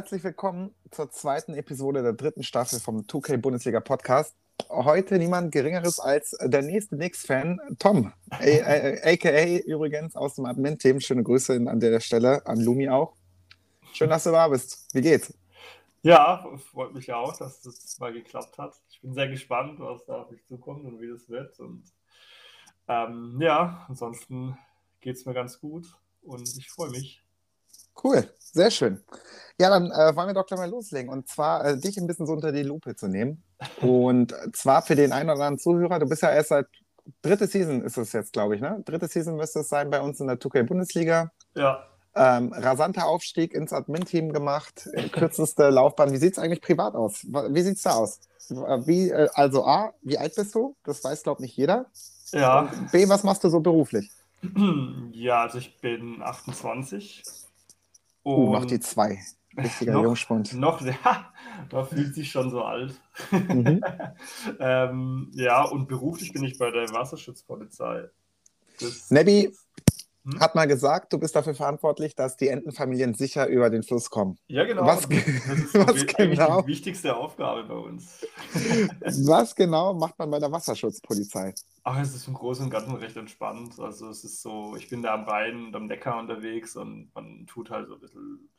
Herzlich 0.00 0.24
willkommen 0.24 0.74
zur 0.90 1.10
zweiten 1.10 1.52
Episode 1.52 2.02
der 2.02 2.14
dritten 2.14 2.42
Staffel 2.42 2.80
vom 2.80 3.02
2K 3.02 3.36
Bundesliga 3.36 3.80
Podcast. 3.80 4.34
Heute 4.70 5.18
niemand 5.18 5.52
Geringeres 5.52 6.00
als 6.00 6.30
der 6.40 6.62
nächste 6.62 6.96
Knicks-Fan, 6.96 7.60
Tom, 7.78 8.10
aka 8.30 9.44
übrigens 9.66 10.16
aus 10.16 10.36
dem 10.36 10.46
Admin-Team. 10.46 11.00
Schöne 11.00 11.22
Grüße 11.22 11.62
an 11.66 11.80
der 11.80 12.00
Stelle, 12.00 12.46
an 12.46 12.60
Lumi 12.60 12.88
auch. 12.88 13.12
Schön, 13.92 14.08
dass 14.08 14.24
du 14.24 14.30
da 14.30 14.48
bist. 14.48 14.88
Wie 14.94 15.02
geht's? 15.02 15.34
Ja, 16.00 16.50
freut 16.72 16.94
mich 16.94 17.12
auch, 17.12 17.36
dass 17.36 17.60
das 17.60 17.98
mal 18.00 18.14
geklappt 18.14 18.56
hat. 18.56 18.72
Ich 18.88 19.02
bin 19.02 19.12
sehr 19.12 19.28
gespannt, 19.28 19.80
was 19.80 20.06
da 20.06 20.22
auf 20.22 20.30
mich 20.30 20.42
zukommt 20.46 20.82
und 20.86 20.98
wie 21.02 21.08
das 21.08 21.28
wird. 21.28 21.60
Und 21.60 21.84
ähm, 22.88 23.36
ja, 23.38 23.84
ansonsten 23.86 24.56
geht 25.02 25.16
es 25.16 25.26
mir 25.26 25.34
ganz 25.34 25.60
gut 25.60 25.94
und 26.22 26.56
ich 26.56 26.70
freue 26.70 26.88
mich. 26.88 27.22
Cool, 28.02 28.24
sehr 28.38 28.70
schön. 28.70 29.02
Ja, 29.60 29.68
dann 29.68 29.90
äh, 29.90 30.16
wollen 30.16 30.28
wir 30.28 30.34
doch 30.34 30.46
gleich 30.46 30.58
mal 30.58 30.70
loslegen. 30.70 31.10
Und 31.10 31.28
zwar 31.28 31.64
äh, 31.64 31.78
dich 31.78 31.98
ein 31.98 32.06
bisschen 32.06 32.26
so 32.26 32.32
unter 32.32 32.50
die 32.52 32.62
Lupe 32.62 32.96
zu 32.96 33.08
nehmen. 33.08 33.42
Und 33.82 34.34
zwar 34.54 34.82
für 34.82 34.94
den 34.96 35.12
einen 35.12 35.28
oder 35.28 35.34
anderen 35.34 35.58
Zuhörer, 35.58 35.98
du 35.98 36.06
bist 36.08 36.22
ja 36.22 36.30
erst 36.30 36.48
seit 36.48 36.66
dritte 37.22 37.46
Season 37.46 37.82
ist 37.82 37.98
es 37.98 38.12
jetzt, 38.12 38.32
glaube 38.32 38.54
ich, 38.54 38.60
ne? 38.60 38.82
Dritte 38.86 39.08
Season 39.08 39.36
müsste 39.36 39.60
es 39.60 39.68
sein 39.68 39.90
bei 39.90 40.00
uns 40.00 40.20
in 40.20 40.28
der 40.28 40.38
2K 40.38 40.62
Bundesliga. 40.62 41.30
Ja, 41.54 41.84
Ähm, 42.14 42.52
rasanter 42.52 43.06
Aufstieg 43.06 43.52
ins 43.54 43.72
Admin-Team 43.72 44.32
gemacht, 44.32 44.88
kürzeste 45.12 45.70
Laufbahn. 45.70 46.12
Wie 46.12 46.16
sieht 46.16 46.32
es 46.32 46.38
eigentlich 46.38 46.60
privat 46.62 46.94
aus? 46.94 47.24
Wie 47.24 47.62
sieht 47.62 47.76
es 47.76 47.82
da 47.82 47.92
aus? 47.94 48.20
Wie, 48.48 49.10
äh, 49.10 49.28
also 49.34 49.64
A, 49.66 49.92
wie 50.02 50.18
alt 50.18 50.34
bist 50.34 50.54
du? 50.54 50.74
Das 50.84 51.04
weiß, 51.04 51.22
glaube 51.22 51.38
ich, 51.40 51.42
nicht 51.50 51.56
jeder. 51.56 51.86
ja. 52.32 52.60
Und 52.60 52.90
B, 52.92 53.08
was 53.08 53.22
machst 53.24 53.44
du 53.44 53.48
so 53.50 53.60
beruflich? 53.60 54.10
Ja, 55.12 55.42
also 55.42 55.58
ich 55.58 55.78
bin 55.80 56.22
28. 56.22 57.22
Uh, 58.24 58.52
noch 58.52 58.62
und 58.62 58.70
die 58.70 58.80
zwei. 58.80 59.18
Richtiger 59.56 59.94
noch- 59.94 60.02
Jungspund. 60.02 60.52
Noch, 60.54 60.80
ja, 60.80 61.32
man 61.72 61.86
fühlt 61.86 62.14
sich 62.14 62.30
schon 62.30 62.50
so 62.50 62.62
alt. 62.62 63.00
Mhm. 63.30 63.82
ähm, 64.60 65.30
ja, 65.34 65.64
und 65.64 65.88
beruflich 65.88 66.32
bin 66.32 66.44
ich 66.44 66.58
bei 66.58 66.70
der 66.70 66.88
Wasserschutzpolizei. 66.90 68.08
Das, 68.78 69.10
Nebby 69.10 69.52
Hm? 70.32 70.40
hat 70.40 70.54
mal 70.54 70.66
gesagt, 70.66 71.12
du 71.12 71.18
bist 71.18 71.34
dafür 71.34 71.54
verantwortlich, 71.54 72.14
dass 72.14 72.36
die 72.36 72.48
Entenfamilien 72.48 73.14
sicher 73.14 73.46
über 73.46 73.70
den 73.70 73.82
Fluss 73.82 74.10
kommen. 74.10 74.38
Ja, 74.48 74.64
genau. 74.64 74.84
Was 74.86 75.08
das 75.08 75.18
ist 75.18 75.74
was 75.74 76.06
genau? 76.06 76.62
die 76.62 76.68
wichtigste 76.68 77.16
Aufgabe 77.16 77.64
bei 77.64 77.74
uns. 77.74 78.26
Was 79.26 79.54
genau 79.54 79.94
macht 79.94 80.18
man 80.18 80.30
bei 80.30 80.38
der 80.38 80.50
Wasserschutzpolizei? 80.50 81.54
Ach, 81.82 81.98
es 82.00 82.14
ist 82.14 82.28
im 82.28 82.34
Großen 82.34 82.64
und 82.64 82.70
Ganzen 82.70 82.94
recht 82.94 83.16
entspannt. 83.16 83.78
Also 83.78 84.08
es 84.08 84.24
ist 84.24 84.42
so, 84.42 84.76
ich 84.76 84.88
bin 84.88 85.02
da 85.02 85.14
am 85.14 85.24
Rhein 85.24 85.66
und 85.66 85.76
am 85.76 85.86
Neckar 85.86 86.18
unterwegs 86.18 86.76
und 86.76 87.10
man 87.14 87.46
tut 87.46 87.70
halt 87.70 87.88
so 87.88 87.94
ein 87.94 88.00
bisschen 88.00 88.50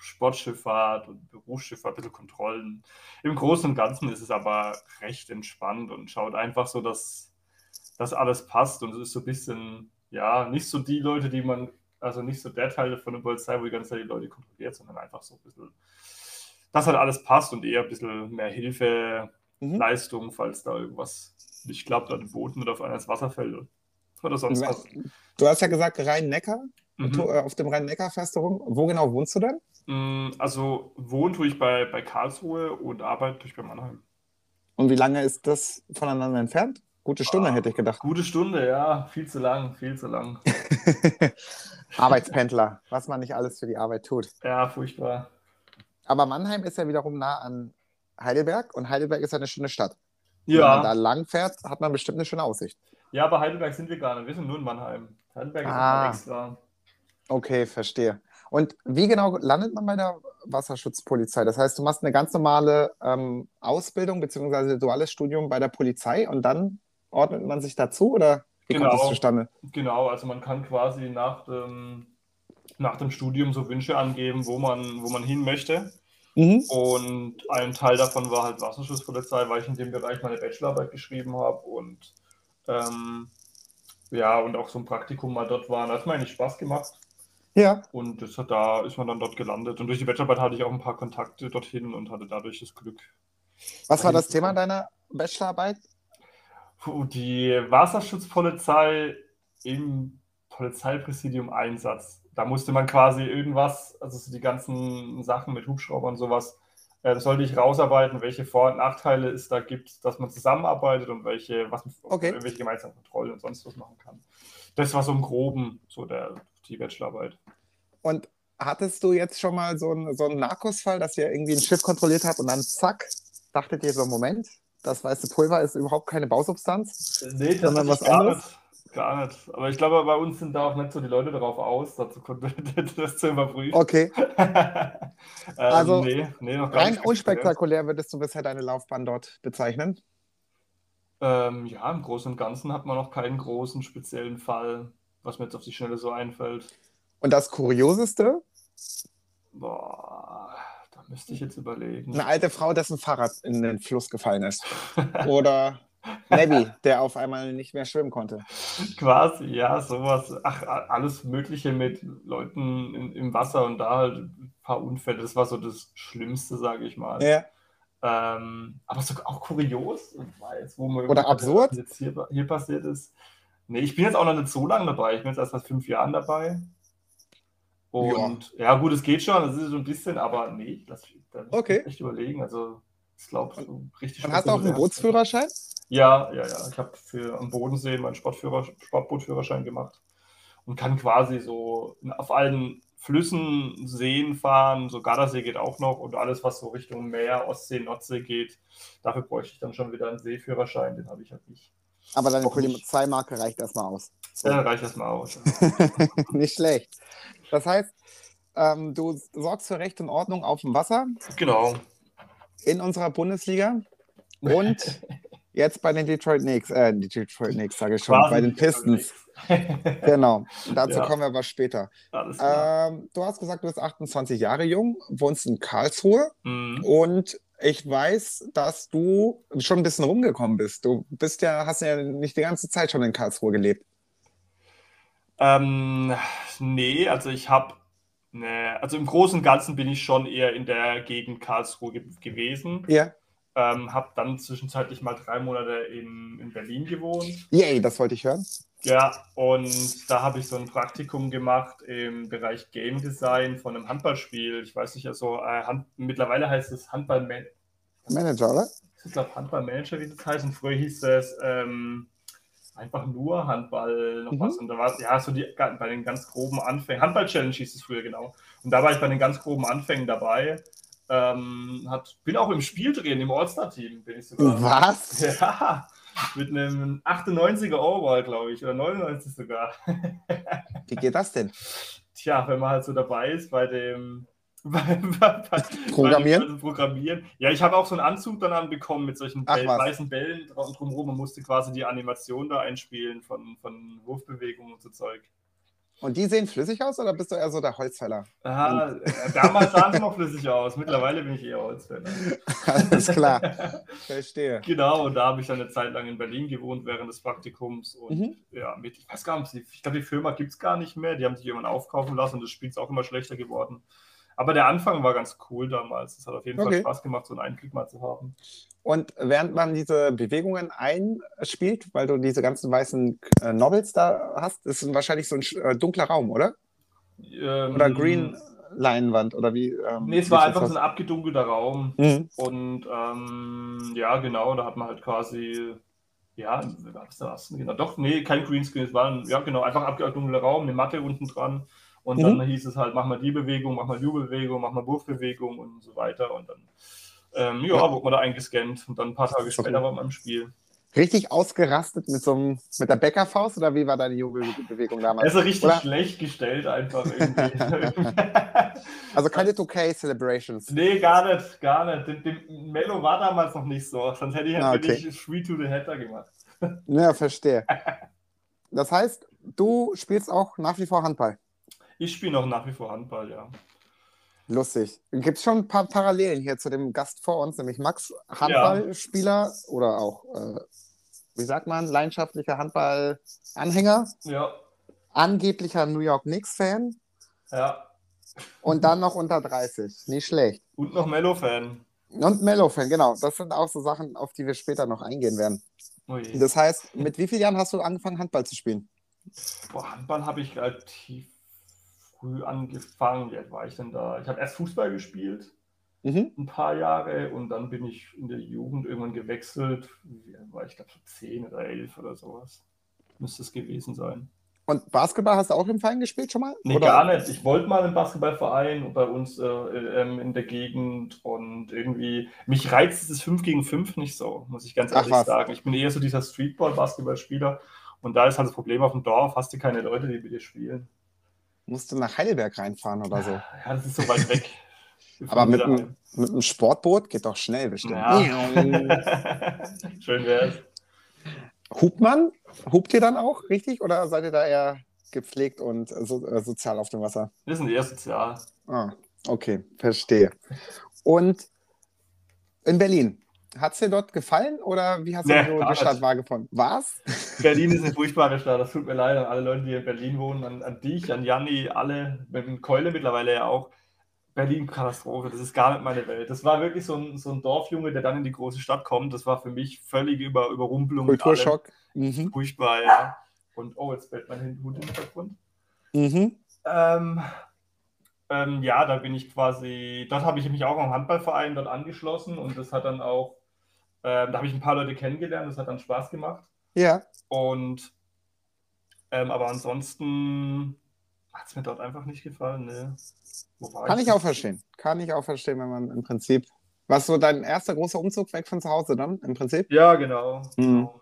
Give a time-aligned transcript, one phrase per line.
[0.00, 2.82] Sportschifffahrt und Berufsschifffahrt, ein bisschen Kontrollen.
[3.22, 7.32] Im Großen und Ganzen ist es aber recht entspannt und schaut einfach so, dass,
[7.98, 11.42] dass alles passt und es ist so ein bisschen, ja, nicht so die Leute, die
[11.42, 14.28] man, also nicht so der Teil von der Polizei, wo die ganze Zeit die Leute
[14.28, 15.68] kontrolliert, sondern einfach so ein bisschen,
[16.72, 19.30] dass halt alles passt und eher ein bisschen mehr Hilfe,
[19.62, 19.76] Mhm.
[19.76, 23.54] Leistung, falls da irgendwas nicht klappt an den Booten oder auf einer ins Wasser fällt
[24.22, 24.84] oder sonst was.
[25.36, 26.64] Du hast ja gesagt Rhein-Neckar.
[26.96, 27.20] Mhm.
[27.20, 28.62] Äh, Auf dem Rhein-Neckar fährst du rum.
[28.64, 29.60] Wo genau wohnst du denn?
[29.86, 34.02] Mm, Also wohnen tue ich bei, bei Karlsruhe und arbeite tue ich bei Mannheim.
[34.76, 36.82] Und wie lange ist das voneinander entfernt?
[37.02, 37.52] Gute Stunde, Ah.
[37.52, 37.98] hätte ich gedacht.
[38.00, 40.38] Gute Stunde, ja, viel zu lang, viel zu lang.
[41.96, 44.28] Arbeitspendler, was man nicht alles für die Arbeit tut.
[44.42, 45.30] Ja, furchtbar.
[46.04, 47.72] Aber Mannheim ist ja wiederum nah an
[48.20, 49.96] Heidelberg und Heidelberg ist ja eine schöne Stadt.
[50.46, 52.78] Wenn man da Ja, lang fährt, hat man bestimmt eine schöne Aussicht.
[53.12, 54.26] ja, bei Heidelberg sind wir gar nicht.
[54.26, 55.16] Wir sind nur in Mannheim.
[55.34, 56.08] Heidelberg ist Ah.
[56.10, 56.56] extra.
[57.28, 58.20] Okay, verstehe.
[58.50, 61.44] Und wie genau landet man bei der Wasserschutzpolizei?
[61.44, 64.76] Das heißt, du machst eine ganz normale ähm, Ausbildung bzw.
[64.78, 66.80] duales Studium bei der Polizei und dann
[67.10, 69.08] ordnet man sich dazu oder wie kommt das Genau.
[69.10, 69.48] zustande?
[69.62, 72.06] Genau, also man kann quasi nach dem,
[72.78, 75.92] nach dem Studium so Wünsche angeben, wo man, wo man hin möchte.
[76.36, 76.64] Mhm.
[76.68, 81.36] Und ein Teil davon war halt Wasserschutzpolizei, weil ich in dem Bereich meine Bachelorarbeit geschrieben
[81.36, 82.14] habe und
[82.68, 83.30] ähm,
[84.10, 85.86] ja, und auch so ein Praktikum mal dort war.
[85.88, 86.92] Das hat mir eigentlich Spaß gemacht
[87.54, 89.80] Ja, und das hat, da ist man dann dort gelandet.
[89.80, 92.74] Und durch die Bachelorarbeit hatte ich auch ein paar Kontakte dorthin und hatte dadurch das
[92.74, 93.00] Glück.
[93.88, 95.76] was war das Thema deiner Bachelorarbeit?
[96.86, 99.16] Die Wasserschutzpolizei
[99.64, 102.22] im Polizeipräsidium Einsatz.
[102.34, 106.58] Da musste man quasi irgendwas, also so die ganzen Sachen mit Hubschraubern und sowas,
[107.02, 111.24] äh, sollte ich rausarbeiten, welche Vor- und Nachteile es da gibt, dass man zusammenarbeitet und
[111.24, 112.28] welche, was man Okay.
[112.28, 114.20] irgendwelche gemeinsamen Kontrollen und sonst was machen kann.
[114.74, 116.34] Das war so im Groben so der,
[116.66, 117.38] die Bachelorarbeit.
[118.02, 121.60] Und hattest du jetzt schon mal so einen, so einen Narcos-Fall, dass ihr irgendwie ein
[121.60, 123.06] Schiff kontrolliert habt und dann zack,
[123.52, 124.46] dachtet ihr so, Moment,
[124.82, 127.24] das weiße Pulver ist überhaupt keine Bausubstanz?
[127.34, 128.36] Nee, das Sondern was gar anderes?
[128.38, 128.60] nicht.
[128.92, 129.54] Gar nicht.
[129.54, 132.20] Aber ich glaube, bei uns sind da auch nicht so die Leute darauf aus, dazu
[132.96, 133.74] das zu überprüfen.
[133.74, 135.12] Okay, ähm,
[135.56, 140.00] Also, nee, nee, noch gar rein nicht unspektakulär würdest du bisher deine Laufbahn dort bezeichnen?
[141.20, 144.90] Ähm, ja, im Großen und Ganzen hat man noch keinen großen speziellen Fall,
[145.22, 146.66] was mir jetzt auf die Schnelle so einfällt.
[147.20, 148.42] Und das Kurioseste,
[149.52, 150.54] Boah,
[151.10, 152.14] müsste ich jetzt überlegen.
[152.14, 154.64] eine alte Frau, dessen Fahrrad in den Fluss gefallen ist.
[155.26, 155.80] Oder
[156.30, 158.38] Nebby, der auf einmal nicht mehr schwimmen konnte.
[158.96, 160.32] Quasi, ja, sowas.
[160.44, 165.18] Ach, alles Mögliche mit Leuten in, im Wasser und da halt ein paar Unfälle.
[165.20, 167.22] Das war so das Schlimmste, sage ich mal.
[167.22, 167.44] Ja.
[168.02, 170.16] Ähm, aber sogar auch kurios,
[170.60, 171.72] jetzt, wo man Oder absurd?
[171.72, 173.12] was jetzt hier, hier passiert ist.
[173.66, 175.14] Nee, ich bin jetzt auch noch nicht so lange dabei.
[175.14, 176.60] Ich bin jetzt erst seit fünf Jahren dabei.
[177.90, 181.24] Und ja, gut, es geht schon, das ist so ein bisschen, aber nee, lass mich
[181.32, 181.82] da Okay.
[181.84, 182.42] echt überlegen.
[182.42, 182.82] Also,
[183.18, 185.48] ich glaube, so richtig Und hast du auch einen Bootsführerschein?
[185.88, 186.68] Ja, ja, ja.
[186.70, 190.00] Ich habe für am Bodensee meinen Sportführer, Sportbootführerschein gemacht
[190.64, 194.88] und kann quasi so auf allen Flüssen, Seen fahren.
[194.88, 198.58] So Gardasee geht auch noch und alles, was so Richtung Meer, Ostsee, Nordsee geht.
[199.02, 201.72] Dafür bräuchte ich dann schon wieder einen Seeführerschein, den habe ich halt nicht.
[202.14, 202.48] Aber deine.
[202.48, 204.12] Polizeimarke reicht erstmal aus.
[204.44, 205.38] Ja, reicht das mal aus.
[206.32, 206.96] Nicht schlecht.
[207.50, 207.92] Das heißt,
[208.56, 211.06] ähm, du sorgst für Recht und Ordnung auf dem Wasser
[211.36, 211.74] genau.
[212.64, 213.80] in unserer Bundesliga
[214.40, 215.00] und
[215.52, 218.54] jetzt bei den Detroit Knicks, äh, die Detroit Knicks sage ich schon, Quasi bei den
[218.56, 219.12] Pistons.
[220.02, 220.44] Genau,
[220.74, 221.06] dazu Ja.
[221.06, 221.90] kommen wir aber später.
[222.12, 226.84] Ähm, du hast gesagt, du bist 28 Jahre jung, wohnst in Karlsruhe Mhm.
[226.84, 230.84] und ich weiß, dass du schon ein bisschen rumgekommen bist.
[230.84, 233.84] Du bist ja, hast ja nicht die ganze Zeit schon in Karlsruhe gelebt.
[235.40, 236.14] Ähm,
[236.58, 237.74] nee, also ich habe,
[238.32, 242.04] ne, also im Großen und Ganzen bin ich schon eher in der Gegend Karlsruhe ge
[242.20, 242.84] gewesen.
[242.88, 243.12] Ja.
[243.56, 247.48] Ähm, habe dann zwischenzeitlich mal drei Monate in, in Berlin gewohnt.
[247.50, 248.46] Yay, das wollte ich hören.
[248.82, 253.88] Ja, und da habe ich so ein Praktikum gemacht im Bereich Game Design von einem
[253.88, 254.62] Handballspiel.
[254.62, 257.44] Ich weiß nicht, also äh, Hand, mittlerweile heißt es Handballman
[258.08, 258.66] Manager, oder?
[259.04, 260.44] ich glaube Handballmanager, wie das heißt.
[260.44, 262.08] Und früher hieß es ähm,
[262.80, 264.40] einfach nur Handball noch Mhm.
[264.40, 264.56] was.
[264.56, 267.02] Und da war es, ja, so die, bei den ganz groben Anfängen.
[267.02, 268.34] Handball-Challenge hieß es früher, genau.
[268.64, 270.56] Und da war ich bei den ganz groben Anfängen dabei.
[271.08, 274.60] Ähm, hat, bin auch im Spiel drin, im All-Star-Team bin ich sogar.
[274.62, 275.20] Was?
[275.40, 275.86] Ja,
[276.34, 279.72] mit einem 98er Overall, glaube ich, oder 99 sogar.
[280.88, 281.52] Wie geht das denn?
[282.14, 284.26] Tja, wenn man halt so dabei ist bei dem
[285.92, 286.46] Programmieren?
[286.46, 287.24] Dem Programmieren.
[287.38, 289.78] Ja, ich habe auch so einen Anzug dann anbekommen mit solchen Ach, was.
[289.78, 294.90] weißen Bällen drumherum und musste quasi die Animation da einspielen von, von Wurfbewegungen und so
[294.90, 295.22] Zeug.
[296.02, 298.24] Und die sehen flüssig aus oder bist du eher so der Holzfäller?
[298.42, 302.08] Aha, äh, damals sahen sie noch flüssig aus, mittlerweile bin ich eher Holzfäller.
[302.66, 303.40] Alles klar,
[304.06, 304.62] verstehe.
[304.64, 307.94] Genau, und da habe ich dann eine Zeit lang in Berlin gewohnt während des Praktikums.
[307.96, 308.36] Und Mhm.
[308.50, 311.16] ja, mit, ich weiß gar nicht, ich glaube, die Firma gibt es gar nicht mehr.
[311.16, 313.82] Die haben sich irgendwann aufkaufen lassen und das Spiel ist auch immer schlechter geworden.
[314.36, 316.18] Aber der Anfang war ganz cool damals.
[316.18, 316.70] Es hat auf jeden Okay.
[316.70, 318.34] Fall Spaß gemacht, so einen Einblick mal zu haben.
[318.82, 324.64] Und während man diese Bewegungen einspielt, weil du diese ganzen weißen äh, Nobels da hast,
[324.66, 326.54] ist es wahrscheinlich so ein äh, dunkler Raum, oder?
[327.18, 328.36] Ähm, Oder Green
[328.74, 329.70] Leinwand oder wie?
[329.72, 331.92] Ähm, Nee, es war einfach so ein abgedunkelter Raum.
[331.98, 332.28] Mhm.
[332.36, 335.74] Und ähm, ja, genau, da hat man halt quasi,
[336.36, 337.48] ja, wie war das da was?
[337.48, 341.02] Genau, doch, nee, kein Greenscreen, es war ein, ja, genau, einfach abgedunkelter Raum, eine Matte
[341.02, 341.66] unten dran.
[342.02, 342.38] Und Mhm.
[342.38, 345.58] dann hieß es halt, mach mal die Bewegung, mach mal die Bewegung, mach mal Wurfbewegung
[345.58, 346.32] und so weiter.
[346.34, 346.68] Und dann,
[347.34, 347.90] ähm, ja, Ja.
[347.92, 349.82] wurde man da eingescannt und dann ein paar Tage später gut.
[349.82, 350.52] war man im Spiel.
[350.96, 355.28] Richtig ausgerastet mit so einem, mit der Bäckerfaust oder wie war deine Jubelbewegung damals?
[355.36, 355.76] Also richtig Oder?
[355.80, 357.52] schlecht gestellt einfach irgendwie.
[359.14, 360.70] Also keine 2K Celebrations.
[360.70, 362.06] nee, gar nicht, gar nicht.
[362.06, 365.10] Dem, dem Mello war damals noch nicht so, sonst hätte ich Ah, natürlich okay.
[365.12, 366.30] Free to the Header gemacht.
[366.86, 367.64] Ja, verstehe.
[368.72, 371.38] Das heißt, du spielst auch nach wie vor Handball.
[372.00, 373.46] Ich spiele noch nach wie vor Handball, ja.
[374.48, 374.98] Lustig.
[375.12, 379.52] Gibt es schon ein paar Parallelen hier zu dem Gast vor uns, nämlich Max, Handballspieler
[379.68, 380.60] oder auch, äh,
[381.34, 384.50] wie sagt man, leidenschaftlicher Handballanhänger, Ja,
[385.12, 386.98] angeblicher New York Knicks-Fan
[387.50, 387.86] ja.
[388.62, 390.04] und dann noch unter 30.
[390.06, 390.62] Nicht schlecht.
[390.76, 391.84] Und noch Mello-Fan.
[392.08, 393.14] Und Mellow-Fan, genau.
[393.20, 395.62] Das sind auch so Sachen, auf die wir später noch eingehen werden.
[396.08, 396.38] Oh je.
[396.38, 398.88] Das heißt, mit wie vielen Jahren hast du angefangen, Handball zu spielen?
[399.70, 401.29] Boah, Handball habe ich relativ
[402.20, 403.30] früh angefangen.
[403.32, 404.20] Wie alt war ich denn da?
[404.20, 405.52] Ich habe erst Fußball gespielt,
[406.02, 406.32] Mhm.
[406.38, 409.88] ein paar Jahre, und dann bin ich in der Jugend irgendwann gewechselt.
[410.04, 412.64] Wie alt war ich, glaube so 10 oder 11 oder sowas.
[413.18, 414.28] Müsste es gewesen sein.
[414.66, 416.54] Und Basketball hast du auch im Verein gespielt schon mal?
[416.62, 417.28] Nee, Oder- gar nicht.
[417.28, 422.70] Ich wollte mal einen Basketballverein bei uns äh, ähm, in der Gegend und irgendwie, mich
[422.70, 425.26] reizt dieses 5 gegen 5 nicht so, muss ich ganz Ach ehrlich was.
[425.26, 425.50] sagen.
[425.52, 427.60] Ich bin eher so dieser Streetball-Basketballspieler
[428.00, 430.30] und da ist halt das Problem auf dem Dorf, hast du keine Leute, die mit
[430.32, 430.88] dir spielen.
[431.70, 433.30] Musst du nach Heidelberg reinfahren oder so.
[433.30, 434.50] Ja, das ist so weit weg.
[435.28, 437.94] Aber mit einem, mit einem Sportboot geht doch schnell bestimmt.
[437.94, 438.20] Ja.
[440.00, 440.56] Schön wär's.
[441.80, 442.32] Hupt man?
[442.72, 444.78] Hupt ihr dann auch richtig oder seid ihr da eher
[445.12, 447.30] gepflegt und so, äh, sozial auf dem Wasser?
[447.44, 448.40] Wir sind eher sozial.
[448.66, 448.92] Ah,
[449.28, 450.32] okay, verstehe.
[451.04, 451.46] Und
[452.64, 453.22] in Berlin,
[453.58, 456.48] hat es dir dort gefallen oder wie hast Nee, du so gar die Stadt wahrgefunden?
[456.52, 457.02] Was?
[457.42, 458.60] Berlin ist eine furchtbare Stadt.
[458.60, 461.24] Das tut mir leid an alle Leute, die in Berlin wohnen, an, an dich, an
[461.24, 463.70] Janni, alle, mit dem Keule mittlerweile ja auch.
[464.34, 466.30] Berlin Katastrophe, das ist gar nicht meine Welt.
[466.30, 469.12] Das war wirklich so ein, so ein Dorfjunge, der dann in die große Stadt kommt.
[469.12, 471.06] Das war für mich völlige Über Überrumpelung.
[471.06, 471.68] Kulturschock?
[471.94, 472.30] Mhm.
[472.32, 473.16] Furchtbar, ja.
[473.54, 475.36] Und oh, jetzt bellt mein Hund im Hintergrund.
[475.92, 476.36] Mhm.
[476.64, 477.22] Ähm,
[478.30, 482.38] Ähm, ja, da bin ich quasi, dort habe ich mich auch am Handballverein dort angeschlossen
[482.38, 483.36] und das hat dann auch,
[484.02, 486.44] ähm, da habe ich ein paar Leute kennengelernt, das hat dann Spaß gemacht.
[486.74, 487.02] Ja.
[487.28, 487.92] Und
[489.10, 490.76] ähm, aber ansonsten
[491.32, 492.66] hat es mir dort einfach nicht gefallen.
[492.66, 492.96] Ne.
[493.86, 494.62] Kann ich auch verstehen.
[494.76, 496.46] Kann ich auch verstehen, wenn man im Prinzip.
[496.86, 499.70] Was so dein erster großer Umzug weg von zu Hause dann im Prinzip?
[499.70, 500.42] Ja, genau.
[500.56, 500.62] Mhm.
[500.62, 501.00] genau.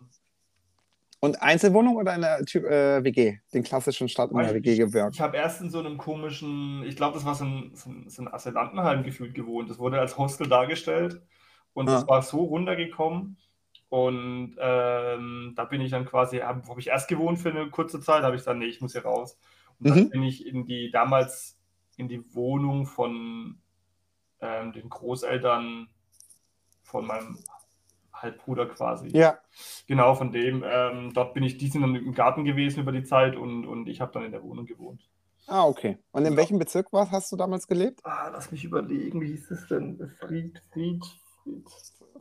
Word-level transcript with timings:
Und 1.21 1.43
Einzelwohnung 1.43 1.97
oder 1.97 2.12
eine 2.12 2.45
Typ, 2.45 2.64
äh, 2.64 3.02
WG? 3.02 3.38
Den 3.52 3.64
klassischen 3.64 4.09
Stadt 4.09 4.31
in 4.31 4.38
der 4.38 4.55
WG 4.55 4.76
gewirkt. 4.76 5.17
Ich 5.17 5.21
habe 5.21 5.37
erst 5.37 5.61
in 5.61 5.71
so 5.71 5.81
einem 5.81 5.99
komischen, 5.99 6.85
ich 6.85 6.95
glaube, 6.95 7.14
das 7.14 7.25
war 7.25 7.35
so 7.35 7.45
ein, 7.45 7.73
so 7.75 7.90
ein, 7.90 8.09
so 8.09 8.23
ein 8.23 8.33
Asylantenheim 8.33 9.02
gefühlt 9.02 9.35
gewohnt. 9.35 9.69
Das 9.69 9.78
wurde 9.78 9.99
als 9.99 10.17
Hostel 10.17 10.49
dargestellt 10.49 11.21
und 11.75 11.88
Ah. 11.88 11.92
das 11.92 12.08
war 12.08 12.22
so 12.22 12.44
runtergekommen. 12.44 13.37
Und 13.90 14.56
ähm, 14.58 15.54
da 15.56 15.64
bin 15.64 15.80
ich 15.80 15.90
dann 15.90 16.04
quasi, 16.04 16.38
habe 16.38 16.62
hab 16.68 16.78
ich 16.78 16.88
erst 16.88 17.08
gewohnt 17.08 17.38
für 17.38 17.50
eine 17.50 17.70
kurze 17.70 18.00
Zeit, 18.00 18.22
habe 18.22 18.37
ich 18.37 18.42
dann, 18.42 18.58
nee, 18.58 18.66
ich 18.66 18.80
muss 18.82 18.92
hier 18.92 19.04
raus. 19.04 19.38
Und 19.78 19.88
dann 19.88 19.98
Mhm. 20.04 20.10
bin 20.10 20.22
ich 20.25 20.44
in 20.46 20.66
die, 20.66 20.90
damals 20.90 21.58
in 21.96 22.08
die 22.08 22.22
Wohnung 22.34 22.84
von 22.87 23.58
ähm, 24.40 24.72
den 24.72 24.88
Großeltern 24.90 25.88
von 26.82 27.06
meinem 27.06 27.38
Halbbruder 28.12 28.66
quasi. 28.66 29.08
Ja. 29.08 29.38
Genau, 29.87 30.14
von 30.14 30.32
dem. 30.32 30.62
Ähm, 30.66 31.12
dort 31.14 31.34
bin 31.34 31.42
ich, 31.42 31.56
die 31.56 31.68
sind 31.68 31.82
dann 31.82 31.94
im 31.94 32.12
Garten 32.12 32.44
gewesen 32.44 32.80
über 32.80 32.92
die 32.92 33.04
Zeit 33.04 33.37
und, 33.37 33.66
und 33.66 33.88
ich 33.88 34.00
habe 34.00 34.12
dann 34.12 34.25
in 34.25 34.32
der 34.32 34.42
Wohnung 34.42 34.66
gewohnt. 34.66 35.08
Ah, 35.46 35.64
okay. 35.64 35.98
Und 36.12 36.25
in 36.26 36.32
Ja. 36.32 36.37
welchem 36.37 36.58
Bezirk 36.58 36.92
war, 36.92 37.10
hast 37.10 37.32
du 37.32 37.37
damals 37.37 37.66
gelebt? 37.66 38.00
Ah, 38.04 38.28
lass 38.28 38.50
mich 38.52 38.64
überlegen, 38.64 39.20
wie 39.22 39.28
hieß 39.28 39.50
es 39.50 39.66
denn? 39.68 39.96
Fried, 40.18 40.62
Fried, 40.72 41.04
Fried. 41.04 41.04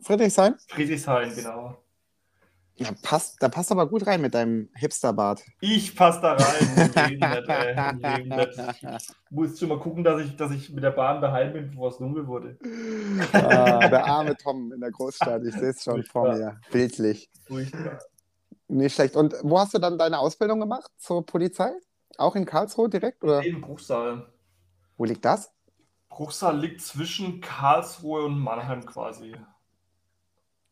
Friedrichshain? 0.02 0.54
Friedrichshain, 0.68 1.34
genau. 1.34 1.76
Ja, 2.76 2.90
passt, 3.02 3.42
da 3.42 3.48
passt 3.48 3.72
aber 3.72 3.88
gut 3.88 4.06
rein 4.06 4.20
mit 4.20 4.34
deinem 4.34 4.68
Hipsterbart. 4.74 5.42
Ich 5.60 5.96
passe 5.96 6.20
da 6.20 6.34
rein. 6.34 7.98
Leben 7.98 8.28
nicht. 8.36 8.82
Ich 8.82 9.30
muss 9.30 9.58
schon 9.58 9.68
mal 9.70 9.80
gucken, 9.80 10.04
dass 10.04 10.20
ich, 10.22 10.36
dass 10.36 10.52
ich 10.52 10.70
mit 10.70 10.84
der 10.84 10.92
Bahn 10.92 11.20
daheim 11.20 11.52
bin, 11.52 11.70
bevor 11.70 11.88
es 11.88 11.98
dunkel 11.98 12.24
wurde. 12.28 12.56
Ah, 13.32 13.88
der 13.88 14.04
arme 14.06 14.36
Tom 14.36 14.72
in 14.72 14.80
der 14.80 14.92
Großstadt. 14.92 15.42
Ich 15.44 15.54
sehe 15.54 15.70
es 15.70 15.82
schon 15.82 16.04
vor 16.04 16.32
mir. 16.32 16.60
Bildlich. 16.70 17.28
Furchtbar. 17.48 17.98
Nicht 18.68 18.94
schlecht. 18.94 19.16
Und 19.16 19.34
wo 19.42 19.58
hast 19.58 19.74
du 19.74 19.78
dann 19.80 19.98
deine 19.98 20.20
Ausbildung 20.20 20.60
gemacht 20.60 20.88
zur 20.98 21.26
Polizei? 21.26 21.72
Auch 22.16 22.36
in 22.36 22.44
Karlsruhe 22.44 22.88
direkt? 22.88 23.24
Oder 23.24 23.42
In 23.42 23.60
Bruchsal. 23.60 24.28
wo 24.96 25.04
liegt 25.04 25.24
das? 25.24 25.50
Bruchsal 26.18 26.58
liegt 26.58 26.82
zwischen 26.82 27.40
Karlsruhe 27.40 28.24
und 28.24 28.40
Mannheim 28.40 28.84
quasi. 28.84 29.36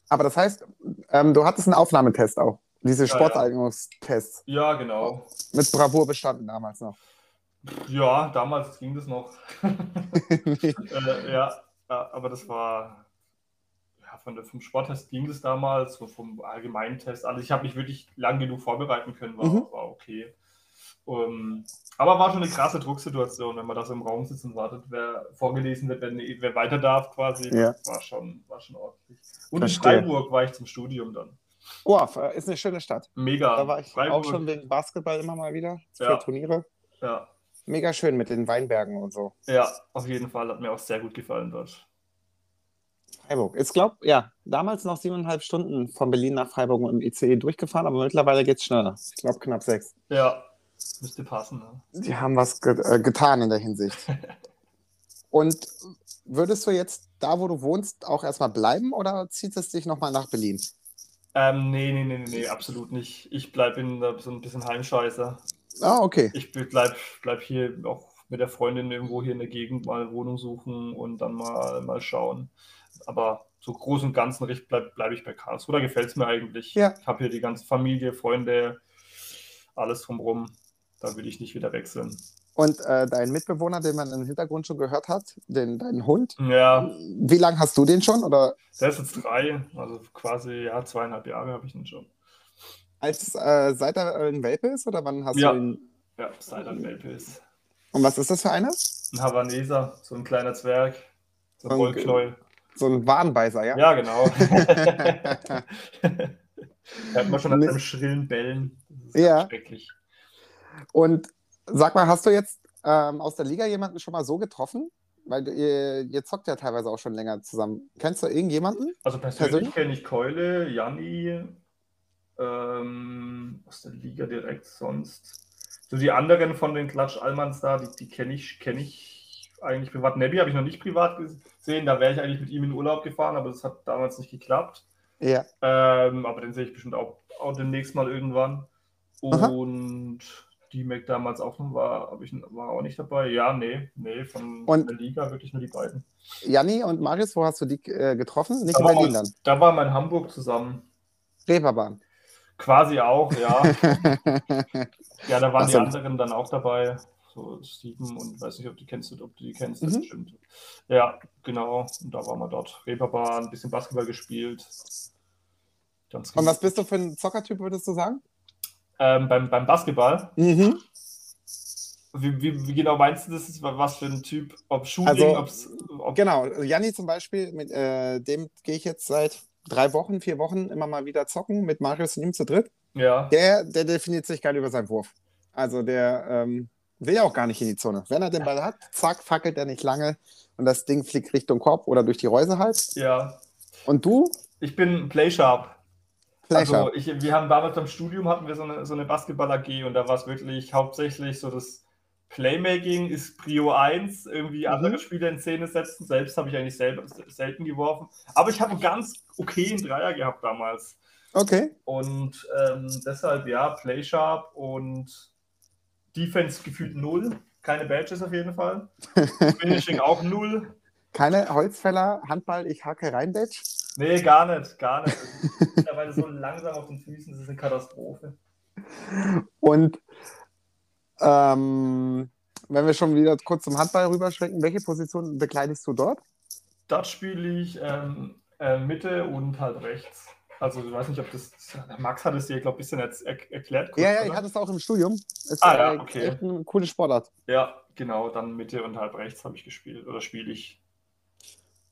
Aber 0.09 0.25
das 0.25 0.37
heißt, 0.37 0.67
ähm, 1.11 1.35
du 1.35 1.45
hattest 1.45 1.69
einen 1.69 1.75
Aufnahmetest 1.75 2.37
auch. 2.41 2.59
Diese 2.83 3.05
Ja, 3.05 3.09
ja. 3.09 3.15
Sporteignungstests. 3.15 4.43
Ja, 4.47 4.73
genau. 4.73 5.25
Mit 5.53 5.71
Bravour 5.71 6.05
bestanden 6.05 6.49
damals 6.49 6.81
noch. 6.81 6.97
Ja, 7.87 8.29
damals 8.31 8.77
ging 8.81 8.95
das 8.97 9.07
noch. 9.07 9.31
Äh, 10.31 11.33
ja, 11.33 11.53
ja, 11.89 12.11
aber 12.13 12.29
das 12.29 12.49
war 12.49 13.07
ja, 14.03 14.19
von 14.25 14.35
der, 14.35 14.45
vom 14.45 14.61
Sporttest 14.61 15.11
ging 15.11 15.29
das 15.29 15.41
damals, 15.43 15.95
so 15.95 16.09
vom 16.09 16.41
Allgemeintest. 16.41 17.25
Also 17.25 17.41
ich 17.41 17.53
habe 17.53 17.63
mich 17.63 17.77
wirklich 17.77 18.09
lang 18.17 18.41
genug 18.41 18.61
vorbereiten 18.63 19.15
können, 19.15 19.39
war, 19.39 19.47
Mhm. 19.47 19.67
war 19.71 19.89
okay. 19.91 20.35
Um, 21.05 21.65
aber 21.99 22.19
war 22.19 22.33
schon 22.33 22.43
eine 22.43 22.51
krasse 22.51 22.81
Drucksituation, 22.81 23.57
wenn 23.57 23.67
man 23.67 23.77
da 23.77 23.85
so 23.85 23.93
im 23.93 24.03
Raum 24.03 24.25
sitzt 24.25 24.45
und 24.45 24.55
wartet, 24.57 24.83
wer 24.89 25.27
vorgelesen 25.35 25.89
wird, 25.89 26.01
wer, 26.01 26.11
wer 26.13 26.55
weiter 26.55 26.79
darf 26.79 27.11
quasi. 27.15 27.49
Ja. 27.57 27.75
War 27.87 28.01
schon, 28.03 28.45
war 28.49 28.61
schon 28.61 28.77
ordentlich. 28.77 29.19
Und 29.51 29.61
Verstehe. 29.61 29.93
in 29.99 30.05
Freiburg 30.05 30.31
war 30.33 30.45
ich 30.45 30.53
zum 30.53 30.67
Studium 30.67 31.13
dann. 31.15 31.39
Oh, 31.85 31.99
ist 32.35 32.49
eine 32.49 32.57
schöne 32.57 32.81
Stadt. 32.81 33.11
Mega. 33.15 33.57
Da 33.57 33.67
war 33.67 33.81
ich 33.81 33.87
Freiburg, 33.89 34.15
auch 34.27 34.31
schon 34.31 34.47
wegen 34.47 34.69
Basketball 34.69 35.21
immer 35.21 35.37
mal 35.37 35.55
wieder 35.55 35.81
für 35.93 36.05
Ja. 36.05 36.17
Turniere. 36.17 36.65
Ja, 37.01 37.29
Mega 37.69 37.93
schön 37.93 38.17
mit 38.17 38.31
den 38.31 38.47
Weinbergen 38.47 39.03
und 39.03 39.13
so. 39.13 39.33
ja, 39.47 39.69
auf 39.93 40.07
jeden 40.07 40.31
Fall. 40.31 40.49
Hat 40.49 40.61
mir 40.61 40.71
auch 40.71 40.79
sehr 40.79 41.01
gut 41.01 41.15
gefallen 41.15 41.51
dort. 41.51 41.85
Freiburg. 43.27 43.57
Ich 43.59 43.73
glaube, 43.73 43.97
ja, 44.03 44.31
damals 44.45 44.85
noch 44.85 44.97
siebeneinhalb 44.97 45.43
Stunden 45.43 45.89
von 45.89 46.11
Berlin 46.11 46.35
nach 46.35 46.49
Freiburg 46.49 46.89
im 46.91 47.01
ICE 47.01 47.37
durchgefahren, 47.37 47.87
aber 47.87 48.05
mittlerweile 48.05 48.45
geht 48.45 48.59
es 48.59 48.65
schneller. 48.65 48.95
Ich 48.97 49.17
glaube 49.17 49.39
knapp 49.41 49.63
sechs. 49.65 49.95
Ja, 50.09 50.45
müsste 51.01 51.25
passen. 51.25 51.59
Ne? 51.59 52.03
Die 52.03 52.17
haben 52.17 52.37
was 52.37 52.61
ge 52.61 52.79
äh, 52.83 53.01
getan 53.01 53.43
in 53.43 53.51
der 53.51 53.59
Hinsicht. 53.59 53.99
Und 55.31 55.67
würdest 56.25 56.67
du 56.67 56.71
jetzt 56.71 57.09
da, 57.19 57.39
wo 57.39 57.49
du 57.49 57.61
wohnst, 57.61 58.07
auch 58.07 58.25
erstmal 58.25 58.49
bleiben 58.49 58.93
oder 58.93 59.29
zieht 59.31 59.57
es 59.57 59.71
dich 59.71 59.87
nochmal 59.87 60.13
nach 60.13 60.31
Berlin? 60.31 60.61
Ähm, 61.35 61.71
nee, 61.71 61.93
nee, 61.93 62.05
nee, 62.05 62.25
nee, 62.27 62.47
absolut 62.47 62.93
nicht. 62.93 63.29
Ich 63.31 63.53
bleibe 63.53 63.81
in 63.81 64.01
so 64.19 64.31
ein 64.31 64.41
bisschen 64.41 64.65
Heimscheißer. 64.65 65.37
Ah, 65.83 65.99
okay. 66.01 66.31
Ich 66.33 66.53
bleib, 66.53 66.97
bleib 67.21 67.43
hier 67.43 67.77
auch 67.85 68.09
mit 68.29 68.41
der 68.41 68.49
Freundin 68.49 68.91
irgendwo 68.91 69.23
hier 69.23 69.33
in 69.33 69.39
der 69.39 69.49
Gegend 69.49 69.87
mal 69.87 70.03
eine 70.03 70.13
Wohnung 70.13 70.39
suchen 70.39 70.95
und 70.95 71.19
dann 71.19 71.35
mal, 71.35 71.83
mal 71.83 72.01
schauen. 72.01 72.51
Aber 73.05 73.45
so 73.61 73.73
groß 73.73 74.05
und 74.05 74.15
ganzen 74.15 74.45
recht 74.45 74.69
bleibe 74.69 74.93
bleib 74.95 75.13
ich 75.13 75.25
bei 75.25 75.35
Karlsruhe. 75.35 75.75
Da 75.75 75.81
gefällt 75.81 76.09
es 76.09 76.17
mir 76.17 76.27
eigentlich. 76.27 76.75
Ja. 76.75 76.95
Ich 76.99 77.07
habe 77.07 77.19
hier 77.19 77.29
die 77.29 77.41
ganze 77.41 77.67
Familie, 77.67 78.13
Freunde, 78.13 78.81
alles 79.75 80.03
drumherum. 80.03 80.47
Da 81.07 81.17
will 81.17 81.27
ich 81.27 81.41
nicht 81.41 81.55
wieder 81.55 81.73
wechseln. 81.73 82.17
Und 82.55 82.81
äh, 82.81 83.07
dein 83.07 83.31
Mitbewohner, 83.33 83.81
den 83.81 83.97
man 83.97 84.11
im 84.13 84.25
Hintergrund 84.25 84.67
schon 84.67 84.79
gehört 84.79 85.09
hat, 85.09 85.25
den, 85.47 85.79
deinen 85.79 86.07
Hund, 86.07 86.37
Ja, 86.41 86.91
wie 87.21 87.37
lange 87.39 87.59
hast 87.59 87.77
du 87.77 87.85
den 87.85 88.01
schon? 88.03 88.25
Oder 88.25 88.55
der 88.81 88.89
ist 88.89 88.99
jetzt 88.99 89.23
drei, 89.25 89.63
also 89.77 90.01
quasi 90.15 90.53
ja, 90.65 90.83
zweieinhalb 90.85 91.27
Jahre 91.27 91.53
habe 91.53 91.67
ich 91.67 91.75
ihn 91.75 91.87
schon. 91.87 92.07
als 92.99 93.35
äh, 93.35 93.75
seit 93.75 93.97
er 93.97 94.17
ein 94.17 94.43
Welpe 94.43 94.69
ist? 94.69 94.87
Oder 94.87 95.05
wann 95.05 95.25
hast 95.27 95.37
Ja. 95.39 95.53
du 95.53 95.59
ihn? 95.59 95.79
Ja, 96.19 96.31
seit 96.39 96.65
er 96.67 96.73
ein 96.73 96.83
Welpe 96.83 97.11
ist. 97.11 97.43
Und 97.93 98.03
was 98.03 98.17
ist 98.19 98.31
das 98.31 98.43
für 98.43 98.51
einer? 98.51 98.73
Ein 99.13 99.21
Havaneser, 99.21 99.99
so 100.03 100.15
ein 100.15 100.25
kleiner 100.25 100.55
Zwerg, 100.55 100.97
so 101.59 101.69
ein 101.69 101.79
Wollknäuel. 101.79 102.37
So 102.75 102.87
ein 102.87 103.07
Warnbeißer, 103.07 103.65
ja? 103.65 103.77
Ja, 103.79 103.95
genau. 103.95 104.27
Hört 107.13 107.29
man 107.29 107.41
schon 107.41 107.53
an 107.53 107.63
seinem 107.63 107.79
schrillen 107.79 108.27
Bellen. 108.29 108.83
Das 108.89 109.15
ist 109.15 109.21
Ja. 109.23 109.47
schrecklich. 109.49 109.91
Und 110.93 111.29
sag 111.67 111.95
mal, 111.95 112.07
hast 112.07 112.27
du 112.27 112.31
jetzt 112.31 112.61
ähm, 112.85 113.21
aus 113.21 113.37
der 113.37 113.47
Liga 113.47 113.67
jemanden 113.67 113.99
schon 113.99 114.13
mal 114.13 114.25
so 114.25 114.39
getroffen? 114.39 114.91
Weil 115.25 115.49
ihr, 115.49 116.03
ihr 116.03 116.25
zockt 116.25 116.47
ja 116.47 116.55
teilweise 116.55 116.89
auch 116.89 116.99
schon 116.99 117.15
länger 117.15 117.43
zusammen. 117.43 117.91
Kennst 117.99 118.23
du 118.23 118.29
irgendjemanden? 118.29 118.93
Also 119.03 119.19
persönlich 119.19 119.51
Persönlich? 119.51 119.75
kenne 119.75 119.93
ich 119.93 120.05
Keule, 120.05 120.69
Janni, 120.69 121.43
ähm, 122.39 123.61
aus 123.67 123.83
der 123.83 123.93
Liga 123.93 124.27
direkt 124.27 124.67
sonst. 124.67 125.47
So 125.91 125.97
die 125.97 126.11
anderen 126.11 126.55
von 126.55 126.75
den 126.75 126.89
Klatsch-Allmanns 126.89 127.61
da, 127.61 127.79
die, 127.79 127.89
die 127.99 128.09
kenne 128.09 128.35
ich, 128.35 128.61
kenne 128.61 128.81
ich 128.81 129.53
eigentlich 129.63 129.91
privat. 129.91 130.17
Nebby 130.17 130.39
habe 130.39 130.51
ich 130.51 130.55
noch 130.55 130.63
nicht 130.63 130.81
privat 130.81 131.19
gesehen, 131.19 131.87
da 131.87 131.99
wäre 132.01 132.13
ich 132.13 132.21
eigentlich 132.21 132.41
mit 132.41 132.51
ihm 132.51 132.65
in 132.65 132.73
Urlaub 132.73 133.03
gefahren, 133.03 133.37
aber 133.37 133.51
das 133.51 133.65
hat 133.65 133.87
damals 133.87 134.19
nicht 134.19 134.31
geklappt. 134.31 134.85
Ja. 135.19 135.45
Ähm, 135.63 136.27
aber 136.27 136.41
den 136.41 136.53
sehe 136.53 136.65
ich 136.65 136.73
bestimmt 136.73 136.95
auch, 136.95 137.19
auch 137.41 137.57
demnächst 137.57 137.95
mal 137.95 138.11
irgendwann. 138.11 138.67
Aha. 139.23 139.47
Und 139.47 140.19
die 140.19 140.46
Mac 140.85 141.07
damals 141.07 141.41
auch 141.41 141.59
noch 141.59 141.73
war, 141.75 142.11
hab 142.11 142.23
ich, 142.23 142.33
war 142.51 142.71
auch 142.71 142.83
nicht 142.83 142.99
dabei. 142.99 143.29
Ja, 143.29 143.53
nee, 143.53 143.91
nee, 143.95 144.25
von 144.25 144.65
Und- 144.65 144.89
der 144.89 144.97
Liga 144.97 145.31
wirklich 145.31 145.53
nur 145.53 145.61
die 145.61 145.69
beiden. 145.69 146.05
Janni 146.43 146.83
und 146.85 147.01
Marius, 147.01 147.35
wo 147.37 147.45
hast 147.45 147.61
du 147.61 147.67
die 147.67 147.81
äh, 147.91 148.17
getroffen? 148.17 148.65
Nicht 148.65 148.79
Da 148.79 148.89
in 148.91 148.97
Berlin 148.97 149.15
dann. 149.15 149.29
da 149.45 149.61
waren 149.61 149.75
wir 149.77 149.83
in 149.83 149.93
Hamburg 149.95 150.31
zusammen. 150.31 150.83
Reeperbahn. 151.49 152.01
Quasi 152.59 152.99
auch, 152.99 153.31
ja. 153.35 153.63
Ja, 155.29 155.41
da 155.41 155.53
waren 155.53 155.63
Ach 155.63 155.67
die 155.67 155.73
so. 155.73 155.79
anderen 155.79 156.17
dann 156.19 156.33
auch 156.33 156.49
dabei. 156.49 156.97
So 157.35 157.63
Steven 157.63 158.17
und 158.17 158.41
weiß 158.41 158.59
nicht, 158.59 158.69
ob 158.69 158.77
die 158.77 158.87
kennst, 158.87 159.13
ob 159.21 159.37
du 159.37 159.45
die 159.45 159.53
kennst, 159.53 159.83
das 159.83 159.95
Mhm. 159.99 160.03
stimmt. 160.05 160.35
Ja, 160.89 161.19
genau. 161.43 161.81
Und 161.81 162.15
da 162.15 162.19
waren 162.27 162.39
wir 162.39 162.49
dort. 162.49 162.83
Reeperbahn, 162.87 163.45
ein 163.45 163.51
bisschen 163.51 163.71
Basketball 163.71 164.07
gespielt. 164.07 164.67
Ganz 166.11 166.31
Und 166.35 166.47
was 166.47 166.61
bist 166.61 166.79
du 166.79 166.85
für 166.85 166.95
ein 166.95 167.17
Zockertyp, 167.17 167.59
würdest 167.59 167.87
du 167.89 167.93
sagen? 167.93 168.23
Ähm, 168.99 169.29
beim, 169.29 169.51
beim 169.51 169.67
Basketball. 169.67 170.31
Mhm. 170.37 170.79
Wie, 172.15 172.41
wie, 172.41 172.67
wie 172.67 172.75
genau 172.75 172.97
meinst 172.97 173.29
du 173.29 173.33
das? 173.33 173.61
Was 173.61 173.97
für 173.97 174.07
ein 174.07 174.23
Typ? 174.23 174.55
Ob 174.69 174.87
Shooting, 174.87 175.09
Also, 175.09 175.47
ob 175.99 176.15
Genau, 176.15 176.47
Janni 176.63 176.93
zum 176.93 177.07
Beispiel, 177.07 177.53
mit 177.53 177.71
äh, 177.71 178.21
dem 178.21 178.49
gehe 178.63 178.77
ich 178.77 178.85
jetzt 178.85 179.07
seit 179.07 179.39
drei 179.69 179.93
Wochen, 179.93 180.21
vier 180.21 180.39
Wochen 180.39 180.69
immer 180.71 180.87
mal 180.87 181.05
wieder 181.05 181.27
zocken, 181.27 181.63
mit 181.63 181.81
Marius 181.81 182.17
und 182.17 182.23
ihm 182.23 182.33
zu 182.33 182.45
dritt. 182.45 182.71
Ja, 182.95 183.29
Der, 183.29 183.65
der 183.65 183.85
definiert 183.85 184.25
sich 184.25 184.41
geil 184.41 184.57
über 184.57 184.71
seinen 184.71 184.89
Wurf. 184.89 185.13
Also 185.53 185.83
der 185.83 186.27
ähm, 186.31 186.69
will 186.99 187.15
ja 187.15 187.23
auch 187.25 187.35
gar 187.35 187.47
nicht 187.47 187.61
in 187.61 187.69
die 187.69 187.77
Zone. 187.77 188.05
Wenn 188.09 188.23
er 188.23 188.31
den 188.31 188.45
Ball 188.45 188.63
hat, 188.63 188.77
zack, 188.93 189.23
fackelt 189.23 189.59
er 189.59 189.67
nicht 189.67 189.83
lange 189.83 190.17
und 190.57 190.65
das 190.65 190.87
Ding 190.87 191.05
fliegt 191.05 191.35
Richtung 191.35 191.59
Korb 191.59 191.87
oder 191.87 192.03
durch 192.03 192.17
die 192.17 192.27
Reuse 192.27 192.59
halt. 192.59 192.95
ja. 192.95 193.39
Und 193.85 194.05
du, 194.05 194.29
Ich 194.59 194.75
bin 194.75 195.09
Playsharp. 195.09 195.76
Fleischer. 196.49 196.85
Also 196.85 196.95
ich, 196.95 197.07
wir 197.23 197.33
haben 197.33 197.49
damals 197.49 197.75
beim 197.75 197.87
Studium 197.87 198.29
hatten 198.29 198.47
wir 198.47 198.55
so 198.55 198.63
eine, 198.63 198.87
so 198.87 198.95
eine 198.95 199.05
Basketball-AG 199.05 199.85
und 199.85 199.95
da 199.95 200.07
war 200.09 200.17
es 200.17 200.27
wirklich 200.27 200.73
hauptsächlich 200.73 201.41
so 201.41 201.51
das 201.51 201.85
Playmaking 202.29 203.09
ist 203.09 203.39
Prio 203.39 203.73
1, 203.73 204.27
irgendwie 204.27 204.67
Mhm. 204.67 204.73
andere 204.73 204.99
Spieler 204.99 205.29
in 205.29 205.39
Szene 205.39 205.67
setzen. 205.69 206.07
Selbst 206.07 206.37
habe 206.37 206.49
ich 206.49 206.57
eigentlich 206.57 206.77
selber, 206.77 207.05
selten 207.29 207.65
geworfen. 207.65 208.09
Aber 208.35 208.51
ich 208.51 208.61
habe 208.61 208.73
einen 208.73 208.81
ganz 208.81 209.15
okayen 209.39 209.83
Dreier 209.83 210.13
gehabt 210.13 210.43
damals. 210.43 210.99
Okay. 211.33 211.71
Und 211.85 212.47
ähm, 212.59 212.89
deshalb, 213.07 213.47
ja, 213.47 213.71
Play 213.71 214.03
Sharp 214.03 214.51
und 214.55 215.33
Defense 216.17 216.63
gefühlt 216.63 216.97
null. 216.97 217.39
Keine 217.63 217.85
Badges 217.85 218.23
auf 218.23 218.33
jeden 218.33 218.55
Fall. 218.55 218.89
Finishing 219.61 220.01
auch 220.01 220.23
null. 220.23 220.75
Keine 221.13 221.49
Holzfäller, 221.49 222.23
Handball, 222.29 222.67
ich 222.67 222.85
hacke 222.85 223.13
rein, 223.13 223.33
Badge. 223.33 223.59
Nee, 223.97 224.21
gar 224.23 224.59
nicht, 224.59 224.79
gar 224.79 225.05
nicht. 225.05 225.17
Mittlerweile 225.77 226.13
so 226.13 226.27
langsam 226.27 226.75
auf 226.75 226.87
den 226.89 226.99
Füßen, 227.01 227.33
das 227.33 227.43
ist 227.43 227.49
eine 227.49 227.57
Katastrophe. 227.57 228.37
Und 229.61 229.99
ähm, 231.21 232.31
wenn 232.69 232.87
wir 232.87 232.95
schon 232.95 233.15
wieder 233.15 233.37
kurz 233.39 233.65
zum 233.65 233.79
Handball 233.79 234.07
rüberschwenken, 234.07 234.63
welche 234.63 234.81
Position 234.81 235.39
bekleidest 235.39 235.87
du 235.87 235.93
dort? 235.93 236.21
Dort 236.89 237.07
spiele 237.07 237.61
ich 237.61 237.79
ähm, 237.81 238.37
äh, 238.59 238.79
Mitte 238.79 239.25
und 239.25 239.59
halt 239.61 239.83
rechts. 239.83 240.29
Also 240.59 240.81
ich 240.85 240.91
weiß 240.93 241.09
nicht, 241.09 241.21
ob 241.21 241.31
das. 241.31 241.51
Max 241.99 242.25
hat 242.25 242.35
es 242.35 242.47
dir, 242.47 242.61
glaube 242.61 242.81
ich, 242.81 242.93
ein 242.93 242.99
bisschen 242.99 242.99
jetzt 243.01 243.23
er 243.27 243.53
erklärt. 243.53 243.93
kurz, 243.93 244.03
Ja, 244.03 244.13
ja, 244.13 244.21
oder? 244.21 244.27
ich 244.29 244.33
hatte 244.35 244.47
es 244.47 244.57
auch 244.57 244.69
im 244.69 244.79
Studium. 244.79 245.13
Ist 245.13 245.63
Ah, 245.63 245.77
ja, 245.77 245.93
äh, 245.95 245.99
okay. 245.99 246.27
echt 246.29 246.43
eine 246.43 246.65
coole 246.65 246.87
Sportart. 246.87 247.31
ja, 247.47 247.75
genau, 247.95 248.31
dann 248.31 248.55
Mitte 248.57 248.83
und 248.83 248.97
halb 248.97 249.15
rechts 249.15 249.45
habe 249.45 249.57
ich 249.57 249.65
gespielt 249.65 250.07
oder 250.07 250.21
spiele 250.21 250.51
ich. 250.53 250.81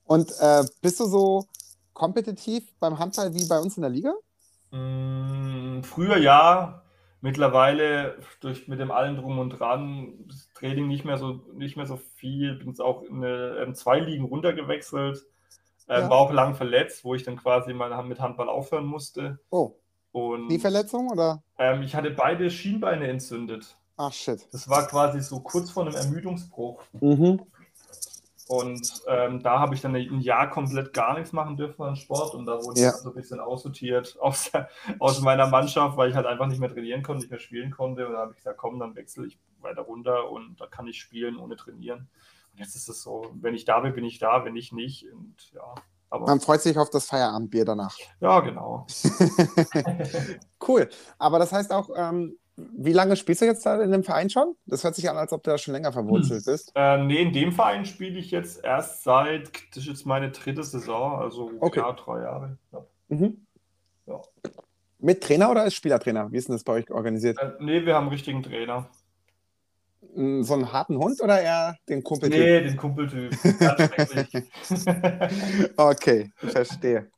Und 0.05 0.33
äh, 0.41 0.65
bist 0.81 1.01
du 1.01 1.07
so 1.07 1.47
kompetitiv 1.95 2.65
beim 2.81 2.99
Handball 2.99 3.35
wie 3.35 3.47
bei 3.47 3.59
uns 3.61 3.77
in 3.77 3.83
der 3.83 3.91
Liga? 3.91 4.15
Mm, 4.71 5.83
früher 5.83 6.17
ja, 6.19 6.83
mittlerweile 7.21 8.19
durch 8.41 8.69
mit 8.69 8.81
dem 8.81 8.91
allen 8.91 9.17
drum 9.17 9.39
und 9.39 9.51
dran, 9.51 10.15
das 10.27 10.49
Training 10.55 10.89
nicht 10.89 11.05
mehr 11.05 11.17
so 11.17 11.41
nicht 11.55 11.77
mehr 11.77 11.87
so 11.87 11.97
viel, 11.97 12.55
bin 12.57 12.69
jetzt 12.69 12.81
auch 12.81 13.03
in 13.03 13.25
eine, 13.25 13.59
ähm, 13.63 13.75
zwei 13.75 14.01
Ligen 14.01 14.25
runtergewechselt, 14.25 15.25
ähm, 15.89 16.03
Ja. 16.03 16.11
war 16.11 16.19
auch 16.19 16.33
lang 16.33 16.55
verletzt, 16.55 17.05
wo 17.05 17.15
ich 17.15 17.23
dann 17.23 17.37
quasi 17.37 17.73
mal 17.73 18.03
mit 18.05 18.21
Handball 18.21 18.49
aufhören 18.49 18.87
musste. 18.87 19.39
Oh, 19.51 19.73
Und 20.13 20.49
die 20.49 20.59
Verletzung 20.59 21.09
oder? 21.11 21.43
ähm, 21.59 21.83
ich 21.83 21.95
hatte 21.95 22.11
beide 22.11 22.51
Schienbeine 22.51 23.09
entzündet. 23.09 23.77
Ach 23.97 24.13
shit. 24.13 24.47
Das 24.53 24.69
war 24.69 24.87
quasi 24.89 25.21
so 25.21 25.41
kurz 25.41 25.71
vor 25.71 25.87
einem 25.87 25.95
Ermüdungsbruch. 25.95 26.83
Mhm. 27.01 27.41
Und 28.47 29.03
ähm, 29.09 29.43
da 29.43 29.59
habe 29.59 29.75
ich 29.75 29.81
dann 29.81 29.95
ein 29.97 30.21
Jahr 30.21 30.51
komplett 30.51 30.93
gar 30.93 31.15
nichts 31.15 31.33
machen 31.33 31.57
dürfen 31.57 31.83
an 31.83 31.97
Sport 31.97 32.35
und 32.35 32.45
da 32.45 32.63
wurde 32.63 32.79
Ja. 32.81 32.91
ich 32.91 32.97
so 32.97 33.09
ein 33.09 33.15
bisschen 33.15 33.41
aussortiert 33.41 34.19
aus, 34.21 34.51
aus 34.99 35.21
meiner 35.23 35.47
Mannschaft, 35.47 35.97
weil 35.97 36.11
ich 36.11 36.17
halt 36.17 36.27
einfach 36.27 36.47
nicht 36.47 36.61
mehr 36.61 36.69
trainieren 36.73 37.03
konnte, 37.03 37.23
nicht 37.23 37.31
mehr 37.31 37.41
spielen 37.41 37.71
konnte. 37.71 38.07
Und 38.07 38.13
da 38.13 38.19
habe 38.21 38.33
ich 38.33 38.37
gesagt, 38.37 38.59
komm, 38.59 38.79
dann 38.79 38.95
wechsle 38.97 39.27
ich 39.27 39.39
weiter 39.61 39.83
runter 39.83 40.31
und 40.31 40.61
da 40.61 40.67
kann 40.67 40.87
ich 40.87 41.01
spielen 41.01 41.39
ohne 41.39 41.57
trainieren. 41.57 42.09
Und 42.53 42.59
jetzt 42.61 42.77
ist 42.77 42.89
es 42.89 43.03
so, 43.03 43.31
wenn 43.41 43.55
ich 43.55 43.65
da 43.65 43.81
bin, 43.81 43.95
bin 43.95 44.05
ich 44.05 44.19
da, 44.19 44.45
wenn 44.45 44.57
ich 44.57 44.73
nicht. 44.73 45.07
Und 45.11 45.35
ja, 45.55 45.75
aber 46.11 46.27
Man 46.27 46.41
freut 46.41 46.61
sich 46.61 46.77
auf 46.79 46.91
das 46.91 47.07
Feierabendbier 47.07 47.65
danach. 47.65 47.97
ja, 48.21 48.41
genau. 48.41 48.87
Cool. 50.67 50.89
Aber 51.19 51.39
das 51.39 51.53
heißt 51.53 51.73
auch, 51.73 51.91
ähm, 51.97 52.37
wie 52.57 52.93
lange 52.93 53.17
spielst 53.17 53.43
du 53.43 53.47
jetzt 53.47 53.67
da 53.67 53.81
in 53.83 53.91
dem 53.91 54.05
Verein 54.05 54.31
schon? 54.31 54.55
Das 54.67 54.85
hört 54.85 54.95
sich 54.95 55.09
an, 55.11 55.17
als 55.17 55.33
ob 55.33 55.43
du 55.43 55.51
da 55.51 55.59
schon 55.59 55.75
länger 55.75 55.93
verwurzelt 55.93 56.45
bist. 56.45 56.73
Ähm, 56.75 57.09
nee, 57.09 57.23
in 57.23 57.33
dem 57.33 57.53
Verein 57.53 57.85
spiele 57.85 58.19
ich 58.19 58.31
jetzt 58.31 58.63
erst 58.65 59.03
seit, 59.03 59.51
das 59.71 59.79
ist 59.79 59.87
jetzt 59.87 60.07
meine 60.07 60.31
dritte 60.31 60.63
Saison, 60.63 61.19
also 61.19 61.51
Okay. 61.61 61.81
ja, 61.81 61.93
drei 61.93 62.23
Jahre. 62.23 62.59
Ja. 62.73 62.85
Mhm. 63.09 63.47
Ja. 64.07 64.21
Mit 65.01 65.23
Trainer 65.23 65.51
oder 65.51 65.63
als 65.63 65.75
Spielertrainer? 65.75 66.31
Wie 66.31 66.37
ist 66.37 66.49
denn 66.49 66.55
das 66.55 66.65
bei 66.65 66.75
euch 66.75 66.91
organisiert? 66.91 67.39
Äh, 67.39 67.53
nee, 67.61 67.85
wir 67.85 67.95
haben 67.95 68.03
einen 68.05 68.13
richtigen 68.13 68.43
Trainer. 68.43 68.89
Mm, 70.15 70.43
So 70.43 70.55
einen 70.55 70.73
harten 70.73 70.97
Hund 70.99 71.21
oder 71.23 71.41
eher 71.41 71.77
den 71.89 72.03
Kumpel? 72.05 72.29
Nee, 72.29 72.61
den 72.61 72.77
Kumpeltyp. 72.77 73.33
Okay, 75.77 76.31
verstehe. 76.37 77.11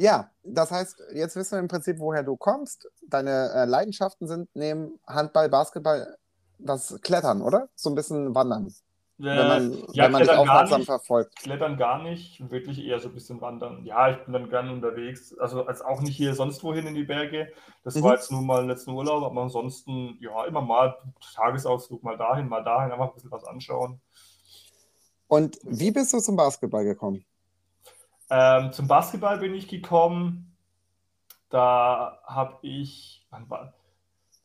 Ja, 0.00 0.30
das 0.44 0.70
heißt, 0.70 1.02
jetzt 1.14 1.34
wissen 1.34 1.52
wir 1.56 1.58
im 1.58 1.66
Prinzip, 1.68 1.98
woher 1.98 2.22
du 2.22 2.36
kommst. 2.36 2.88
Deine 3.08 3.50
äh, 3.52 3.64
Leidenschaften 3.64 4.28
sind 4.28 4.48
neben 4.54 5.00
Handball, 5.06 5.48
Basketball 5.48 6.16
das 6.58 7.00
Klettern, 7.02 7.42
oder? 7.42 7.68
So 7.74 7.90
ein 7.90 7.96
bisschen 7.96 8.32
Wandern, 8.34 8.72
wenn 9.18 9.36
man, 9.36 9.72
Äh, 9.72 9.76
ja, 9.92 10.04
wenn 10.04 10.12
man 10.12 10.22
dich 10.22 10.28
klettern 10.30 10.46
gar 10.46 10.54
aufmerksam 10.54 10.78
nicht. 10.78 10.86
verfolgt. 10.86 11.36
Klettern 11.36 11.76
gar 11.76 12.00
nicht, 12.02 12.48
wirklich 12.50 12.78
eher 12.84 13.00
so 13.00 13.08
ein 13.08 13.14
bisschen 13.14 13.40
wandern. 13.40 13.84
Ja, 13.84 14.10
ich 14.10 14.18
bin 14.24 14.32
dann 14.32 14.48
gerne 14.50 14.72
unterwegs, 14.72 15.36
also 15.36 15.66
als 15.66 15.82
auch 15.82 16.00
nicht 16.00 16.16
hier 16.16 16.34
sonst 16.34 16.62
wohin 16.62 16.86
in 16.86 16.94
die 16.94 17.04
Berge. 17.04 17.52
Das 17.82 17.96
Mhm. 17.96 18.02
war 18.04 18.14
jetzt 18.14 18.30
nur 18.30 18.42
mal 18.42 18.66
letzten 18.66 18.92
Urlaub, 18.92 19.24
aber 19.24 19.42
ansonsten, 19.42 20.16
ja, 20.20 20.44
immer 20.46 20.60
mal 20.62 20.96
Tagesausflug, 21.34 22.04
mal 22.04 22.16
dahin, 22.16 22.48
mal 22.48 22.62
dahin, 22.62 22.92
einfach 22.92 23.08
ein 23.08 23.14
bisschen 23.14 23.32
was 23.32 23.44
anschauen. 23.44 24.00
Und 25.26 25.58
wie 25.64 25.90
bist 25.90 26.12
du 26.12 26.20
zum 26.20 26.36
Basketball 26.36 26.84
gekommen? 26.84 27.24
Ähm, 28.30 28.72
zum 28.72 28.88
Basketball 28.88 29.38
bin 29.38 29.54
ich 29.54 29.68
gekommen. 29.68 30.56
Da 31.50 32.20
habe 32.24 32.58
ich, 32.62 33.26
wann 33.30 33.48
war 33.50 33.66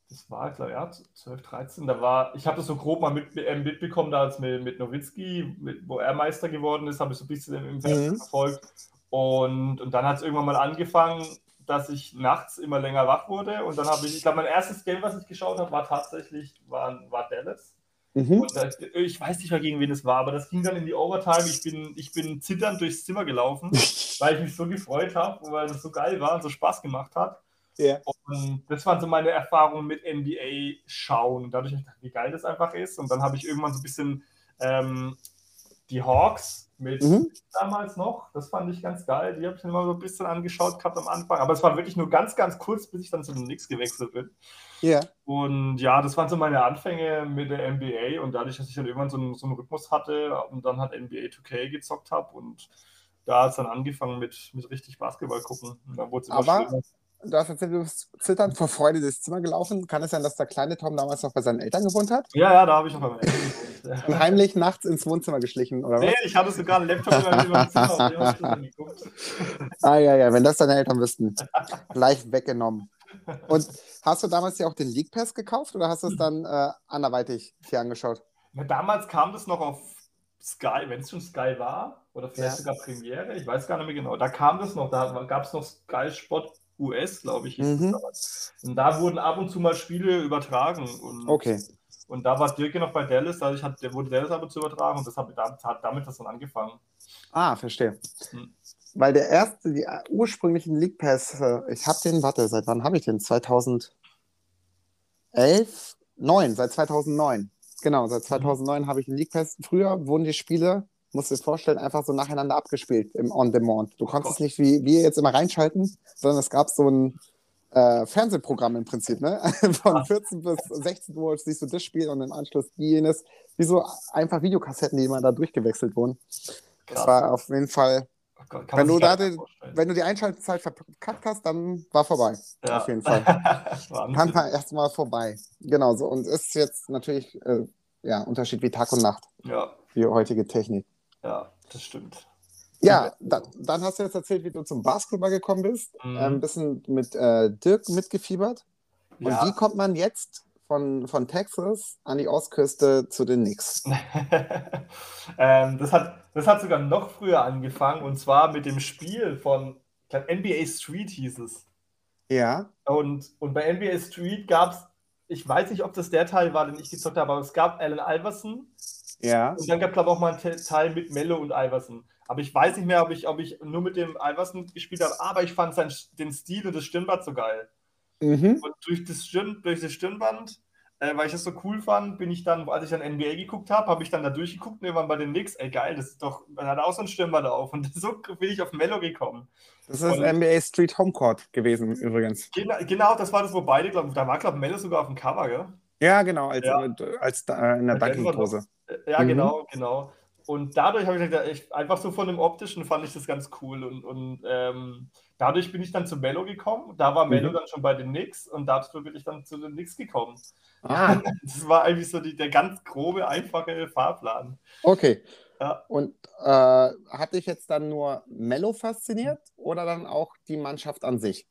das? 0.10 0.30
war, 0.30 0.52
glaube 0.52 0.72
ich, 0.72 0.76
ja, 0.78 0.92
12, 1.16 1.42
13. 1.42 1.88
Da 1.88 2.02
war, 2.02 2.36
ich 2.36 2.46
habe 2.48 2.58
das 2.58 2.68
so 2.68 2.76
grob 2.76 3.02
mal 3.02 3.12
mit, 3.14 3.36
äh, 3.38 3.56
mitbekommen, 3.58 4.12
da 4.12 4.22
als 4.22 4.40
mit, 4.40 4.64
mit 4.64 4.80
Nowitzki, 4.80 5.56
mit, 5.60 5.88
wo 5.88 6.00
er 6.00 6.14
Meister 6.14 6.50
geworden 6.50 6.88
ist, 6.88 7.00
habe 7.00 7.14
ich 7.14 7.20
so 7.20 7.26
ein 7.26 7.28
bisschen 7.28 7.56
im 7.56 7.82
Fernsehen 7.82 8.14
Mhm. 8.14 8.18
verfolgt. 8.18 8.62
Und, 9.10 9.82
und 9.82 9.92
dann 9.94 10.06
hat 10.06 10.18
es 10.18 10.24
irgendwann 10.24 10.46
mal 10.46 10.56
angefangen, 10.56 11.40
dass 11.60 11.90
ich 11.90 12.14
nachts 12.14 12.58
immer 12.60 12.80
länger 12.80 13.08
wach 13.08 13.28
wurde. 13.30 13.66
Und 13.66 13.78
dann 13.78 13.88
habe 13.88 14.08
ich, 14.08 14.16
ich 14.18 14.22
glaube, 14.24 14.38
mein 14.38 14.46
erstes 14.48 14.84
Game, 14.84 15.02
was 15.02 15.18
ich 15.20 15.28
geschaut 15.28 15.60
habe, 15.60 15.72
war 15.72 15.86
tatsächlich 15.88 16.62
war, 16.68 17.00
war 17.12 17.28
Dallas. 17.30 17.76
Mhm. 18.16 18.46
Das, 18.54 18.78
ich 18.94 19.20
weiß 19.20 19.40
nicht 19.40 19.50
mehr, 19.50 19.60
gegen 19.60 19.80
wen 19.80 19.90
es 19.90 20.06
war, 20.06 20.18
aber 20.18 20.32
das 20.32 20.50
ging 20.50 20.62
dann 20.62 20.76
in 20.76 20.86
die 20.86 20.94
Overtime. 20.94 21.50
Ich 21.50 21.64
bin, 21.64 21.94
ich 21.96 22.12
bin 22.12 22.42
zitternd 22.42 22.80
durchs 22.80 23.06
Zimmer 23.06 23.26
gelaufen, 23.26 23.72
weil 24.20 24.36
ich 24.36 24.42
mich 24.42 24.56
so 24.56 24.68
gefreut 24.68 25.16
habe, 25.16 25.52
weil 25.52 25.70
es 25.70 25.82
so 25.82 25.90
geil 25.92 26.20
war 26.20 26.36
und 26.36 26.44
so 26.44 26.50
Spaß 26.50 26.82
gemacht 26.82 27.16
hat. 27.16 27.42
Ja. 27.78 28.00
Und 28.26 28.64
das 28.70 28.86
waren 28.86 29.02
so 29.02 29.08
meine 29.08 29.30
Erfahrungen 29.30 29.88
mit 29.88 30.04
NBA 30.04 30.80
schauen. 30.86 31.50
Dadurch, 31.50 31.74
wie 32.02 32.12
geil 32.12 32.32
das 32.32 32.46
einfach 32.46 32.76
ist. 32.76 33.00
Und 33.00 33.10
dann 33.10 33.24
habe 33.24 33.36
ich 33.36 33.48
irgendwann 33.48 33.74
so 33.74 33.80
ein 33.80 33.84
bisschen 33.84 34.24
ähm, 34.60 35.18
die 35.90 36.04
Hawks 36.04 36.70
mit 36.78 37.02
Mhm. 37.02 37.32
damals 37.60 37.98
noch, 37.98 38.32
das 38.34 38.50
fand 38.50 38.72
ich 38.74 38.82
ganz 38.82 39.06
geil. 39.06 39.38
Die 39.40 39.46
habe 39.48 39.56
ich 39.56 39.64
mir 39.64 39.70
immer 39.70 39.86
so 39.86 39.94
ein 39.94 40.00
bisschen 40.00 40.26
angeschaut 40.26 40.78
gehabt 40.78 40.98
am 40.98 41.08
Anfang. 41.08 41.40
Aber 41.40 41.54
es 41.54 41.64
war 41.64 41.76
wirklich 41.76 41.96
nur 41.96 42.10
ganz, 42.10 42.36
ganz 42.36 42.60
kurz, 42.60 42.88
bis 42.88 43.02
ich 43.02 43.10
dann 43.10 43.24
zu 43.24 43.34
den 43.34 43.46
Knicks 43.46 43.68
gewechselt 43.68 44.12
bin. 44.12 44.30
Ja. 44.84 45.00
Und 45.26 45.78
ja, 45.78 46.02
das 46.02 46.18
waren 46.18 46.28
so 46.30 46.36
meine 46.36 46.64
Anfänge 46.64 47.26
mit 47.26 47.50
der 47.50 47.72
NBA 47.72 48.22
und 48.22 48.34
dadurch, 48.34 48.58
dass 48.58 48.68
ich 48.68 48.76
dann 48.76 48.86
irgendwann 48.86 49.10
so 49.10 49.18
einen, 49.18 49.34
so 49.36 49.48
einen 49.48 49.56
Rhythmus 49.56 49.90
hatte 49.92 50.38
und 50.52 50.66
dann 50.66 50.80
halt 50.80 50.92
NBA 50.92 51.28
2K 51.30 51.70
gezockt 51.72 52.12
habe 52.12 52.36
und 52.36 52.70
da 53.26 53.44
hat 53.44 53.52
es 53.52 53.56
dann 53.56 53.68
angefangen 53.68 54.20
mit, 54.20 54.52
mit 54.54 54.70
richtig 54.70 54.98
Basketball 54.98 55.42
gucken. 55.42 55.80
Und 55.88 55.98
dann 55.98 56.12
wurde 56.12 56.24
es 56.24 56.28
immer 56.28 56.38
Aber- 56.40 56.68
schlimmer. 56.68 56.82
Du 57.26 57.38
hast 57.38 57.48
erzählt, 57.48 57.72
du 57.72 57.80
bist 57.80 58.10
zitternd 58.20 58.58
vor 58.58 58.68
Freude 58.68 59.00
durchs 59.00 59.22
Zimmer 59.22 59.40
gelaufen. 59.40 59.88
Kann 59.88 60.04
es 60.04 60.12
sein, 60.12 60.24
dass 60.24 60.36
der 60.36 60.46
kleine 60.46 60.76
Tom 60.76 60.98
damals 60.98 61.24
noch 61.24 61.32
bei 61.32 61.40
seinen 61.40 61.62
Eltern 61.62 61.86
gewohnt 61.86 62.12
hat? 62.12 62.28
Ja, 62.34 62.52
ja, 62.52 62.66
da 62.66 62.74
habe 62.76 62.90
ich 62.90 62.94
noch 62.94 63.00
beim 63.00 63.18
Eltern 63.18 64.04
Und 64.08 64.20
heimlich 64.20 64.56
nachts 64.58 64.84
ins 64.84 65.06
Wohnzimmer 65.06 65.40
geschlichen, 65.40 65.86
oder 65.86 66.00
was? 66.00 66.02
Nee, 66.02 66.14
ich 66.26 66.36
hatte 66.36 66.52
sogar 66.52 66.82
einen 66.82 66.90
Laptop 66.90 67.14
in 67.14 67.50
meinem 67.50 67.70
Zimmer. 67.70 68.58
Ah, 69.82 69.98
ja, 69.98 70.16
ja, 70.18 70.34
wenn 70.34 70.44
das 70.44 70.58
deine 70.58 70.76
Eltern 70.76 71.00
wüssten. 71.00 71.34
Leicht 71.94 72.30
weggenommen. 72.30 72.90
Und 73.48 73.68
hast 74.04 74.24
du 74.24 74.28
damals 74.28 74.58
ja 74.58 74.68
auch 74.68 74.74
den 74.74 74.90
League 74.90 75.12
Pass 75.12 75.34
gekauft 75.34 75.76
oder 75.76 75.90
hast 75.90 76.04
du 76.04 76.08
es 76.08 76.18
dann 76.18 76.46
äh, 76.46 76.70
anderweitig 76.88 77.56
hier 77.66 77.80
angeschaut? 77.80 78.24
Ja, 78.54 78.64
damals 78.64 79.08
kam 79.08 79.32
das 79.34 79.48
noch 79.48 79.60
auf 79.60 79.80
Sky, 80.42 80.84
wenn 80.88 81.02
es 81.02 81.10
schon 81.10 81.22
Sky 81.22 81.56
war, 81.58 82.06
oder 82.14 82.30
vielleicht 82.30 82.52
Ja. 82.52 82.56
sogar 82.58 82.76
Premiere, 82.76 83.34
ich 83.36 83.48
weiß 83.48 83.66
gar 83.68 83.78
nicht 83.78 83.86
mehr 83.88 83.96
genau. 83.96 84.18
Da 84.18 84.28
kam 84.30 84.60
das 84.60 84.76
noch, 84.76 84.90
da 84.92 85.24
gab 85.24 85.44
es 85.46 85.54
noch 85.54 85.64
Sky 85.64 86.12
Sport 86.12 86.52
US, 86.80 87.22
glaube 87.22 87.48
ich, 87.48 87.58
Mhm. 87.60 87.96
Und 88.64 88.76
da 88.76 89.00
wurden 89.00 89.18
ab 89.20 89.38
und 89.38 89.50
zu 89.50 89.60
mal 89.60 89.74
Spiele 89.76 90.22
übertragen. 90.24 90.84
Und, 91.00 91.30
Okay. 91.30 91.62
und 92.08 92.24
da 92.24 92.38
war 92.40 92.54
Dirk 92.56 92.74
ja 92.74 92.80
noch 92.82 92.92
bei 92.92 93.06
Dallas, 93.06 93.38
dadurch 93.40 93.64
hat, 93.64 93.82
der 93.82 93.94
wurde 93.94 94.10
Dallas 94.10 94.32
ab 94.32 94.42
und 94.42 94.52
zu 94.52 94.60
übertragen 94.60 94.98
und 94.98 95.08
das 95.08 95.16
hat, 95.16 95.30
damit- 95.38 95.64
hat 95.64 95.84
damit 95.84 96.06
das 96.08 96.18
dann 96.18 96.28
angefangen. 96.28 96.80
Ah, 97.32 97.56
verstehe. 97.56 98.00
Hm. 98.32 98.54
Weil 98.96 99.14
der 99.14 99.30
erste, 99.30 99.74
die 99.74 99.86
ursprünglichen 100.10 100.76
League 100.76 100.98
Pass, 100.98 101.34
ich 101.70 101.88
habe 101.88 102.00
den, 102.04 102.22
warte, 102.22 102.48
seit 102.48 102.68
wann 102.68 102.84
habe 102.84 102.98
ich 102.98 103.06
den? 103.06 103.20
2011? 103.20 103.96
9, 106.18 106.56
seit 106.56 106.72
2009. 106.72 107.50
Genau, 107.82 108.08
seit 108.08 108.24
2009 108.24 108.88
habe 108.88 109.00
ich 109.00 109.08
den 109.08 109.18
League 109.18 109.32
Pass. 109.32 109.58
Früher 109.62 110.06
wurden 110.06 110.24
die 110.24 110.34
Spiele, 110.34 110.88
musst 111.12 111.32
du 111.32 111.36
dir 111.36 111.44
vorstellen, 111.44 111.80
einfach 111.80 112.06
so 112.06 112.14
nacheinander 112.14 112.56
abgespielt 112.56 113.14
im 113.16 113.32
On-Demand. 113.32 114.00
Du 114.00 114.06
konntest 114.06 114.38
Gott. 114.38 114.42
nicht 114.42 114.60
wie 114.60 114.84
wir 114.86 115.02
jetzt 115.02 115.18
immer 115.18 115.34
reinschalten, 115.34 115.98
sondern 116.16 116.40
es 116.40 116.50
gab 116.50 116.70
so 116.70 116.88
ein 116.88 117.20
äh, 117.72 118.06
Fernsehprogramm 118.06 118.76
im 118.76 118.86
Prinzip, 118.86 119.22
ne? 119.22 119.42
Von 119.82 120.06
14 120.06 120.44
bis 120.44 120.60
16 120.70 121.18
Uhr 121.18 121.36
siehst 121.38 121.64
du 121.64 121.66
das 121.66 121.84
Spiel 121.84 122.10
und 122.10 122.22
im 122.22 122.32
Anschluss 122.32 122.70
jenes. 122.76 123.24
Wie 123.58 123.64
so 123.64 123.84
einfach 124.12 124.42
Videokassetten, 124.44 124.98
die 124.98 125.06
immer 125.06 125.22
da 125.22 125.32
durchgewechselt 125.32 125.96
wurden. 125.96 126.18
Das 126.88 127.08
war 127.08 127.32
auf 127.32 127.50
jeden 127.50 127.68
Fall 127.68 128.08
Oh 128.08 128.13
kann 128.50 128.68
Wenn 128.80 128.88
du 128.88 129.00
da 129.00 129.18
vorstellen. 129.18 129.40
Wenn 129.74 129.88
du 129.88 129.94
die 129.94 130.04
Einschaltzeit 130.04 130.62
verkackt 130.62 131.26
hast, 131.26 131.46
dann 131.46 131.86
war 131.92 132.04
vorbei. 132.04 132.38
Ja. 132.68 132.78
Auf 132.78 132.88
jeden 132.88 133.02
Fall. 133.04 133.24
Dann 133.90 134.34
war 134.34 134.50
erstmal 134.50 134.90
vorbei. 134.90 135.38
Genau 135.60 135.96
so. 135.96 136.08
Und 136.08 136.28
ist 136.28 136.54
jetzt 136.56 136.90
natürlich 136.90 137.36
äh, 137.46 137.66
ja, 138.04 138.22
Unterschied 138.24 138.62
wie 138.62 138.70
Tag 138.72 138.92
und 138.92 139.02
Nacht, 139.02 139.24
Ja, 139.44 139.74
die 139.96 140.06
heutige 140.06 140.46
Technik. 140.48 140.86
ja, 141.24 141.52
das 141.72 141.82
stimmt. 141.82 142.28
Ja, 142.82 143.14
da, 143.22 143.42
dann 143.56 143.82
hast 143.82 144.00
du 144.00 144.04
jetzt 144.04 144.16
erzählt, 144.16 144.44
wie 144.44 144.52
du 144.52 144.62
zum 144.64 144.82
Basketball 144.84 145.30
gekommen 145.30 145.62
bist. 145.62 145.94
Mhm. 146.04 146.18
Ähm, 146.18 146.18
ein 146.18 146.40
bisschen 146.42 146.84
mit 146.88 147.16
äh, 147.16 147.50
Dirk 147.50 147.88
mitgefiebert. 147.88 148.66
Und 149.20 149.28
Ja. 149.28 149.46
wie 149.48 149.54
kommt 149.54 149.76
man 149.76 149.96
jetzt 149.96 150.44
von, 150.74 151.08
von 151.08 151.28
Texas 151.28 152.00
an 152.04 152.18
die 152.18 152.28
Ostküste 152.28 153.08
zu 153.10 153.26
den 153.26 153.44
Knicks? 153.44 153.84
ähm, 155.38 155.78
das, 155.78 155.92
hat, 155.94 156.24
das 156.34 156.48
hat 156.48 156.62
sogar 156.62 156.80
noch 156.80 157.12
früher 157.12 157.44
angefangen 157.44 158.02
und 158.04 158.18
zwar 158.18 158.52
mit 158.52 158.66
dem 158.66 158.80
Spiel 158.80 159.38
von 159.38 159.80
glaub, 160.10 160.30
NBA 160.30 160.66
Street 160.66 161.10
hieß 161.12 161.40
es. 161.40 161.68
Ja. 162.30 162.70
Und, 162.86 163.32
und 163.40 163.54
bei 163.54 163.72
NBA 163.72 164.00
Street 164.00 164.48
gab 164.48 164.72
es, 164.74 164.80
ich 165.28 165.48
weiß 165.48 165.70
nicht, 165.72 165.84
ob 165.84 165.94
das 165.94 166.10
der 166.10 166.26
Teil 166.26 166.54
war, 166.54 166.66
den 166.66 166.80
ich 166.80 166.90
gezockt 166.90 167.18
habe, 167.18 167.32
aber 167.32 167.42
es 167.42 167.54
gab 167.54 167.80
Allen 167.80 168.00
Iverson 168.00 168.68
Ja. 169.20 169.52
und 169.54 169.70
dann 169.70 169.80
gab 169.80 169.92
es, 169.92 169.94
glaube 169.94 170.10
ich, 170.10 170.16
auch 170.16 170.20
mal 170.20 170.32
einen 170.34 170.40
Te- 170.42 170.56
Teil 170.64 170.94
mit 170.94 171.12
Mello 171.12 171.38
und 171.38 171.52
Iverson. 171.52 172.04
Aber 172.28 172.42
ich 172.42 172.54
weiß 172.54 172.78
nicht 172.78 172.86
mehr, 172.88 173.04
ob 173.04 173.12
ich, 173.12 173.28
ob 173.28 173.40
ich 173.40 173.60
nur 173.62 173.82
mit 173.82 173.96
dem 173.96 174.18
Iverson 174.22 174.66
gespielt 174.74 175.04
habe, 175.04 175.20
aber 175.20 175.44
ich 175.44 175.54
fand 175.54 175.76
sein, 175.76 175.92
den 176.14 176.32
Stil 176.32 176.66
und 176.68 176.76
das 176.76 176.84
Stirnband 176.86 177.24
so 177.24 177.34
geil. 177.34 177.70
Mhm. 178.22 178.60
Und 178.62 178.74
durch 178.86 179.04
das, 179.04 179.26
Stirn, 179.26 179.62
durch 179.64 179.82
das 179.82 179.92
Stirnband, 179.92 180.60
äh, 181.00 181.16
weil 181.18 181.26
ich 181.26 181.32
das 181.34 181.44
so 181.44 181.52
cool 181.64 181.82
fand, 181.82 182.18
bin 182.18 182.32
ich 182.32 182.44
dann, 182.44 182.70
als 182.70 182.86
ich 182.86 182.90
dann 182.92 183.02
NBA 183.02 183.36
geguckt 183.36 183.70
habe, 183.70 183.88
habe 183.88 184.04
ich 184.04 184.10
dann 184.10 184.24
da 184.24 184.30
durchgeguckt 184.30 184.82
und 184.82 184.86
irgendwann 184.86 185.08
bei 185.08 185.18
den 185.18 185.32
Knicks, 185.34 185.56
ey 185.56 185.70
geil, 185.70 185.96
das 185.96 186.08
ist 186.12 186.24
doch, 186.24 186.48
man 186.50 186.66
hat 186.68 186.80
auch 186.80 186.94
so 186.94 187.02
ein 187.02 187.08
Stirnband 187.08 187.46
auf. 187.48 187.74
Und 187.74 187.94
so 187.94 188.22
bin 188.40 188.52
ich 188.52 188.62
auf 188.62 188.72
Mello 188.72 189.00
gekommen. 189.00 189.48
Das 189.88 190.02
ist 190.02 190.18
Und- 190.18 190.24
NBA 190.26 190.62
Street 190.62 190.98
Homecourt 190.98 191.52
gewesen 191.52 191.94
übrigens. 191.96 192.50
Genau, 192.52 192.76
genau 192.88 193.16
das 193.16 193.34
war 193.34 193.44
das, 193.44 193.52
wo 193.54 193.62
beide, 193.62 193.90
glaub, 193.90 194.14
da 194.14 194.26
war, 194.26 194.40
glaube 194.40 194.58
ich, 194.58 194.62
Mello 194.62 194.78
sogar 194.78 195.02
auf 195.02 195.08
dem 195.08 195.16
Cover, 195.16 195.48
gell? 195.50 195.66
Ja, 196.02 196.22
genau, 196.24 196.50
als, 196.50 196.66
Ja. 196.66 196.78
als 197.20 197.46
da, 197.46 197.76
in 197.76 197.88
der 197.88 197.98
Dunking-Pose. 197.98 198.66
Äh, 198.88 199.12
Ja, 199.12 199.22
Mhm. 199.24 199.28
genau, 199.28 199.68
genau. 199.72 200.12
Und 200.46 200.76
dadurch 200.76 201.06
habe 201.06 201.18
ich 201.18 201.30
gesagt, 201.30 201.48
ich, 201.50 201.74
einfach 201.74 201.98
so 201.98 202.12
von 202.12 202.28
dem 202.28 202.38
Optischen 202.40 202.84
fand 202.84 203.06
ich 203.06 203.14
das 203.14 203.26
ganz 203.26 203.50
cool. 203.62 203.84
Und, 203.86 204.04
und 204.04 204.42
ähm, 204.46 205.10
dadurch 205.38 205.72
bin 205.72 205.82
ich 205.82 205.92
dann 205.92 206.08
zu 206.08 206.18
Mello 206.18 206.46
gekommen. 206.46 206.96
Da 206.98 207.16
war 207.16 207.26
Mello 207.26 207.50
Mhm. 207.50 207.54
dann 207.54 207.68
schon 207.68 207.82
bei 207.82 207.94
den 207.94 208.10
Knicks 208.10 208.48
und 208.48 208.66
dazu 208.66 209.04
bin 209.04 209.16
ich 209.16 209.24
dann 209.24 209.46
zu 209.46 209.58
den 209.58 209.72
Knicks 209.74 209.98
gekommen. 209.98 210.40
Ah, 210.84 211.16
Das 211.44 211.68
war 211.68 211.84
eigentlich 211.84 212.10
so 212.10 212.20
die, 212.20 212.36
der 212.36 212.50
ganz 212.50 212.84
grobe, 212.84 213.28
einfache 213.28 213.88
Fahrplan. 213.88 214.60
okay. 214.84 215.24
Ja. 215.60 215.84
Und 215.88 216.16
äh, 216.44 216.90
hat 217.10 217.34
dich 217.34 217.46
jetzt 217.46 217.70
dann 217.70 217.88
nur 217.88 218.24
Mello 218.28 218.74
fasziniert 218.74 219.40
oder 219.56 219.86
dann 219.86 220.06
auch 220.06 220.36
die 220.48 220.58
Mannschaft 220.58 221.06
an 221.06 221.20
sich? 221.20 221.48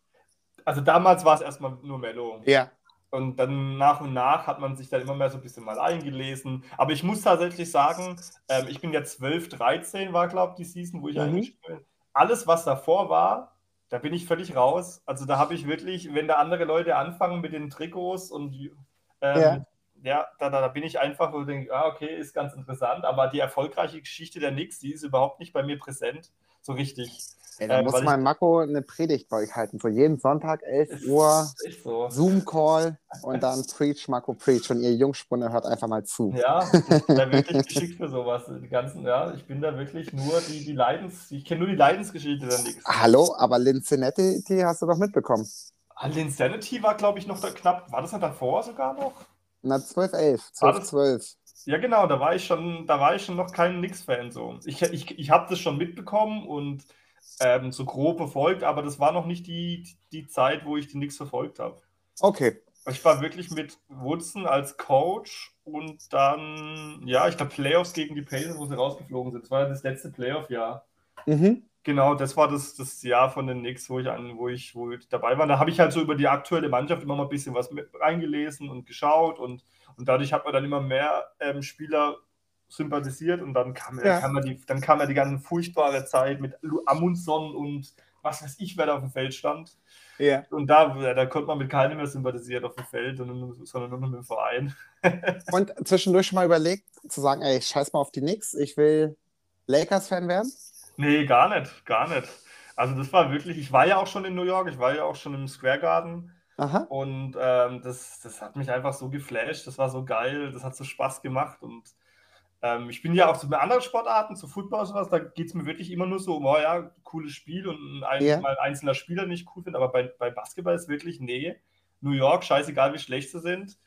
Also 0.65 0.81
damals 0.83 1.25
war 1.25 1.35
es 1.37 1.41
erstmal 1.41 1.79
nur 1.83 1.99
Mello. 1.99 2.43
Ja. 2.45 2.71
Und 3.11 3.37
dann 3.39 3.77
nach 3.79 4.01
und 4.01 4.13
nach 4.15 4.47
hat 4.47 4.59
man 4.59 4.77
sich 4.77 4.89
dann 4.89 5.03
immer 5.03 5.15
mehr 5.15 5.31
so 5.31 5.37
ein 5.37 5.43
bisschen 5.43 5.65
mal 5.65 5.79
eingelesen. 5.79 6.65
Aber 6.77 6.93
ich 6.93 7.03
muss 7.03 7.23
tatsächlich 7.23 7.71
sagen, 7.71 8.21
ähm, 8.49 8.67
ich 8.69 8.81
bin 8.81 8.93
ja 8.93 9.03
12, 9.05 9.49
13 9.51 10.13
war, 10.13 10.29
glaube 10.29 10.53
ich, 10.53 10.57
die 10.57 10.65
Season, 10.65 11.03
wo 11.03 11.09
ich 11.09 11.17
Mhm. 11.17 11.23
eingestiegen 11.23 11.59
bin. 11.67 11.87
Alles, 12.13 12.47
was 12.47 12.65
davor 12.65 13.09
war, 13.09 13.52
da 13.93 13.99
bin 13.99 14.15
ich 14.15 14.25
völlig 14.25 14.57
raus. 14.57 15.03
Also 15.05 15.27
da 15.27 15.37
habe 15.37 15.53
ich 15.53 15.67
wirklich, 15.69 16.15
wenn 16.15 16.27
da 16.27 16.37
andere 16.37 16.65
Leute 16.65 16.97
anfangen 16.97 17.43
mit 17.43 17.53
den 17.53 17.69
Trikots 17.69 18.31
und 18.31 18.55
ähm, 19.21 19.39
Ja. 19.39 19.67
ja, 20.03 20.27
da, 20.39 20.49
da, 20.49 20.63
da 20.63 20.69
bin 20.69 20.83
ich 20.83 20.99
einfach 20.99 21.35
und 21.35 21.47
denke, 21.47 21.75
ah, 21.75 21.89
okay, 21.89 22.07
ist 22.17 22.33
ganz 22.33 22.55
interessant. 22.55 23.05
Aber 23.05 23.29
die 23.29 23.39
erfolgreiche 23.39 24.01
Geschichte 24.01 24.41
der 24.41 24.51
Knicks, 24.51 24.79
die 24.79 24.95
ist 24.95 25.03
überhaupt 25.03 25.41
nicht 25.41 25.53
bei 25.53 25.63
mir 25.63 25.79
präsent. 25.79 26.33
So 26.63 26.73
richtig. 26.73 27.11
Ey, 27.59 27.69
da 27.69 27.79
Ähm, 27.79 27.85
muss 27.85 28.03
mal 28.03 28.17
Marco 28.19 28.61
eine 28.61 28.83
Predigt 28.83 29.29
bei 29.29 29.39
euch 29.39 29.55
halten. 29.55 29.79
So 29.79 29.89
jeden 29.89 30.19
Sonntag, 30.19 30.63
11 30.63 30.91
Es 30.91 31.05
Uhr, 31.05 31.53
so. 31.85 32.09
Zoom-Call 32.09 32.99
und 33.23 33.43
dann 33.43 33.65
Preach, 33.67 34.09
Marco 34.09 34.35
Preach. 34.35 34.71
Und 34.71 34.81
ihr 34.81 34.95
Jungspunde 34.95 35.53
hört 35.53 35.67
einfach 35.67 35.89
mal 35.89 36.05
zu. 36.05 36.33
Ja, 36.35 36.61
ich 36.89 37.07
bin 37.07 37.17
da 37.17 37.31
wirklich 37.31 37.67
geschickt 37.67 37.97
für 37.97 38.09
sowas. 38.09 38.45
Die 38.63 38.69
ganzen, 38.69 39.05
ja, 39.05 39.33
ich 39.35 39.45
bin 39.47 39.61
da 39.61 39.77
wirklich 39.77 40.13
nur 40.13 40.41
die, 40.41 40.65
die 40.65 40.73
Leidens, 40.73 41.31
ich 41.31 41.45
kenne 41.45 41.61
nur 41.61 41.69
die 41.69 41.77
Leidensgeschichte 41.77 42.47
der 42.47 42.59
Knicks. 42.59 42.85
Hallo, 42.85 43.35
aber 43.37 43.59
Linzinetti, 43.59 44.43
die 44.49 44.65
hast 44.65 44.83
du 44.83 44.87
doch 44.87 44.97
mitbekommen. 44.99 45.47
Ah, 45.95 46.07
Linsanity 46.09 46.83
war, 46.83 46.97
glaube 46.97 47.19
ich, 47.19 47.27
noch 47.27 47.41
da 47.41 47.51
knapp. 47.51 47.93
War 47.93 48.03
das 48.03 48.13
noch 48.13 48.21
davor 48.21 48.63
sogar 48.63 48.95
noch? 48.95 49.13
Na, 49.63 49.79
12, 49.81 50.13
11, 50.15 50.41
War 50.61 50.73
12, 50.73 50.79
das- 50.79 50.89
12. 50.89 51.35
Ja, 51.65 51.79
genau, 51.79 52.09
da 52.09 52.19
war 52.19 52.35
ich 52.35 52.45
schon, 52.45 52.87
da 52.89 52.99
war 52.99 53.15
ich 53.15 53.25
schon 53.25 53.37
noch 53.37 53.53
kein 53.53 53.79
Knicks-Fan 53.79 54.33
so. 54.33 54.59
Ich, 54.65 54.83
ich, 54.83 55.17
ich 55.17 55.31
habe 55.31 55.47
das 55.49 55.61
schon 55.61 55.77
mitbekommen 55.77 56.45
und 56.45 56.85
ähm, 57.41 57.73
so 57.73 57.85
grob 57.85 58.19
verfolgt, 58.19 58.63
aber 58.63 58.83
das 58.83 58.99
war 58.99 59.13
noch 59.13 59.27
nicht 59.27 59.47
die, 59.47 59.87
die 60.13 60.27
Zeit, 60.27 60.65
wo 60.65 60.77
ich 60.77 60.87
die 60.87 60.95
Knicks 60.95 61.17
verfolgt 61.17 61.59
habe. 61.59 61.81
Okay. 62.21 62.61
Ich 62.89 63.05
war 63.05 63.21
wirklich 63.21 63.51
mit 63.51 63.79
Woodson 63.89 64.47
als 64.47 64.77
Coach 64.77 65.55
und 65.65 66.13
dann, 66.13 67.03
ja, 67.07 67.29
ich 67.29 67.37
glaube 67.37 67.53
Playoffs 67.53 67.93
gegen 67.93 68.17
die 68.17 68.23
Pacers, 68.23 68.59
wo 68.59 68.67
sie 68.67 68.75
rausgeflogen 68.75 69.33
sind. 69.33 69.45
Das 69.45 69.51
war 69.51 69.69
das 69.69 69.83
letzte 69.85 70.11
Playoff-Jahr. 70.11 70.85
Mhm. 71.27 71.63
Genau, 71.85 72.15
das 72.15 72.37
war 72.37 72.49
das, 72.49 72.75
das 72.77 73.03
Jahr 73.03 73.31
von 73.31 73.47
den 73.47 73.61
Knicks, 73.61 73.91
wo 73.91 73.99
ich, 73.99 74.09
an, 74.09 74.37
wo, 74.37 74.49
ich, 74.49 74.75
wo 74.75 74.93
ich 74.93 75.09
dabei 75.09 75.37
war. 75.39 75.47
Da 75.47 75.59
habe 75.59 75.71
ich 75.71 75.81
halt 75.81 75.93
so 75.93 76.01
über 76.01 76.15
die 76.15 76.29
aktuelle 76.29 76.69
Mannschaft 76.69 77.03
immer 77.03 77.17
mal 77.17 77.25
ein 77.25 77.29
bisschen 77.29 77.55
was 77.55 77.73
mit 77.73 77.89
reingelesen 77.95 78.69
und 78.69 78.87
geschaut 78.87 79.39
und, 79.39 79.65
und 79.97 80.09
dadurch 80.09 80.33
hat 80.33 80.45
man 80.45 80.53
dann 80.53 80.65
immer 80.65 80.81
mehr 80.81 81.33
ähm, 81.41 81.63
Spieler 81.63 82.19
sympathisiert 82.73 83.43
und 83.43 83.55
dann 83.55 83.75
kam, 83.75 84.01
Ja. 84.03 84.21
kam, 84.21 84.35
ja 84.37 84.43
die, 84.43 84.61
dann 84.67 84.81
kam 84.81 85.01
ja 85.01 85.07
die 85.07 85.15
ganze 85.15 85.39
furchtbare 85.39 86.05
Zeit 86.05 86.41
mit 86.41 86.59
Amundsen 86.87 87.55
und 87.55 87.93
was 88.23 88.43
weiß 88.43 88.57
ich, 88.61 88.77
wer 88.77 88.87
da 88.87 88.95
auf 88.95 89.01
dem 89.01 89.11
Feld 89.11 89.35
stand. 89.35 89.77
Ja. 90.19 90.45
Und 90.51 90.69
da, 90.69 90.87
da 91.15 91.27
konnte 91.27 91.49
man 91.49 91.59
mit 91.59 91.69
keinem 91.71 91.97
mehr 91.97 92.07
sympathisieren 92.07 92.65
auf 92.65 92.75
dem 92.77 92.85
Feld, 92.85 93.19
sondern 93.19 93.41
nur, 93.41 93.49
mit 94.09 94.15
dem 94.15 94.25
Verein. 94.25 94.75
Und 95.53 95.73
zwischendurch 95.87 96.29
schon 96.29 96.37
mal 96.37 96.47
überlegt, 96.47 96.85
zu 97.09 97.21
sagen, 97.21 97.43
ey, 97.43 97.61
scheiß 97.61 97.93
mal 97.93 97.99
auf 97.99 98.13
die 98.13 98.21
Knicks, 98.21 98.55
ich 98.55 98.77
will 98.77 99.17
Lakers-Fan 99.67 100.29
werden? 100.29 100.53
Nee, 100.97 101.27
gar 101.27 101.49
nicht, 101.49 101.85
gar 101.85 102.09
nicht. 102.09 102.29
Also 102.77 102.95
das 102.95 103.13
war 103.13 103.33
wirklich, 103.33 103.59
ich 103.59 103.73
war 103.73 103.87
ja 103.87 103.97
auch 103.97 104.07
schon 104.07 104.25
in 104.25 104.35
New 104.35 104.45
York, 104.45 104.69
ich 104.69 104.79
war 104.79 104.95
ja 104.95 105.05
auch 105.05 105.17
schon 105.17 105.35
im 105.35 105.49
Square 105.49 105.81
Garden. 105.81 106.31
Aha. 106.57 106.87
Und 106.89 107.37
ähm, 107.41 107.81
das, 107.83 108.21
das 108.21 108.41
hat 108.41 108.57
mich 108.57 108.71
einfach 108.71 108.93
so 108.93 109.09
geflasht, 109.09 109.67
das 109.67 109.79
war 109.79 109.91
so 109.91 110.05
geil, 110.05 110.53
das 110.53 110.63
hat 110.63 110.77
so 110.77 110.85
Spaß 110.85 111.23
gemacht. 111.23 111.63
Und 111.63 111.83
ähm, 112.63 112.89
ich 112.91 113.03
bin 113.03 113.13
ja 113.15 113.29
auch 113.29 113.37
zu 113.37 113.49
anderen 113.49 113.83
Sportarten, 113.83 114.37
zu 114.37 114.47
Football 114.47 114.81
und 114.81 114.87
sowas, 114.87 115.09
da 115.09 115.19
geht 115.19 115.49
es 115.49 115.55
mir 115.55 115.67
wirklich 115.67 115.91
immer 115.91 116.07
nur 116.07 116.21
so 116.21 116.37
um, 116.37 116.47
oh 116.47 116.57
ja, 116.59 116.91
cooles 117.03 117.33
Spiel 117.33 117.67
und 117.67 118.05
ein, 118.05 118.25
Ja. 118.25 118.41
mal 118.41 118.53
ein 118.57 118.71
einzelner 118.71 118.95
Spieler, 118.95 119.25
den 119.25 119.33
ich 119.33 119.47
cool 119.55 119.65
finde. 119.65 119.79
Aber 119.79 119.89
bei, 119.89 120.05
bei 120.19 120.31
Basketball 120.31 120.75
ist 120.75 120.89
wirklich, 120.89 121.21
nee, 121.21 121.57
New 122.01 122.13
York, 122.13 122.45
scheißegal 122.45 122.95
wie 122.95 122.99
schlecht 122.99 123.31
sie 123.31 123.41
sind 123.41 123.79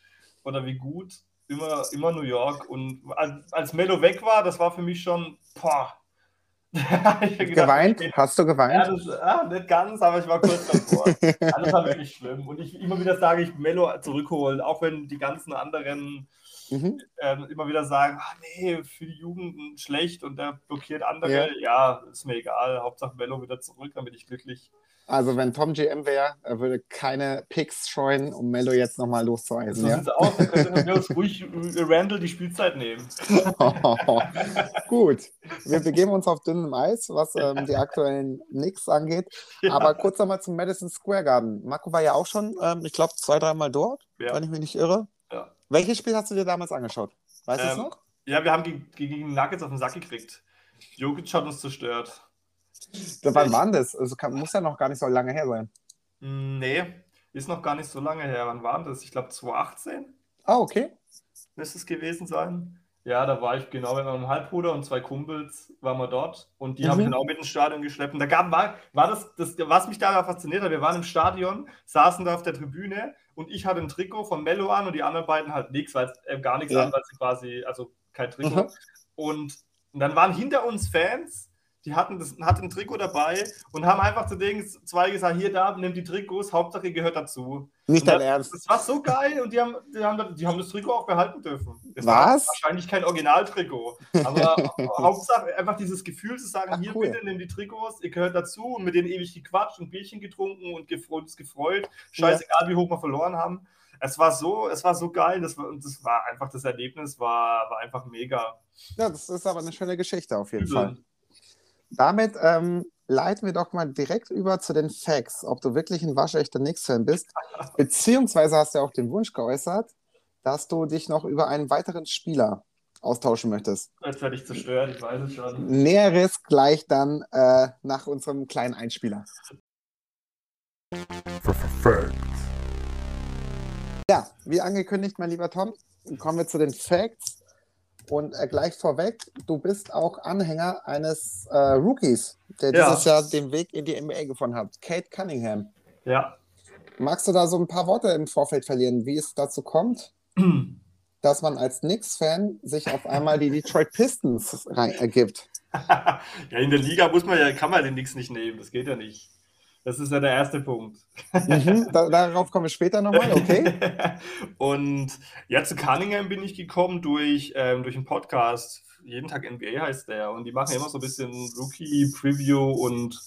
oder 0.44 0.66
wie 0.66 0.76
gut, 0.76 1.14
immer, 1.48 1.84
immer 1.94 2.12
New 2.12 2.22
York. 2.22 2.70
Und 2.70 3.02
als, 3.16 3.52
als 3.54 3.74
Melo 3.74 4.02
weg 4.02 4.22
war, 4.22 4.44
das 4.44 4.60
war 4.60 4.72
für 4.72 4.82
mich 4.82 5.02
schon, 5.02 5.38
boah. 5.60 5.94
Gedacht, 6.76 7.38
Geweint? 7.38 8.02
okay, 8.02 8.12
Hast 8.14 8.38
du 8.38 8.42
ja, 8.44 8.48
geweint? 8.50 8.88
das, 8.88 9.10
ah, 9.22 9.48
nicht 9.50 9.68
ganz, 9.70 10.02
aber 10.02 10.20
ich 10.20 10.28
war 10.28 10.42
kurz 10.42 10.68
davor. 10.68 11.06
ja, 11.22 11.62
das 11.62 11.72
war 11.72 11.86
wirklich 11.86 12.16
schlimm. 12.16 12.46
Und 12.46 12.60
ich 12.60 12.78
immer 12.82 13.00
wieder 13.00 13.18
sage, 13.18 13.44
ich 13.44 13.56
Mello 13.58 13.90
zurückholen, 14.02 14.60
auch 14.60 14.82
wenn 14.82 15.08
die 15.08 15.18
ganzen 15.18 15.54
anderen 15.54 16.28
Mhm. 16.70 17.00
ähm, 17.20 17.46
immer 17.50 17.68
wieder 17.68 17.86
sagen, 17.86 18.18
ah, 18.20 18.34
nee, 18.58 18.84
für 18.84 19.06
die 19.06 19.18
Jugend 19.20 19.80
schlecht 19.80 20.24
und 20.24 20.38
der 20.38 20.60
blockiert 20.68 21.04
andere. 21.04 21.32
Ja. 21.32 21.48
Ja. 21.60 22.04
ist 22.12 22.26
mir 22.26 22.36
egal. 22.38 22.80
Hauptsache 22.82 23.16
Mello 23.16 23.42
wieder 23.42 23.60
zurück, 23.60 23.92
dann 23.94 24.06
bin 24.06 24.14
ich 24.14 24.26
glücklich. 24.26 24.72
Also, 25.08 25.38
wenn 25.38 25.54
Tom 25.54 25.74
GM 25.74 26.08
wäre, 26.08 26.34
er 26.42 26.60
würde 26.60 26.80
keine 26.90 27.46
Picks 27.50 27.88
scheuen, 27.88 28.34
um 28.34 28.50
Mello 28.50 28.72
jetzt 28.72 28.98
nochmal 28.98 29.24
loszueisen. 29.24 29.84
So 29.84 29.88
Ja? 29.88 29.98
sieht's 29.98 30.10
aus. 30.10 30.36
Dann 30.38 30.50
könnte 30.50 31.14
ruhig 31.14 31.42
äh, 31.44 31.48
Randall 31.84 32.20
die 32.20 32.28
Spielzeit 32.28 32.76
nehmen. 32.76 33.08
Gut, 34.88 35.20
wir 35.66 35.80
begeben 35.82 36.12
uns 36.12 36.26
auf 36.28 36.42
dünnem 36.42 36.74
Eis, 36.74 37.08
was 37.10 37.36
ähm, 37.36 37.68
die 37.68 37.76
aktuellen 37.76 38.42
Knicks 38.50 38.90
angeht. 38.90 39.28
Ja. 39.62 39.74
Aber 39.74 39.94
kurz 39.94 40.18
nochmal 40.18 40.42
zum 40.42 40.56
Madison 40.56 40.90
Square 40.90 41.24
Garden. 41.24 41.62
Marco 41.64 41.92
war 41.92 42.02
ja 42.02 42.14
auch 42.14 42.26
schon, 42.26 42.56
ähm, 42.62 42.82
ich 42.84 42.94
glaube, 42.94 43.14
zwei, 43.16 43.38
dreimal 43.38 43.70
dort, 43.70 44.04
Ja. 44.20 44.34
wenn 44.34 44.44
ich 44.44 44.50
mich 44.50 44.60
nicht 44.60 44.76
irre. 44.76 45.08
Welches 45.70 45.98
Spiel 45.98 46.16
hast 46.16 46.32
du 46.32 46.36
dir 46.36 46.46
damals 46.46 46.72
angeschaut? 46.72 47.16
Weißt 47.46 47.64
du 47.64 47.68
es 47.68 47.74
Ähm, 47.74 47.84
noch? 47.84 47.98
Ja, 48.26 48.44
wir 48.44 48.52
haben 48.52 48.64
gegen, 48.64 48.90
gegen 48.96 49.34
Nuggets 49.34 49.64
auf 49.64 49.70
den 49.70 49.78
Sack 49.78 49.94
gekriegt. 49.94 50.44
Jokic 50.96 51.34
hat 51.34 51.46
uns 51.46 51.62
zerstört. 51.62 52.28
Wann 53.24 53.52
war 53.52 53.64
denn 53.66 53.74
das? 53.74 53.96
Also 53.96 54.16
kann, 54.16 54.34
muss 54.34 54.54
ja 54.54 54.62
noch 54.62 54.78
gar 54.78 54.90
nicht 54.90 55.00
so 55.00 55.08
lange 55.08 55.32
her 55.32 55.48
sein. 55.48 55.70
Nee, 56.20 56.86
ist 57.34 57.48
noch 57.48 57.62
gar 57.62 57.76
nicht 57.76 57.90
so 57.90 58.00
lange 58.00 58.24
her. 58.24 58.48
Wann 58.48 58.64
war 58.64 58.84
das? 58.84 59.04
Ich 59.04 59.12
glaube 59.12 59.30
2018 59.30 60.14
Ah, 60.44 60.58
okay. 60.58 60.92
müsste 61.56 61.78
es 61.78 61.86
gewesen 61.86 62.28
sein. 62.28 62.80
Ja, 63.06 63.26
da 63.28 63.40
war 63.40 63.56
ich 63.56 63.70
genau 63.70 63.96
mit 63.96 64.04
meinem 64.04 64.28
Halbbruder 64.28 64.72
und 64.74 64.84
zwei 64.84 65.00
Kumpels 65.00 65.72
waren 65.80 66.00
wir 66.00 66.08
dort 66.08 66.50
und 66.58 66.80
die 66.80 66.86
Mhm. 66.86 66.90
habe 66.90 67.02
ich 67.02 67.06
dann 67.08 67.14
auch 67.14 67.24
mit 67.24 67.38
ins 67.38 67.48
Stadion 67.48 67.84
geschleppt. 67.84 68.14
Und 68.16 68.20
da 68.20 68.26
gab, 68.26 68.52
war, 68.52 68.76
war 68.94 69.08
das, 69.08 69.34
das, 69.36 69.56
was 69.60 69.88
mich 69.88 70.00
da 70.00 70.24
fasziniert 70.24 70.64
hat, 70.64 70.72
wir 70.72 70.82
waren 70.82 70.96
im 70.98 71.04
Stadion, 71.04 71.70
saßen 71.86 72.26
da 72.26 72.34
auf 72.34 72.42
der 72.42 72.56
Tribüne 72.56 73.14
und 73.36 73.52
ich 73.52 73.68
hatte 73.68 73.80
ein 73.80 73.90
Trikot 73.90 74.24
von 74.26 74.42
Mello 74.44 74.70
an 74.72 74.88
und 74.88 74.94
die 74.94 75.04
anderen 75.04 75.28
beiden 75.28 75.54
halt 75.54 75.70
nichts, 75.72 75.94
weil 75.94 76.12
äh, 76.26 76.40
gar 76.40 76.58
nichts 76.58 76.74
Ja. 76.74 76.84
an, 76.86 76.92
weil 76.92 77.02
sie 77.10 77.16
quasi, 77.18 77.64
also 77.66 77.94
kein 78.12 78.32
Trikot. 78.32 78.64
Mhm. 78.64 78.70
Und, 79.14 79.56
und 79.94 80.00
dann 80.00 80.16
waren 80.16 80.34
hinter 80.34 80.66
uns 80.66 80.90
Fans, 80.90 81.52
die 81.86 81.94
hatten, 81.94 82.18
das, 82.18 82.36
hatten 82.42 82.64
ein 82.64 82.70
Trikot 82.70 82.98
dabei 82.98 83.44
und 83.72 83.86
haben 83.86 84.00
einfach 84.02 84.26
zu 84.26 84.36
denen 84.36 84.68
zwei 84.86 85.12
gesagt, 85.12 85.38
hier, 85.38 85.54
da, 85.54 85.78
nimm 85.78 85.94
die 85.94 86.04
Trikots, 86.04 86.52
Hauptsache 86.52 86.88
ihr 86.88 86.94
gehört 86.94 87.16
dazu. 87.16 87.70
Nicht 87.88 88.08
dein 88.08 88.16
das, 88.20 88.24
Ernst. 88.28 88.54
das 88.56 88.68
war 88.68 88.80
so 88.80 89.02
geil 89.02 89.40
und 89.42 89.54
die 89.54 89.62
haben, 89.62 89.76
die 89.94 90.04
haben, 90.04 90.18
das- 90.18 90.34
die 90.36 90.48
haben 90.48 90.58
das 90.58 90.70
Trikot 90.70 90.92
auch 90.92 91.06
behalten 91.06 91.42
dürfen. 91.44 91.76
Es 91.96 92.06
Was? 92.06 92.48
war 92.48 92.48
wahrscheinlich 92.48 92.88
kein 92.88 93.04
Originaltrikot, 93.06 93.98
aber 94.24 94.56
Hauptsache 94.98 95.56
einfach 95.58 95.78
dieses 95.78 96.04
Gefühl 96.04 96.38
zu 96.40 96.48
sagen, 96.48 96.72
Ach, 96.74 96.80
hier 96.80 96.96
cool. 96.96 97.10
bitte 97.12 97.24
nimm 97.24 97.38
die 97.38 97.48
Trikots, 97.48 98.02
ihr 98.02 98.10
gehört 98.10 98.36
dazu 98.36 98.64
und 98.66 98.84
mit 98.84 98.96
denen 98.96 99.08
ewig 99.08 99.34
gequatscht 99.34 99.80
und 99.80 99.92
Bierchen 99.92 100.20
getrunken 100.20 100.74
und 100.74 100.88
gefreut, 100.88 101.24
uns 101.24 101.38
gefreut. 101.38 101.88
Scheißegal, 102.12 102.68
wie 102.68 102.76
hoch 102.76 102.90
wir 102.90 103.00
verloren 103.00 103.36
haben. 103.36 103.68
Es 104.00 104.20
war 104.20 104.32
so, 104.32 104.68
es 104.70 104.84
war 104.84 104.94
so 104.94 105.10
geil, 105.10 105.40
das 105.40 105.58
war, 105.58 105.68
und 105.70 105.84
das 105.86 106.04
war 106.04 106.26
einfach, 106.30 106.50
das 106.50 106.66
Erlebnis 106.66 107.18
war, 107.20 107.70
war 107.70 107.78
einfach 107.80 108.06
mega. 108.06 108.60
Ja, 108.98 109.10
das 109.10 109.30
ist 109.30 109.48
aber 109.48 109.60
eine 109.62 109.72
schöne 109.72 109.96
Geschichte 109.96 110.38
auf 110.38 110.52
jeden 110.52 110.66
Übel. 110.66 110.74
Fall. 110.76 110.98
Damit 111.90 112.36
ähm, 112.42 112.86
leiten 113.08 113.46
wir 113.46 113.54
doch 113.54 113.74
mal 113.74 113.86
direkt 113.86 114.32
über 114.32 114.60
zu 114.60 114.74
den 114.74 114.90
Facts, 114.90 115.44
ob 115.44 115.62
du 115.62 115.76
wirklich 115.76 116.04
ein 116.04 116.16
waschechter 116.16 116.60
Knicks-Fan 116.60 117.06
bist. 117.06 117.28
Beziehungsweise 117.78 118.56
hast 118.58 118.74
du 118.74 118.80
ja 118.80 118.84
auch 118.84 118.92
den 118.92 119.10
Wunsch 119.12 119.34
geäußert, 119.34 119.92
dass 120.44 120.68
du 120.68 120.86
dich 120.86 121.10
noch 121.10 121.26
über 121.26 121.48
einen 121.48 121.70
weiteren 121.70 122.06
Spieler 122.06 122.64
austauschen 123.02 123.50
möchtest. 123.50 123.92
Jetzt 124.04 124.22
werde 124.22 124.36
ich 124.36 124.46
zerstört, 124.46 124.96
ich 124.96 125.02
weiß 125.02 125.22
es 125.22 125.34
schon. 125.34 125.68
Näheres 125.68 126.42
gleich 126.44 126.88
dann 126.88 127.24
äh, 127.32 127.70
nach 127.84 128.08
unserem 128.08 128.48
kleinen 128.48 128.74
Einspieler. 128.74 129.26
Ja, 134.10 134.28
wie 134.46 134.62
angekündigt, 134.62 135.20
mein 135.20 135.30
lieber 135.30 135.50
Tom, 135.50 135.74
kommen 136.18 136.38
wir 136.40 136.48
zu 136.48 136.58
den 136.58 136.74
Facts. 136.74 137.35
Und 138.10 138.34
äh, 138.34 138.48
gleich 138.48 138.76
vorweg, 138.76 139.24
du 139.48 139.58
bist 139.58 139.94
auch 139.94 140.20
Anhänger 140.20 140.88
eines 140.88 141.48
äh, 141.50 141.58
Rookies, 141.58 142.38
der 142.62 142.74
Ja. 142.74 142.90
dieses 142.90 143.06
Jahr 143.06 143.24
den 143.24 143.52
Weg 143.52 143.74
in 143.74 143.86
die 143.86 144.00
NBA 144.00 144.26
gefunden 144.26 144.56
hat, 144.56 144.82
Kate 144.82 145.10
Cunningham. 145.10 145.70
Ja. 146.06 146.38
Magst 146.98 147.28
du 147.28 147.32
da 147.32 147.48
so 147.48 147.58
ein 147.58 147.68
paar 147.68 147.88
Worte 147.88 148.10
im 148.10 148.28
Vorfeld 148.28 148.66
verlieren, 148.66 149.06
wie 149.06 149.18
es 149.18 149.34
dazu 149.34 149.62
kommt, 149.62 150.14
dass 151.22 151.42
man 151.42 151.58
als 151.58 151.82
Knicks-Fan 151.82 152.60
sich 152.64 152.88
auf 152.92 153.06
einmal 153.06 153.40
die 153.40 153.50
Detroit 153.50 153.92
Pistons 153.92 154.66
rein 154.70 154.92
ergibt? 154.92 155.50
ja, 155.74 156.22
in 156.58 156.70
der 156.70 156.80
Liga 156.80 157.10
muss 157.10 157.26
man 157.26 157.38
ja, 157.38 157.52
kann 157.52 157.70
man 157.72 157.84
den 157.84 157.96
Nix 157.96 158.16
nicht 158.16 158.32
nehmen, 158.32 158.60
das 158.60 158.72
geht 158.72 158.88
ja 158.88 158.96
nicht. 158.96 159.30
Das 159.86 160.00
ist 160.00 160.12
ja 160.12 160.20
der 160.20 160.32
erste 160.32 160.62
Punkt. 160.62 160.98
Mhm, 161.32 161.90
da, 161.94 162.10
darauf 162.10 162.50
kommen 162.50 162.66
wir 162.66 162.70
später 162.70 163.04
nochmal, 163.04 163.32
okay? 163.32 163.72
und 164.58 165.12
ja, 165.48 165.64
zu 165.64 165.76
Cunningham 165.76 166.28
bin 166.28 166.42
ich 166.42 166.56
gekommen 166.56 167.04
durch, 167.04 167.54
ähm, 167.56 167.84
durch 167.84 167.96
einen 167.96 168.06
Podcast. 168.06 168.84
Jeden 169.04 169.28
Tag 169.28 169.44
NBA 169.44 169.80
heißt 169.80 170.08
der. 170.08 170.32
Und 170.32 170.46
die 170.46 170.52
machen 170.52 170.76
immer 170.76 170.90
so 170.90 170.98
ein 170.98 171.02
bisschen 171.02 171.32
Rookie-Preview 171.32 172.72
und, 172.72 173.22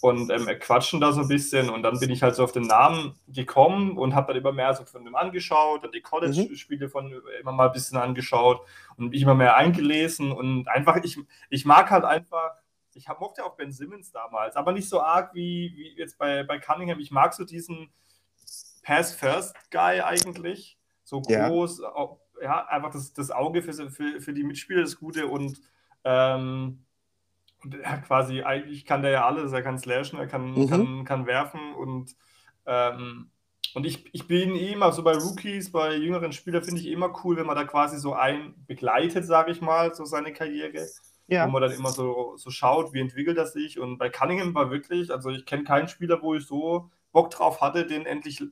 und 0.00 0.30
ähm, 0.32 0.48
quatschen 0.58 1.00
da 1.00 1.12
so 1.12 1.20
ein 1.20 1.28
bisschen. 1.28 1.70
Und 1.70 1.84
dann 1.84 2.00
bin 2.00 2.10
ich 2.10 2.24
halt 2.24 2.34
so 2.34 2.42
auf 2.42 2.50
den 2.50 2.64
Namen 2.64 3.14
gekommen 3.28 3.96
und 3.96 4.16
habe 4.16 4.32
dann 4.32 4.42
immer 4.42 4.50
mehr 4.50 4.74
so 4.74 4.84
von 4.84 5.04
dem 5.04 5.14
angeschaut, 5.14 5.84
dann 5.84 5.92
die 5.92 6.00
College-Spiele 6.00 6.88
von 6.88 7.14
immer 7.40 7.52
mal 7.52 7.68
ein 7.68 7.72
bisschen 7.72 7.98
angeschaut 7.98 8.62
und 8.96 9.10
mich 9.10 9.22
immer 9.22 9.36
mehr 9.36 9.54
eingelesen. 9.54 10.32
Und 10.32 10.66
einfach, 10.66 10.96
ich, 11.04 11.20
ich 11.50 11.64
mag 11.64 11.88
halt 11.92 12.04
einfach. 12.04 12.59
Ich 13.00 13.08
hab, 13.08 13.18
mochte 13.20 13.44
auch 13.44 13.56
Ben 13.56 13.72
Simmons 13.72 14.12
damals, 14.12 14.56
aber 14.56 14.72
nicht 14.72 14.88
so 14.88 15.00
arg 15.00 15.34
wie, 15.34 15.72
wie 15.74 15.98
jetzt 15.98 16.18
bei, 16.18 16.42
bei 16.44 16.58
Cunningham. 16.58 17.00
Ich 17.00 17.10
mag 17.10 17.32
so 17.32 17.44
diesen, 17.44 17.90
Pass-First-Guy 18.82 20.00
eigentlich. 20.02 20.78
So 21.04 21.22
Ja. 21.28 21.48
groß, 21.48 21.82
au- 21.82 22.20
ja, 22.42 22.66
einfach 22.66 22.90
das, 22.90 23.12
das 23.12 23.30
Auge 23.30 23.62
für, 23.62 23.90
für, 23.90 24.20
für 24.20 24.32
die 24.32 24.44
Mitspieler 24.44 24.82
das 24.82 24.98
Gute 24.98 25.26
und, 25.26 25.60
ähm, 26.04 26.84
und 27.62 27.74
er 27.74 27.98
quasi, 27.98 28.42
eigentlich 28.42 28.84
kann 28.84 29.02
der 29.02 29.10
ja 29.10 29.26
alles, 29.26 29.52
er 29.52 29.62
kann 29.62 29.78
slashen, 29.78 30.18
er 30.18 30.26
kann, 30.26 30.54
Mhm. 30.54 30.68
kann, 30.68 31.04
kann 31.04 31.26
werfen 31.26 31.74
und, 31.74 32.16
ähm, 32.66 33.30
und 33.74 33.86
ich, 33.86 34.12
ich 34.14 34.26
bin 34.26 34.56
immer 34.56 34.92
so 34.92 35.02
bei 35.02 35.16
Rookies, 35.16 35.70
bei 35.70 35.94
jüngeren 35.94 36.32
Spielern 36.32 36.64
finde 36.64 36.80
ich 36.80 36.88
immer 36.88 37.12
cool, 37.24 37.36
wenn 37.36 37.46
man 37.46 37.56
da 37.56 37.64
quasi 37.64 37.98
so 37.98 38.14
einen 38.14 38.64
begleitet, 38.66 39.24
sage 39.26 39.52
ich 39.52 39.60
mal, 39.60 39.94
so 39.94 40.04
seine 40.04 40.32
Karriere 40.32 40.88
wo 41.46 41.50
man 41.50 41.62
dann 41.62 41.72
immer 41.72 41.90
so, 41.90 42.34
so 42.36 42.50
schaut, 42.50 42.92
wie 42.92 43.00
entwickelt 43.00 43.38
er 43.38 43.46
sich. 43.46 43.78
Und 43.78 43.98
bei 43.98 44.10
Cunningham 44.10 44.54
war 44.54 44.70
wirklich, 44.70 45.10
also 45.10 45.30
ich 45.30 45.46
kenne 45.46 45.64
keinen 45.64 45.88
Spieler, 45.88 46.20
wo 46.22 46.34
ich 46.34 46.46
so 46.46 46.90
Bock 47.12 47.30
drauf 47.30 47.60
hatte, 47.60 47.86
den 47.86 48.06
endlich 48.06 48.42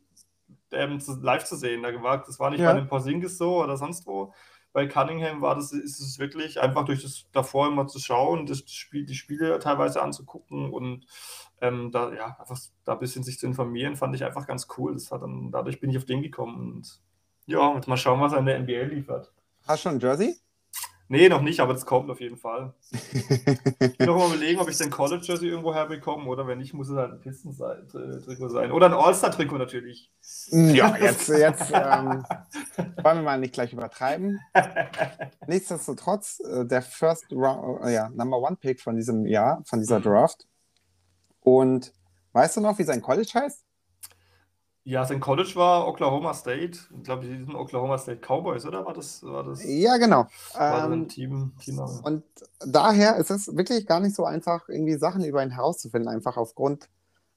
ähm, 0.72 1.00
zu, 1.00 1.18
live 1.20 1.44
zu 1.44 1.56
sehen. 1.56 1.82
Da 1.82 2.02
war, 2.02 2.18
das 2.24 2.38
war 2.38 2.50
nicht 2.50 2.60
Ja. 2.60 2.72
bei 2.72 2.78
den 2.80 2.88
Porzingis 2.88 3.38
so 3.38 3.62
oder 3.62 3.76
sonst 3.76 4.06
wo. 4.06 4.32
Bei 4.72 4.86
Cunningham 4.86 5.40
war 5.40 5.54
das, 5.54 5.72
ist 5.72 5.98
es 5.98 6.18
wirklich 6.18 6.60
einfach 6.60 6.84
durch 6.84 7.02
das 7.02 7.26
davor 7.32 7.68
immer 7.68 7.86
zu 7.86 7.98
schauen, 7.98 8.46
das 8.46 8.58
Spiel, 8.70 9.06
die 9.06 9.14
Spiele 9.14 9.58
teilweise 9.58 10.02
anzugucken 10.02 10.70
und 10.72 11.06
ähm, 11.60 11.90
da, 11.90 12.12
ja, 12.12 12.36
einfach 12.38 12.58
da 12.84 12.92
ein 12.92 12.98
bisschen 12.98 13.24
sich 13.24 13.38
zu 13.38 13.46
informieren, 13.46 13.96
fand 13.96 14.14
ich 14.14 14.24
einfach 14.24 14.46
ganz 14.46 14.68
cool. 14.76 14.92
Das 14.92 15.10
hat 15.10 15.22
dann, 15.22 15.50
dadurch 15.50 15.80
bin 15.80 15.90
ich 15.90 15.96
auf 15.96 16.04
den 16.04 16.22
gekommen 16.22 16.74
und 16.74 17.00
ja, 17.46 17.74
jetzt 17.74 17.88
mal 17.88 17.96
schauen, 17.96 18.20
was 18.20 18.32
er 18.32 18.40
in 18.40 18.46
der 18.46 18.58
NBA 18.60 18.94
liefert. 18.94 19.32
Hast 19.66 19.84
du 19.84 19.88
schon 19.88 19.96
ein 19.96 20.00
Jersey? 20.00 20.36
Nee, 21.10 21.30
noch 21.30 21.40
nicht, 21.40 21.60
aber 21.60 21.72
das 21.72 21.86
kommt 21.86 22.10
auf 22.10 22.20
jeden 22.20 22.36
Fall. 22.36 22.74
Ich 22.92 23.96
bin 23.96 24.06
noch 24.06 24.18
mal 24.18 24.28
überlegen, 24.28 24.60
ob 24.60 24.68
ich 24.68 24.76
den 24.76 24.90
College-Jersey 24.90 25.48
irgendwo 25.48 25.74
herbekomme 25.74 26.28
oder 26.28 26.46
wenn 26.46 26.58
nicht, 26.58 26.74
muss 26.74 26.90
es 26.90 26.96
halt 26.96 27.12
ein 27.12 27.20
Pistons-Trikot 27.20 28.48
sein. 28.50 28.72
Oder 28.72 28.86
ein 28.86 28.92
All-Star-Trikot 28.92 29.56
natürlich. 29.56 30.12
Ja, 30.50 30.94
jetzt, 30.98 31.28
jetzt 31.28 31.70
ähm, 31.72 32.24
wollen 33.02 33.16
wir 33.18 33.22
mal 33.22 33.40
nicht 33.40 33.54
gleich 33.54 33.72
übertreiben. 33.72 34.38
Nichtsdestotrotz, 35.46 36.40
äh, 36.40 36.66
der 36.66 36.82
First 36.82 37.32
Round, 37.32 37.86
äh, 37.86 37.94
ja, 37.94 38.10
Number 38.10 38.38
One 38.38 38.56
Pick 38.56 38.82
von 38.82 38.94
diesem 38.94 39.24
Jahr, 39.24 39.62
von 39.64 39.80
dieser 39.80 40.00
Draft. 40.00 40.46
Und 41.40 41.94
weißt 42.32 42.58
du 42.58 42.60
noch, 42.60 42.78
wie 42.78 42.84
sein 42.84 43.00
College 43.00 43.30
heißt? 43.34 43.64
Ja, 44.88 45.04
sein 45.04 45.20
College 45.20 45.52
war 45.54 45.86
Oklahoma 45.86 46.32
State. 46.32 46.78
Ich 46.96 47.02
glaube, 47.02 47.26
die 47.26 47.28
sind 47.28 47.54
Oklahoma 47.54 47.98
State 47.98 48.22
Cowboys, 48.26 48.64
oder? 48.64 48.86
War 48.86 48.94
das, 48.94 49.22
war 49.22 49.44
das 49.44 49.62
Ja, 49.62 49.98
genau. 49.98 50.24
war 50.54 50.90
Ähm, 50.90 51.06
Team, 51.08 51.52
Teamname? 51.62 52.00
Und 52.04 52.24
daher 52.60 53.16
ist 53.16 53.30
es 53.30 53.54
wirklich 53.54 53.86
gar 53.86 54.00
nicht 54.00 54.16
so 54.16 54.24
einfach, 54.24 54.66
irgendwie 54.70 54.96
Sachen 54.96 55.24
über 55.24 55.42
ihn 55.42 55.50
herauszufinden, 55.50 56.08
einfach 56.08 56.38
aufgrund 56.38 56.88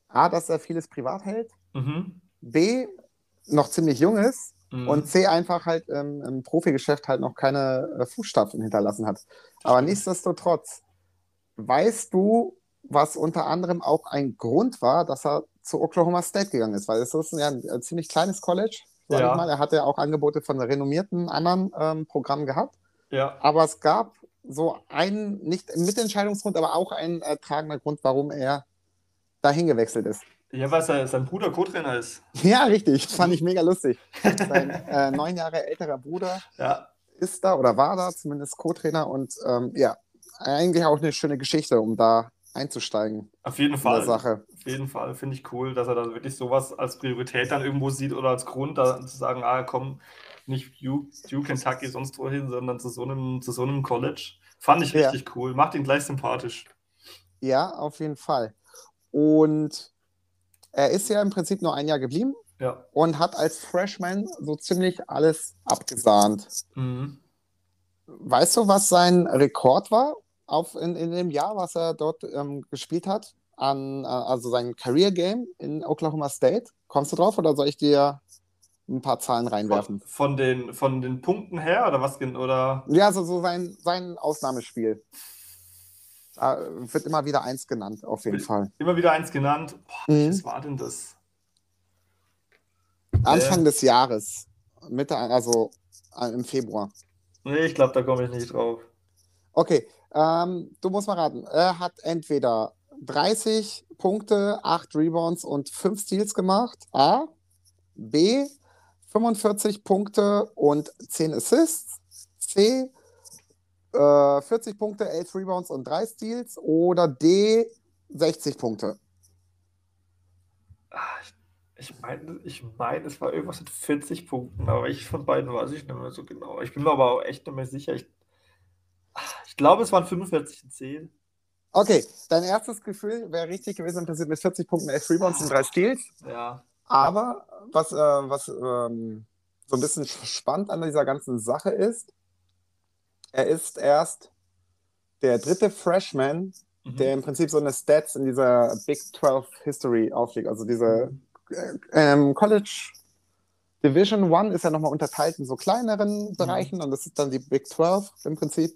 A, 0.08 0.30
dass 0.30 0.50
er 0.50 0.60
vieles 0.60 0.88
privat 0.88 1.26
hält, 1.26 1.52
Mhm. 1.74 2.22
B, 2.40 2.88
noch 3.48 3.70
ziemlich 3.70 4.00
jung 4.00 4.16
ist 4.16 4.54
Mhm. 4.72 4.88
und 4.88 5.08
C, 5.10 5.28
einfach 5.28 5.66
halt 5.66 5.90
ähm, 5.90 6.24
im 6.26 6.44
Profigeschäft 6.44 7.10
halt 7.10 7.20
noch 7.20 7.36
keine 7.36 7.90
äh, 8.00 8.06
Fußstapfen 8.06 8.62
hinterlassen 8.62 9.06
hat. 9.06 9.26
Aber 9.64 9.82
nichtsdestotrotz, 9.82 10.84
weißt 11.58 12.14
du, 12.14 12.56
was 12.84 13.18
unter 13.18 13.46
anderem 13.46 13.82
auch 13.82 14.06
ein 14.06 14.38
Grund 14.38 14.82
war, 14.82 15.04
dass 15.04 15.26
er 15.26 15.44
zu 15.62 15.82
Oklahoma 15.82 16.22
State 16.22 16.50
gegangen 16.50 16.74
ist? 16.74 16.88
Weil 16.88 17.02
es 17.02 17.14
ist 17.14 17.32
ja 17.34 17.48
ein, 17.48 17.64
äh, 17.68 17.80
ziemlich 17.82 18.08
kleines 18.10 18.42
College, 18.42 18.78
sag 19.10 19.20
Ja. 19.20 19.32
ich 19.32 19.38
mal. 19.38 19.50
Er 19.50 19.60
hatte 19.60 19.78
ja 19.78 19.84
auch 19.84 19.98
Angebote 19.98 20.42
von 20.42 20.60
renommierten 20.60 21.30
anderen 21.30 21.72
ähm, 21.80 22.06
Programmen 22.06 22.46
gehabt. 22.46 22.76
ja, 23.10 23.38
Aber 23.42 23.64
es 23.64 23.80
gab 23.80 24.14
so 24.48 24.78
einen, 24.90 25.44
nicht 25.44 25.76
Mitentscheidungsgrund, 25.78 26.58
aber 26.58 26.76
auch 26.76 26.92
ein 26.92 27.22
äh, 27.22 27.38
tragender 27.38 27.78
Grund, 27.80 28.00
warum 28.04 28.32
er 28.32 28.66
dahin 29.42 29.68
gewechselt 29.68 30.06
ist. 30.08 30.22
ja, 30.52 30.70
weil 30.72 30.82
sein, 30.82 31.08
sein 31.08 31.26
Bruder 31.26 31.52
Co-Trainer 31.52 31.98
ist. 31.98 32.22
Ja, 32.44 32.64
richtig. 32.66 33.08
Fand 33.08 33.34
ich 33.34 33.42
mega 33.42 33.62
lustig. 33.62 34.00
Sein 34.24 34.70
äh, 34.70 35.12
neun 35.12 35.36
Jahre 35.38 35.66
älterer 35.68 35.98
Bruder 35.98 36.42
Ja, 36.58 36.88
ist 37.20 37.44
da 37.44 37.54
oder 37.56 37.78
war 37.78 37.96
da 37.96 38.10
zumindest 38.12 38.58
Co-Trainer 38.58 39.08
und 39.08 39.36
ähm, 39.46 39.72
ja, 39.76 39.96
eigentlich 40.40 40.84
auch 40.86 40.98
eine 40.98 41.12
schöne 41.12 41.38
Geschichte, 41.38 41.80
um 41.80 41.96
da 41.96 42.30
einzusteigen 42.54 43.32
auf 43.44 43.60
jeden 43.60 43.78
Fall. 43.78 44.04
Sache. 44.06 44.46
Auf 44.54 44.66
jeden 44.68 44.88
Fall 44.88 45.16
finde 45.16 45.36
ich 45.36 45.52
cool, 45.52 45.74
dass 45.74 45.88
er 45.88 45.96
da 45.96 46.06
wirklich 46.06 46.36
sowas 46.36 46.74
als 46.74 46.98
Priorität 47.00 47.50
dann 47.52 47.64
irgendwo 47.64 47.90
sieht 47.90 48.14
oder 48.14 48.30
als 48.30 48.46
Grund, 48.46 48.78
da 48.78 49.00
zu 49.02 49.18
sagen, 49.18 49.44
ah, 49.44 49.64
komm, 49.64 50.02
nicht 50.46 50.82
Duke, 50.82 51.10
Duke 51.30 51.48
Kentucky, 51.48 51.88
sonst 51.88 52.18
wohin, 52.18 52.50
sondern 52.50 52.80
zu 52.80 52.90
so 52.90 53.04
einem, 53.04 53.42
zu 53.42 53.52
so 53.52 53.64
einem 53.64 53.84
College. 53.84 54.34
Fand 54.60 54.84
ich 54.84 54.94
Ja. 54.94 55.10
richtig 55.10 55.36
cool. 55.36 55.54
Macht 55.56 55.76
ihn 55.76 55.84
gleich 55.84 56.04
sympathisch. 56.04 56.66
Ja, 57.40 57.72
auf 57.72 58.00
jeden 58.00 58.16
Fall. 58.16 58.54
Und 59.12 59.92
er 60.72 60.92
ist 60.92 61.10
ja 61.10 61.22
im 61.22 61.32
Prinzip 61.32 61.62
nur 61.62 61.74
ein 61.76 61.88
Jahr 61.88 62.00
geblieben 62.00 62.34
Ja. 62.60 62.86
und 62.92 63.18
hat 63.20 63.36
als 63.36 63.60
Freshman 63.60 64.28
so 64.40 64.56
ziemlich 64.56 65.10
alles 65.10 65.56
abgesahnt. 65.66 66.48
Mhm. 66.76 67.20
Weißt 68.06 68.58
du, 68.58 68.68
was 68.68 68.90
sein 68.90 69.26
Rekord 69.28 69.90
war 69.90 70.16
auf, 70.52 70.76
in, 70.76 70.96
in 70.96 71.12
dem 71.12 71.30
Jahr, 71.32 71.56
was 71.56 71.76
er 71.76 71.94
dort 71.94 72.24
ähm, 72.24 72.64
gespielt 72.70 73.08
hat? 73.08 73.34
An, 73.56 74.04
äh, 74.04 74.08
also 74.08 74.50
sein 74.50 74.76
Career 74.76 75.12
Game 75.12 75.48
in 75.60 75.84
Oklahoma 75.84 76.30
State? 76.30 76.66
Kommst 76.88 77.12
du 77.12 77.16
drauf 77.16 77.38
oder 77.38 77.56
soll 77.56 77.68
ich 77.68 77.78
dir 77.78 78.22
ein 78.90 79.02
paar 79.02 79.20
Zahlen 79.20 79.48
reinwerfen? 79.48 80.02
Von, 80.06 80.36
den, 80.36 80.74
von 80.74 81.02
den 81.02 81.22
Punkten 81.22 81.58
her 81.58 81.88
oder 81.88 82.02
was? 82.02 82.20
Oder? 82.20 82.84
Ja, 82.88 83.06
also 83.08 83.24
so 83.24 83.42
sein, 83.42 83.78
sein 83.80 84.18
Ausnahmespiel. 84.18 85.02
Da 86.36 86.58
wird 86.70 87.06
immer 87.06 87.24
wieder 87.26 87.44
eins 87.44 87.68
genannt, 87.68 88.04
auf 88.04 88.26
jeden 88.26 88.40
Fall. 88.40 88.72
Immer 88.78 88.96
wieder 88.96 89.12
eins 89.12 89.32
genannt. 89.32 89.76
Boah, 89.88 90.14
Mhm. 90.14 90.30
Was 90.30 90.44
war 90.44 90.62
denn 90.62 90.78
das? 90.78 91.16
Anfang 93.24 93.64
des 93.64 93.82
Jahres, 93.82 94.48
Mitte, 94.90 95.16
also 95.16 95.72
äh, 96.20 96.30
im 96.34 96.44
Februar. 96.44 96.90
Nee, 97.44 97.66
ich 97.66 97.76
glaube, 97.76 97.94
da 97.94 98.02
komme 98.02 98.26
ich 98.26 98.32
nicht 98.32 98.52
drauf. 98.52 98.82
Okay, 99.54 99.88
ähm, 100.14 100.76
du 100.82 100.90
musst 100.90 101.08
mal 101.08 101.14
raten. 101.14 101.44
Er 101.46 101.80
hat 101.80 101.94
entweder 102.04 102.74
30 103.02 103.86
Punkte, 103.98 104.60
8 104.64 104.96
Rebounds 104.96 105.44
und 105.44 105.70
5 105.70 106.00
Steals 106.02 106.34
gemacht. 106.34 106.78
A. 106.92 107.28
B. 107.96 108.48
45 109.12 109.84
Punkte 109.84 110.46
und 110.56 110.92
10 111.10 111.34
Assists. 111.34 112.00
C. 112.40 112.90
Äh, 113.94 114.42
40 114.42 114.78
Punkte, 114.78 115.10
11 115.10 115.36
Rebounds 115.36 115.70
und 115.70 115.84
3 115.84 116.06
Steals. 116.06 116.58
Oder 116.58 117.08
D. 117.08 117.66
60 118.10 118.58
Punkte. 118.58 119.00
Ah, 120.90 121.00
Ich, 121.78 122.00
meine, 122.02 122.40
ich 122.44 122.64
mein, 122.78 123.06
es 123.06 123.20
war 123.22 123.34
irgendwas 123.34 123.60
mit 123.60 123.70
40 123.70 124.28
Punkten, 124.28 124.70
aber 124.70 124.88
ich 124.90 125.06
von 125.08 125.26
beiden 125.26 125.52
weiß 125.52 125.72
ich 125.72 125.88
nicht 125.88 125.96
mehr 125.96 126.12
so 126.12 126.24
genau. 126.26 126.62
Ich 126.62 126.74
bin 126.74 126.84
mir 126.84 126.92
aber 126.92 127.12
auch 127.12 127.24
echt 127.24 127.48
nicht 127.48 127.56
mehr 127.56 127.66
sicher. 127.66 127.94
Ich, 127.96 128.06
ich 129.48 129.56
glaube, 129.56 129.84
es 129.84 129.92
waren 129.92 130.06
45 130.06 130.64
und 130.64 130.74
10. 130.74 131.12
Okay, 131.74 132.06
dein 132.30 132.44
erstes 132.44 132.82
Gefühl 132.82 133.32
wäre 133.32 133.48
richtig 133.48 133.78
gewesen, 133.78 134.00
im 134.00 134.06
Prinzip 134.06 134.28
mit 134.28 134.40
40 134.40 134.68
Punkten, 134.68 134.90
11 134.90 135.10
Rebounds 135.10 135.42
und 135.42 135.50
3 135.50 135.64
Steals. 135.64 136.02
Ja. 136.28 136.64
Aber 136.86 137.46
was, 137.72 137.92
äh, 137.94 137.96
was 137.96 138.50
ähm, 138.50 139.26
so 139.68 139.78
ein 139.78 139.80
bisschen 139.80 140.06
spannend 140.06 140.70
an 140.70 140.82
dieser 140.82 141.06
ganzen 141.06 141.40
Sache 141.40 141.70
ist, 141.70 142.14
er 143.32 143.48
ist 143.48 143.78
erst 143.78 144.32
der 145.22 145.40
dritte 145.40 145.70
Freshman, 145.70 146.54
Mhm. 146.84 146.96
der 146.98 147.14
im 147.14 147.22
Prinzip 147.22 147.50
so 147.50 147.60
eine 147.60 147.72
Stats 147.72 148.16
in 148.16 148.26
dieser 148.26 148.76
Big 148.88 149.00
12 149.16 149.48
History 149.64 150.12
auflegt. 150.12 150.48
Also 150.48 150.66
diese 150.66 151.12
äh, 151.52 151.78
ähm, 151.94 152.34
College 152.34 152.92
Division 153.84 154.32
One 154.32 154.54
ist 154.54 154.64
ja 154.64 154.70
nochmal 154.70 154.92
unterteilt 154.92 155.38
in 155.40 155.46
so 155.46 155.56
kleineren 155.56 156.36
Bereichen 156.36 156.82
und 156.82 156.92
das 156.92 157.06
ist 157.06 157.18
dann 157.18 157.32
die 157.32 157.40
Big 157.40 157.68
12 157.68 158.10
im 158.26 158.36
Prinzip. 158.36 158.72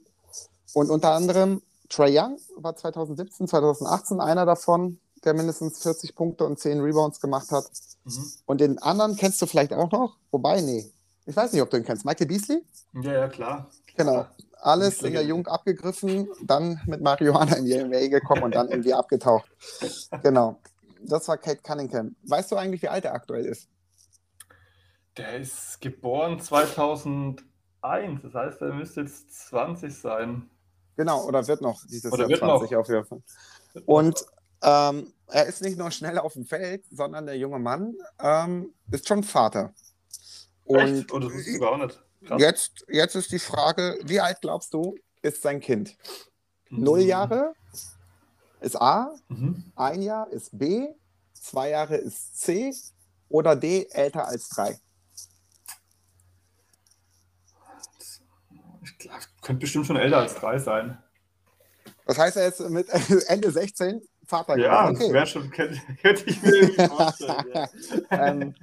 Und 0.73 0.89
unter 0.89 1.12
anderem 1.12 1.62
Trey 1.89 2.17
Young 2.17 2.38
war 2.58 2.75
2017, 2.75 3.47
2018 3.47 4.19
einer 4.19 4.45
davon, 4.45 4.99
der 5.23 5.34
mindestens 5.34 5.82
40 5.82 6.15
Punkte 6.15 6.45
und 6.45 6.60
10 6.60 6.82
Rebounds 6.82 7.19
gemacht 7.19 7.51
hat. 7.51 7.65
Mhm. 8.04 8.32
Und 8.45 8.62
den 8.62 8.78
anderen 8.80 9.15
kennst 9.15 9.41
du 9.41 9.45
vielleicht 9.45 9.73
auch 9.73 9.91
noch. 9.91 10.17
Wobei, 10.32 10.62
nee. 10.62 10.91
Ich 11.25 11.36
weiß 11.36 11.54
nicht, 11.54 11.62
ob 11.62 11.69
du 11.69 11.78
ihn 11.78 11.84
kennst. 11.84 12.06
Michael 12.06 12.28
Beasley? 12.28 12.63
Ja, 13.01 13.13
ja, 13.13 13.28
klar. 13.28 13.69
Genau. 13.97 14.25
Alles 14.60 15.01
in 15.01 15.13
der 15.13 15.23
Jugend 15.23 15.47
abgegriffen, 15.47 16.28
dann 16.43 16.82
mit 16.86 17.01
Marihuana 17.01 17.56
in 17.56 17.65
die 17.65 17.78
NBA 17.78 18.08
gekommen 18.08 18.43
und 18.43 18.56
dann 18.56 18.69
irgendwie 18.69 18.93
abgetaucht. 18.93 19.49
Genau. 20.23 20.60
Das 21.08 21.28
war 21.28 21.38
Kate 21.38 21.62
Cunningham. 21.62 22.15
Weißt 22.23 22.51
du 22.51 22.56
eigentlich, 22.56 22.82
wie 22.82 22.88
alt 22.88 23.06
er 23.06 23.13
aktuell 23.13 23.45
ist? 23.45 23.67
Der 25.17 25.38
ist 25.38 25.80
geboren 25.82 26.39
2001. 26.39 27.43
Das 28.23 28.34
heißt, 28.34 28.62
er 28.62 28.73
müsste 28.73 29.01
jetzt 29.01 29.47
20 29.49 29.93
sein. 29.93 30.49
Genau, 30.95 31.25
oder 31.25 31.45
wird 31.47 31.62
noch 31.62 31.81
dieses 31.88 32.12
Oder 32.12 32.23
Jahr 32.23 32.29
wird 32.29 32.39
20 32.39 32.71
noch. 32.71 32.77
auf 32.79 32.88
jeden 32.88 33.05
Fall. 33.05 33.21
Und 33.86 34.25
ähm, 34.62 35.13
er 35.27 35.45
ist 35.45 35.62
nicht 35.62 35.77
nur 35.77 35.91
schnell 35.91 36.17
auf 36.17 36.34
dem 36.34 36.45
Feld, 36.45 36.86
sondern 36.89 37.25
der 37.25 37.38
junge 37.38 37.60
Mann 37.60 37.95
ähm, 38.19 38.73
ist 38.91 39.08
schon 39.08 39.23
Vater. 39.23 39.73
Und? 40.63 41.12
Oh, 41.12 42.38
jetzt, 42.38 42.86
jetzt 42.88 43.15
ist 43.15 43.31
die 43.31 43.39
Frage, 43.39 43.99
wie 44.03 44.19
alt 44.19 44.41
glaubst 44.41 44.73
du, 44.73 44.95
ist 45.21 45.41
sein 45.41 45.60
Kind? 45.60 45.95
Null 46.69 47.01
Mhm. 47.01 47.08
Jahre 47.08 47.53
ist 48.62 48.79
A, 48.81 49.13
Mhm. 49.27 49.71
ein 49.75 50.01
Jahr 50.01 50.29
ist 50.31 50.58
B, 50.58 50.88
zwei 51.34 51.69
Jahre 51.69 51.97
ist 51.97 52.39
C 52.39 52.73
oder 53.29 53.55
D 53.55 53.88
älter 53.91 54.27
als 54.27 54.49
drei. 54.49 54.79
Ich 58.84 58.94
glaub, 58.94 58.94
könnte 59.41 59.61
bestimmt 59.61 59.85
schon 59.87 59.97
älter 59.97 60.17
als 60.17 60.35
drei 60.35 60.57
sein. 60.59 60.97
Das 62.05 62.17
heißt, 62.17 62.37
er 62.37 62.47
ist 62.47 62.59
mit 62.69 62.87
Ende 63.27 63.51
16 63.51 64.01
Vater 64.25 64.57
Ja, 64.57 64.91
das 64.91 65.11
wäre 65.11 65.27
schon, 65.27 65.49
könnte, 65.51 65.79
könnte 66.01 66.23
ich 66.25 66.41
mir 66.41 66.55
irgendwie 66.55 66.87
vorstellen. 66.87 67.45
Ja. 67.53 67.67
ähm, 68.27 68.55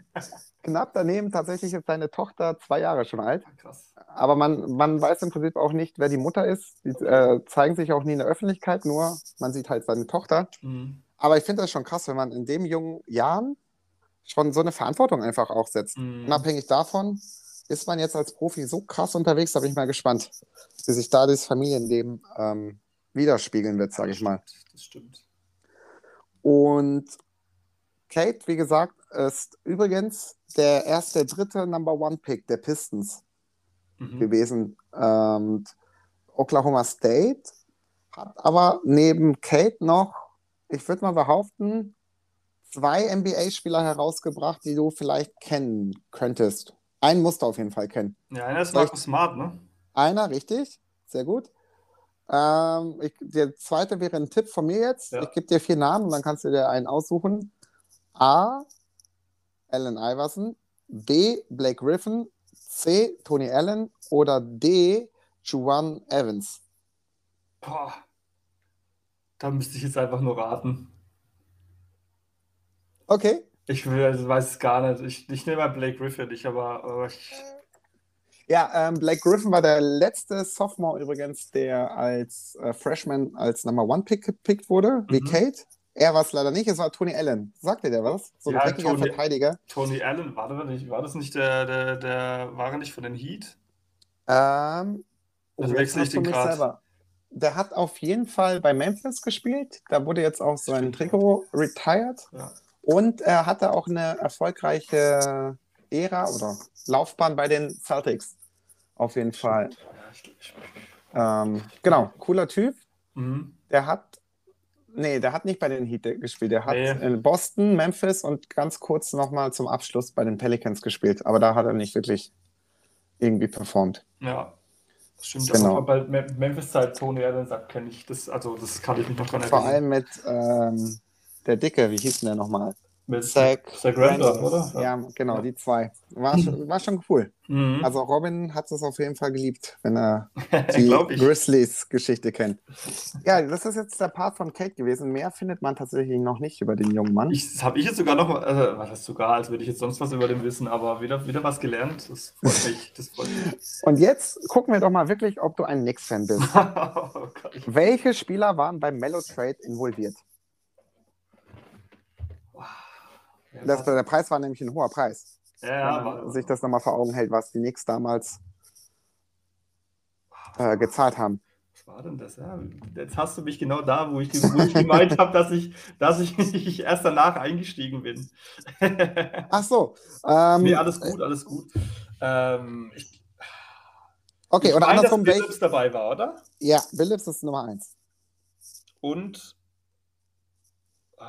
knapp 0.63 0.93
daneben 0.93 1.31
tatsächlich 1.31 1.73
ist 1.73 1.87
seine 1.87 2.11
Tochter 2.11 2.59
zwei 2.59 2.81
Jahre 2.81 3.05
schon 3.05 3.21
alt. 3.21 3.45
Krass. 3.59 3.93
Aber 4.09 4.37
man, 4.37 4.73
man 4.73 5.01
weiß 5.01 5.23
im 5.23 5.31
Prinzip 5.31 5.57
auch 5.57 5.73
nicht, 5.73 5.99
wer 5.99 6.09
die 6.09 6.17
Mutter 6.17 6.47
ist. 6.47 6.85
Die 6.85 6.91
äh, 6.91 7.45
zeigen 7.47 7.77
sich 7.77 7.93
auch 7.93 8.05
nie 8.05 8.13
in 8.13 8.19
der 8.19 8.27
Öffentlichkeit, 8.27 8.85
nur 8.85 9.17
man 9.39 9.53
sieht 9.53 9.71
halt 9.71 9.85
seine 9.85 10.07
Tochter. 10.07 10.49
Mhm. 10.61 11.03
Aber 11.17 11.37
ich 11.37 11.45
finde 11.45 11.63
das 11.63 11.71
schon 11.71 11.85
krass, 11.85 12.09
wenn 12.09 12.17
man 12.17 12.33
in 12.33 12.45
dem 12.45 12.65
jungen 12.67 13.01
Jahren 13.07 13.57
schon 14.25 14.53
so 14.53 14.61
eine 14.61 14.73
Verantwortung 14.73 15.23
einfach 15.23 15.51
auch 15.51 15.69
setzt. 15.69 15.97
Mhm. 15.97 16.27
Unabhängig 16.27 16.67
davon 16.67 17.21
ist 17.69 17.87
man 17.87 17.99
jetzt 17.99 18.17
als 18.17 18.33
Profi 18.33 18.67
so 18.67 18.81
krass 18.83 19.15
unterwegs, 19.15 19.53
da 19.53 19.61
bin 19.61 19.71
ich 19.71 19.77
mal 19.77 19.87
gespannt, 19.87 20.31
wie 20.87 20.93
sich 20.93 21.09
da 21.09 21.27
das 21.27 21.47
Familienleben 21.47 22.23
ähm, 22.37 22.81
widerspiegeln 23.15 23.79
wird, 23.79 23.93
sage 23.93 24.13
ich 24.13 24.21
mal. 24.21 24.43
Das 24.73 24.85
stimmt. 24.85 25.25
Und 26.43 27.07
Kate, 28.09 28.41
wie 28.47 28.57
gesagt, 28.57 28.95
ist 29.11 29.59
übrigens 29.65 30.37
der 30.57 30.85
erste, 30.85 31.25
dritte 31.25 31.67
Number 31.67 31.93
One 31.93 32.19
Pick 32.19 32.47
der 32.47 32.57
Pistons 32.59 33.23
Mhm. 34.03 34.19
gewesen. 34.19 34.77
Ähm, 34.95 35.65
Oklahoma 36.35 36.85
State 36.85 37.43
hat 38.13 38.33
aber 38.45 38.81
neben 38.85 39.41
Kate 39.41 39.77
noch, 39.81 40.15
ich 40.69 40.87
würde 40.89 41.03
mal 41.03 41.13
behaupten, 41.13 41.95
zwei 42.73 43.05
NBA-Spieler 43.15 43.85
herausgebracht, 43.85 44.65
die 44.65 44.75
du 44.75 44.91
vielleicht 44.91 45.39
kennen 45.41 45.95
könntest. 46.11 46.75
Einen 47.03 47.21
musst 47.21 47.43
du 47.43 47.47
auf 47.47 47.59
jeden 47.59 47.73
Fall 47.73 47.89
kennen. 47.89 48.17
Ja, 48.31 48.47
einer 48.47 48.61
ist 48.63 48.73
Markus 48.75 49.03
Smart, 49.03 49.37
ne? 49.37 49.59
Einer, 49.93 50.31
richtig? 50.31 50.81
Sehr 51.07 51.25
gut. 51.25 51.51
Ähm, 52.29 53.01
ich, 53.03 53.13
der 53.21 53.57
zweite 53.57 53.99
wäre 53.99 54.17
ein 54.17 54.31
Tipp 54.31 54.49
von 54.49 54.67
mir 54.67 54.79
jetzt. 54.79 55.11
Ja. 55.11 55.23
Ich 55.23 55.33
gebe 55.33 55.47
dir 55.47 55.59
vier 55.59 55.75
Namen 55.75 56.05
und 56.05 56.13
dann 56.13 56.23
kannst 56.23 56.45
du 56.45 56.51
dir 56.51 56.69
einen 56.69 56.87
aussuchen. 56.87 57.51
A. 58.15 58.63
Allen 59.69 59.97
Iverson. 59.97 60.55
B. 60.87 61.43
Blake 61.51 61.85
Griffin. 61.85 62.31
C. 62.55 63.19
Tony 63.25 63.51
Allen. 63.51 63.93
Oder 64.11 64.41
D. 64.41 65.11
Juwan 65.43 66.03
Evans. 66.09 66.61
Boah. 67.61 67.93
Da 69.39 69.51
müsste 69.51 69.77
ich 69.77 69.83
jetzt 69.83 69.99
einfach 69.99 70.21
nur 70.21 70.39
raten. 70.39 70.87
Okay. 73.09 73.43
Ich 73.67 73.89
will, 73.89 74.05
also 74.05 74.27
weiß 74.27 74.51
es 74.53 74.59
gar 74.59 74.81
nicht. 74.93 75.03
Ich, 75.03 75.29
ich 75.31 75.47
nehme 75.47 75.59
mal 75.59 75.69
Blake 75.69 75.97
Griffin, 75.99 76.31
ich 76.31 76.47
aber, 76.47 76.83
aber 76.85 77.07
ich, 77.07 77.33
Ja, 78.49 78.89
ähm, 78.89 78.95
Blake 78.95 79.21
Griffin 79.21 79.53
war 79.53 79.63
der 79.63 79.81
letzte 79.81 80.45
Sophomore 80.45 81.01
übrigens, 81.01 81.51
der 81.51 81.97
als 81.97 82.57
äh, 82.57 82.73
Freshman 82.73 83.35
als 83.37 83.65
Number 83.65 83.85
One 83.85 84.03
Pick 84.03 84.25
gepickt 84.25 84.69
wurde, 84.69 85.05
wie 85.09 85.21
Mhm. 85.21 85.27
Kate. 85.27 85.63
Er 85.95 86.15
war 86.15 86.23
es 86.23 86.33
leider 86.33 86.51
nicht, 86.51 86.67
es 86.69 86.79
war 86.79 86.91
Tony 86.91 87.15
Allen. 87.15 87.53
Sagte 87.61 87.91
der 87.91 88.03
was? 88.03 88.33
So 88.39 88.51
ein 88.51 88.55
Ja, 88.57 88.65
dreckiger 88.65 88.91
Tony- 88.91 89.03
Verteidiger. 89.03 89.59
Tony 89.69 90.03
Allen, 90.03 90.35
war 90.35 90.49
das 90.49 90.65
nicht, 90.67 90.89
war 90.91 91.03
das 91.03 91.15
nicht 91.15 91.35
der, 91.35 91.67
der, 91.67 91.97
der, 91.97 92.57
war 92.57 92.73
er 92.73 92.79
nicht 92.79 92.93
von 92.95 93.05
den 93.05 93.15
Heat? 93.15 93.57
Ähm, 94.27 95.05
oh, 95.57 95.63
Also 95.63 95.75
wechsle 95.75 96.03
ich 96.03 96.11
den 96.11 96.25
selber. 96.25 96.81
Der 97.31 97.55
hat 97.55 97.73
auf 97.75 97.99
jeden 97.99 98.27
Fall 98.27 98.61
bei 98.61 98.75
Memphis 98.75 99.23
gespielt. 99.23 99.83
Da 99.89 100.05
wurde 100.05 100.21
jetzt 100.23 100.41
auch 100.43 100.59
sein. 100.59 100.93
Trikot 100.93 101.45
retired. 101.53 102.21
Ja. 102.33 102.53
Und 102.83 103.21
er 103.21 103.47
hatte 103.47 103.73
auch 103.73 103.87
eine 103.87 104.19
erfolgreiche 104.19 105.57
Ära 105.91 106.29
oder 106.29 106.57
Laufbahn 106.87 107.37
bei 107.37 107.49
den 107.49 107.71
Celtics. 107.71 108.37
Auf 108.97 109.17
jeden 109.17 109.33
Fall. 109.33 109.71
Ähm, 111.15 111.63
genau, 111.83 112.13
cooler 112.19 112.49
Typ. 112.49 112.75
mhm. 113.15 113.55
Der 113.71 113.87
hat, 113.87 114.21
nee, 114.95 115.19
der 115.19 115.33
hat 115.33 115.45
nicht 115.47 115.59
bei 115.59 115.69
den 115.69 115.87
Heat 115.87 116.03
gespielt. 116.21 116.53
Der 116.53 116.65
hat 116.67 116.75
Nee. 116.75 116.91
in 116.91 117.23
Boston, 117.23 117.75
Memphis 117.77 118.23
und 118.23 118.51
ganz 118.51 118.81
kurz 118.81 119.13
nochmal 119.15 119.53
zum 119.53 119.67
Abschluss 119.67 120.13
bei 120.13 120.25
den 120.25 120.37
Pelicans 120.37 120.83
gespielt. 120.83 121.25
Aber 121.25 121.39
da 121.39 121.55
hat 121.55 121.65
er 121.67 121.73
nicht 121.73 121.95
wirklich 121.95 122.33
irgendwie 123.19 123.49
performt. 123.49 124.05
ja. 124.21 124.53
Das 125.17 125.29
stimmt. 125.29 125.53
Genau. 125.53 125.77
Aber 125.77 125.83
bei 125.87 126.01
Mem- 126.09 126.37
Memphis-Zeit 126.37 126.99
Tony 126.99 127.21
sagt, 127.47 127.69
kenne 127.71 127.89
ich 127.91 128.05
das, 128.07 128.29
also 128.29 128.57
das 128.57 128.83
kann 128.83 129.01
ich 129.01 129.09
mich 129.09 129.17
noch 129.17 129.27
dran 129.29 129.41
Vor 129.43 129.61
erinnern. 129.61 129.75
allem 129.75 129.89
mit 129.89 130.07
ähm, 130.27 130.99
der 131.47 131.57
Dicke, 131.57 131.91
wie 131.91 131.97
hieß 131.99 132.21
denn 132.21 132.29
der 132.29 132.37
nochmal? 132.37 132.75
Mit 133.09 133.25
Zach 133.25 133.59
Zach 133.77 133.97
Randolph, 133.97 134.41
oder? 134.41 134.81
Ja, 134.81 134.97
genau, 135.17 135.43
die 135.43 135.55
zwei. 135.57 135.91
War, 136.11 136.39
schon- 136.39 136.69
war 136.69 136.79
schon 136.79 137.03
cool. 137.09 137.33
Mhm. 137.49 137.81
Also 137.83 138.01
Robin 138.01 138.55
hat 138.55 138.71
es 138.71 138.81
auf 138.85 138.97
jeden 139.01 139.17
Fall 139.17 139.33
geliebt, 139.33 139.77
wenn 139.83 139.97
er 139.97 140.31
die. 140.77 140.89
Grizzlies-Geschichte 140.89 142.31
kennt. 142.31 142.61
Ja, 143.25 143.43
das 143.43 143.67
ist 143.67 143.75
jetzt 143.75 144.01
der 144.01 144.07
Part 144.07 144.37
von 144.37 144.53
Kate 144.53 144.75
gewesen. 144.75 145.11
Mehr 145.11 145.33
findet 145.33 145.63
man 145.63 145.75
tatsächlich 145.75 146.21
noch 146.21 146.39
nicht 146.39 146.61
über 146.61 146.77
den 146.77 146.93
jungen 146.93 147.13
Mann. 147.13 147.33
Ich, 147.33 147.53
das 147.53 147.65
habe 147.65 147.81
ich 147.81 147.87
jetzt 147.87 147.97
sogar 147.97 148.15
noch 148.15 148.31
also, 148.41 148.79
was 148.79 148.91
heißt 148.91 149.05
sogar, 149.05 149.31
als 149.35 149.51
würde 149.51 149.65
ich 149.65 149.69
jetzt 149.71 149.81
sonst 149.81 150.01
was 150.01 150.13
über 150.13 150.29
den 150.29 150.45
wissen, 150.45 150.69
aber 150.69 151.01
wieder, 151.01 151.27
wieder 151.27 151.43
was 151.43 151.59
gelernt. 151.59 152.09
Das 152.09 152.35
freut 152.41 152.71
mich. 152.73 152.93
Das 152.97 153.09
freut 153.09 153.29
mich. 153.29 153.63
Und 153.83 153.99
jetzt 153.99 154.49
gucken 154.49 154.73
wir 154.73 154.81
doch 154.81 154.91
mal 154.91 155.09
wirklich, 155.09 155.43
ob 155.43 155.57
du 155.57 155.65
ein 155.65 155.81
Knicks-Fan 155.83 156.29
bist. 156.29 156.41
oh. 156.55 157.27
Welche 157.67 158.15
Spieler 158.15 158.57
waren 158.57 158.79
beim 158.79 158.97
Mellow 158.99 159.21
Trade 159.23 159.57
involviert? 159.65 160.15
Ja, 162.55 162.67
Das, 163.65 163.85
der 163.85 164.03
Preis 164.03 164.31
war 164.31 164.39
nämlich 164.39 164.61
ein 164.61 164.73
hoher 164.73 164.89
Preis. 164.89 165.39
ja, 165.61 165.69
ja, 165.69 165.97
wenn 165.99 166.05
man 166.05 166.31
sich 166.33 166.47
das 166.47 166.63
nochmal 166.63 166.81
vor 166.81 166.95
Augen 166.95 167.15
hält, 167.15 167.31
was 167.31 167.53
die 167.53 167.59
Knicks 167.59 167.85
damals 167.85 168.41
äh, 170.59 170.77
gezahlt 170.77 171.19
haben. 171.19 171.41
Was 171.75 171.87
war 171.87 172.03
denn 172.03 172.19
das? 172.19 172.37
Ja, 172.37 172.59
jetzt 172.95 173.17
hast 173.17 173.39
du 173.39 173.43
mich 173.43 173.59
genau 173.59 173.83
da, 173.83 174.13
wo 174.13 174.21
ich, 174.21 174.33
wo 174.35 174.63
ich 174.63 174.75
gemeint 174.75 175.19
habe, 175.19 175.33
dass 175.33 175.51
ich, 175.51 175.75
dass 175.99 176.21
ich 176.21 176.39
ich 176.55 176.81
erst 176.81 177.05
danach 177.05 177.37
eingestiegen 177.37 178.03
bin. 178.03 178.29
Ach 179.51 179.63
so. 179.65 179.95
Ähm, 180.27 180.63
nee, 180.63 180.75
alles 180.75 181.01
gut, 181.01 181.21
alles 181.21 181.45
gut. 181.45 181.73
Ähm, 182.21 182.93
ich, 182.95 183.23
okay, 184.49 184.69
ich 184.69 184.75
oder 184.75 184.87
meine, 184.87 184.99
andersrum, 185.01 185.25
dass 185.25 185.35
Phillips 185.37 185.59
dabei 185.59 185.93
war, 185.93 186.11
oder? 186.11 186.37
ja, 186.61 186.81
Billups 186.93 187.27
ist 187.27 187.43
Nummer 187.43 187.65
eins. 187.65 187.97
Und 189.01 189.57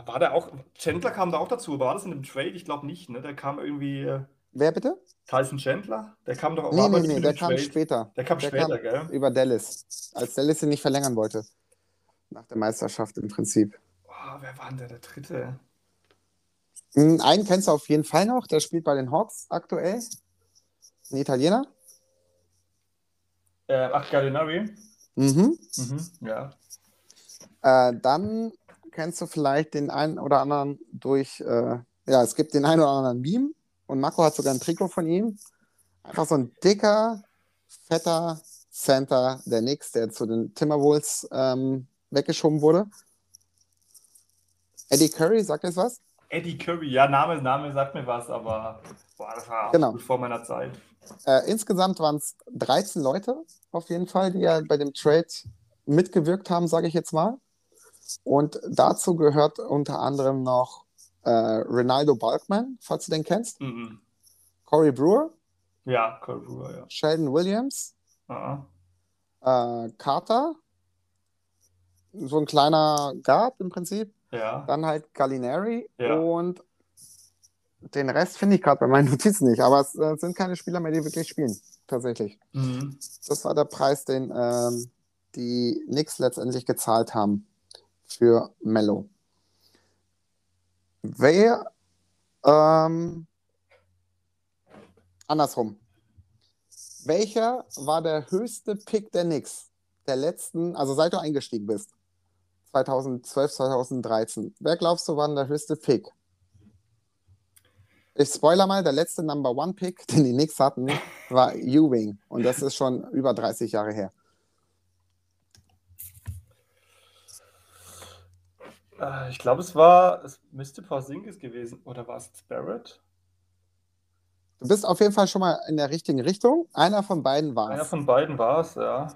war 0.06 0.20
der 0.20 0.34
auch, 0.34 0.52
Chandler 0.76 1.12
kam 1.12 1.32
da 1.32 1.38
auch 1.38 1.48
dazu, 1.48 1.80
war 1.80 1.94
das 1.94 2.06
in 2.06 2.12
dem 2.12 2.24
Trade? 2.24 2.50
Ich 2.50 2.66
glaube 2.66 2.86
nicht, 2.86 3.10
ne? 3.10 3.22
Der 3.22 3.36
kam 3.36 3.60
irgendwie, 3.60 4.02
äh, 4.02 4.22
Wer 4.52 4.72
bitte? 4.72 5.02
Tyson 5.28 5.58
Chandler? 5.58 6.16
Der 6.28 6.36
kam 6.36 6.56
doch 6.56 6.66
auch 6.66 6.74
Nee, 6.74 6.88
nee, 6.90 7.08
nee, 7.08 7.20
der 7.20 7.34
kam 7.34 7.50
Trade. 7.50 7.62
später. 7.62 8.12
Der 8.16 8.24
kam 8.24 8.38
Der 8.40 8.48
später, 8.50 8.80
kam- 8.80 9.08
gell? 9.08 9.16
Über 9.16 9.32
Dallas. 9.32 10.12
Als 10.14 10.34
Dallas 10.36 10.62
ihn 10.64 10.70
nicht 10.70 10.82
verlängern 10.82 11.16
wollte. 11.16 11.44
Nach 12.30 12.46
der 12.46 12.58
Meisterschaft 12.58 13.18
im 13.18 13.28
Prinzip. 13.30 13.80
Oh, 14.08 14.12
wer 14.42 14.58
war 14.58 14.70
denn 14.70 14.78
der, 14.78 14.88
der 14.88 15.00
dritte? 15.00 15.60
Hm, 16.94 17.20
Einen 17.22 17.46
kennst 17.46 17.68
du 17.68 17.72
auf 17.72 17.88
jeden 17.90 18.04
Fall 18.04 18.26
noch, 18.28 18.46
der 18.48 18.60
spielt 18.60 18.84
bei 18.84 18.96
den 18.96 19.12
Hawks 19.12 19.48
aktuell. 19.50 20.00
Ein 21.12 21.18
Italiener. 21.18 21.66
Äh, 23.68 23.90
ach, 23.92 24.10
Gallinari? 24.12 24.66
Mhm. 25.16 25.58
Mhm, 25.78 26.10
ja. 26.22 26.52
Äh, 27.62 27.94
dann 28.02 28.52
kennst 28.94 29.20
du 29.22 29.28
vielleicht 29.28 29.74
den 29.74 29.90
einen 29.90 30.20
oder 30.20 30.40
anderen 30.40 30.80
durch, 30.92 31.42
äh, 31.42 31.80
ja, 32.06 32.24
es 32.24 32.36
gibt 32.36 32.54
den 32.54 32.66
einen 32.66 32.82
oder 32.82 32.92
anderen 32.92 33.22
Meme 33.22 33.50
und 33.88 34.00
Marco 34.00 34.24
hat 34.24 34.36
sogar 34.36 34.54
ein 34.54 34.60
Trikot 34.60 34.88
von 34.88 35.08
ihm. 35.08 35.38
Einfach 36.04 36.26
so 36.28 36.36
ein 36.36 36.54
dicker, 36.64 37.24
fetter 37.88 38.40
Center 38.72 39.42
der 39.46 39.62
Knicks, 39.62 39.92
der 39.92 40.10
zu 40.10 40.26
den 40.26 40.54
Timberwolves 40.54 41.28
ähm, 41.32 41.88
weggeschoben 42.10 42.62
wurde. 42.62 42.88
Eddie 44.90 45.10
Curry, 45.10 45.44
sagt 45.44 45.64
jetzt 45.64 45.78
was? 45.78 46.02
Eddie 46.30 46.58
Curry, 46.58 46.90
ja, 46.90 47.08
Name, 47.08 47.42
Name 47.42 47.72
sagt 47.74 47.94
mir 47.96 48.06
was, 48.06 48.30
aber 48.30 48.82
boah, 49.18 49.34
das 49.36 49.48
war 49.48 49.72
Genau. 49.72 49.98
vor 49.98 50.18
meiner 50.18 50.44
Zeit. 50.44 50.72
Äh, 51.26 51.50
insgesamt 51.50 52.00
waren 52.00 52.16
es 52.16 52.36
13 52.52 53.02
Leute 53.02 53.44
auf 53.72 53.90
jeden 53.90 54.08
Fall, 54.08 54.32
die 54.32 54.40
ja 54.40 54.62
bei 54.68 54.78
dem 54.78 54.94
Trade 54.94 55.28
mitgewirkt 55.86 56.50
haben, 56.50 56.68
sage 56.68 56.88
ich 56.88 56.94
jetzt 56.94 57.14
mal. 57.14 57.38
Und 58.24 58.60
dazu 58.70 59.16
gehört 59.16 59.60
unter 59.60 60.00
anderem 60.00 60.44
noch 60.44 60.86
äh, 61.24 61.30
Ronaldo 61.30 62.16
Balkman, 62.16 62.78
falls 62.82 63.06
du 63.06 63.12
den 63.12 63.24
kennst, 63.24 63.60
Mhm. 63.62 64.00
Corey 64.66 64.92
Brewer, 64.92 65.30
Ja, 65.86 66.20
Cole 66.24 66.40
Brewer, 66.40 66.72
ja. 66.78 66.86
Sheldon 66.90 67.32
Williams, 67.34 67.94
Ah, 68.28 68.66
äh, 69.42 69.90
Carter, 69.98 70.56
so 72.14 72.40
ein 72.40 72.46
kleiner 72.46 73.14
Guard 73.24 73.60
im 73.60 73.70
Prinzip, 73.70 74.14
ja. 74.32 74.64
dann 74.68 74.86
halt 74.86 75.14
Gallinari 75.14 75.90
Ja. 75.98 76.16
und 76.16 76.62
den 77.96 78.10
Rest 78.10 78.38
finde 78.38 78.56
ich 78.56 78.62
gerade 78.62 78.80
bei 78.80 78.88
meinen 78.88 79.10
Notizen 79.12 79.50
nicht, 79.50 79.62
aber 79.62 79.82
es 79.82 79.96
äh, 79.96 80.16
sind 80.18 80.36
keine 80.36 80.56
Spieler 80.56 80.80
mehr, 80.80 80.92
die 80.92 81.04
wirklich 81.04 81.28
spielen, 81.28 81.56
tatsächlich. 81.88 82.40
Mhm. 82.54 82.98
Das 83.28 83.44
war 83.46 83.54
der 83.56 83.66
Preis, 83.66 84.06
den 84.06 84.32
ähm, 84.36 84.90
die 85.36 85.84
Knicks 85.88 86.20
letztendlich 86.20 86.66
gezahlt 86.66 87.14
haben 87.16 87.48
für 88.06 88.54
Mello. 88.62 89.10
Wer, 91.02 91.66
ähm, 92.46 93.28
andersrum. 95.28 95.80
Welcher 97.06 97.66
war 97.76 98.02
der 98.02 98.30
höchste 98.32 98.76
Pick 98.76 99.12
der 99.12 99.26
Knicks? 99.26 99.70
Der 100.08 100.16
letzten, 100.16 100.76
also 100.76 100.94
seit 100.94 101.14
du 101.14 101.18
eingestiegen 101.18 101.66
bist. 101.66 101.90
2012, 102.72 103.52
2013. 103.52 104.56
Wer 104.60 104.78
glaubst 104.78 105.08
du 105.08 105.16
war 105.16 105.34
der 105.34 105.48
höchste 105.48 105.76
Pick? 105.76 106.08
Ich 108.16 108.30
spoiler 108.30 108.68
mal, 108.68 108.84
der 108.84 108.94
letzte 108.94 109.24
Number 109.24 109.52
One 109.52 109.74
Pick, 109.74 110.06
den 110.08 110.24
die 110.24 110.34
Knicks 110.34 110.60
hatten, 110.60 110.88
war 111.30 111.56
Ewing. 111.56 112.20
Und 112.30 112.44
das 112.44 112.62
ist 112.62 112.76
schon 112.76 113.04
über 113.12 113.34
30 113.34 113.72
Jahre 113.72 113.92
her. 113.92 114.14
Äh, 119.04 119.30
ich 119.30 119.40
glaube, 119.40 119.62
es 119.62 119.76
war, 119.76 120.24
es 120.24 120.40
müsste 120.52 120.82
Porzingis 120.82 121.40
gewesen. 121.40 121.82
Oder 121.86 122.08
war 122.08 122.18
es 122.18 122.32
Barrett? 122.48 123.02
Du 124.60 124.68
bist 124.68 124.86
auf 124.86 125.00
jeden 125.02 125.12
Fall 125.12 125.28
schon 125.28 125.42
mal 125.42 125.60
in 125.68 125.78
der 125.78 125.90
richtigen 125.90 126.22
Richtung. 126.22 126.68
Einer 126.74 127.04
von 127.04 127.22
beiden 127.22 127.56
war 127.56 127.70
Einer 127.70 127.82
es. 127.82 127.90
von 127.90 128.06
beiden 128.06 128.38
war 128.38 128.60
es, 128.62 128.76
ja. 128.76 129.08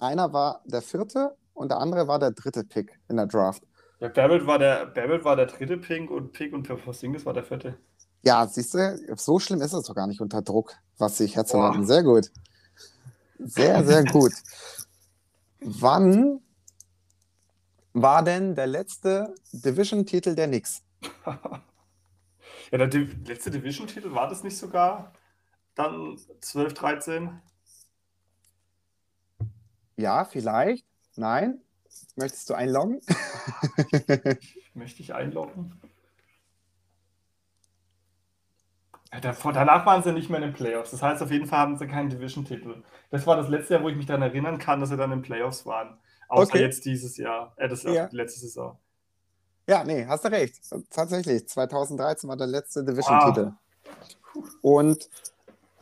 Einer 0.00 0.32
war 0.32 0.62
der 0.64 0.82
vierte 0.82 1.36
und 1.54 1.70
der 1.70 1.78
andere 1.78 2.08
war 2.08 2.18
der 2.18 2.32
dritte 2.32 2.64
Pick 2.64 2.98
in 3.08 3.16
der 3.16 3.26
Draft. 3.26 3.62
Ja, 4.00 4.08
Barrett 4.08 4.46
war 4.46 4.58
der, 4.58 4.86
Barrett 4.86 5.24
war 5.24 5.36
der 5.36 5.46
dritte 5.46 5.76
Pick 5.76 6.10
und 6.10 6.32
Pick 6.32 6.52
und 6.52 6.66
Porzingis 6.66 7.24
war 7.26 7.32
der 7.32 7.44
vierte. 7.44 7.76
Ja, 8.22 8.46
siehst 8.46 8.74
du, 8.74 8.98
so 9.16 9.38
schlimm 9.38 9.60
ist 9.60 9.72
es 9.72 9.86
doch 9.86 9.94
gar 9.94 10.06
nicht 10.06 10.20
unter 10.20 10.42
Druck, 10.42 10.74
was 10.98 11.18
sich 11.18 11.36
herzuleiten. 11.36 11.86
Sehr 11.86 12.02
gut. 12.02 12.30
Sehr, 13.38 13.84
sehr 13.84 14.04
gut. 14.04 14.32
Wann 15.60 16.40
war 18.02 18.22
denn 18.22 18.54
der 18.54 18.66
letzte 18.66 19.34
Division-Titel 19.52 20.34
der 20.34 20.48
Knicks? 20.48 20.82
Ja, 22.70 22.76
der 22.76 22.88
Div 22.88 23.16
letzte 23.26 23.50
Division-Titel 23.50 24.12
war 24.12 24.28
das 24.28 24.42
nicht 24.44 24.58
sogar 24.58 25.14
dann 25.74 26.18
12, 26.40 26.74
13? 26.74 27.40
Ja, 29.96 30.24
vielleicht. 30.24 30.84
Nein. 31.16 31.62
Möchtest 32.16 32.50
du 32.50 32.54
einloggen? 32.54 33.00
Möchte 34.74 35.02
ich 35.02 35.14
einloggen? 35.14 35.80
Davor, 39.22 39.52
danach 39.54 39.86
waren 39.86 40.02
sie 40.02 40.12
nicht 40.12 40.28
mehr 40.28 40.38
in 40.38 40.48
den 40.48 40.52
Playoffs. 40.52 40.90
Das 40.90 41.02
heißt, 41.02 41.22
auf 41.22 41.30
jeden 41.30 41.46
Fall 41.46 41.60
haben 41.60 41.78
sie 41.78 41.86
keinen 41.86 42.10
Division-Titel. 42.10 42.82
Das 43.10 43.26
war 43.26 43.36
das 43.36 43.48
letzte 43.48 43.74
Jahr, 43.74 43.82
wo 43.82 43.88
ich 43.88 43.96
mich 43.96 44.06
daran 44.06 44.22
erinnern 44.22 44.58
kann, 44.58 44.80
dass 44.80 44.90
sie 44.90 44.96
dann 44.98 45.10
in 45.10 45.20
den 45.20 45.24
Playoffs 45.24 45.64
waren. 45.64 45.98
Außer 46.28 46.50
Okay. 46.52 46.62
jetzt 46.62 46.84
dieses 46.84 47.16
Jahr. 47.16 47.52
Äh, 47.56 47.68
das 47.68 47.82
Ja. 47.82 48.06
die 48.06 48.16
letzte 48.16 48.40
Saison. 48.40 48.78
Ja, 49.66 49.84
nee, 49.84 50.06
hast 50.06 50.24
du 50.24 50.28
recht. 50.30 50.56
Tatsächlich, 50.90 51.46
2013 51.48 52.28
war 52.28 52.36
der 52.36 52.46
letzte 52.46 52.84
Division-Titel. 52.84 53.52
Und 54.62 55.08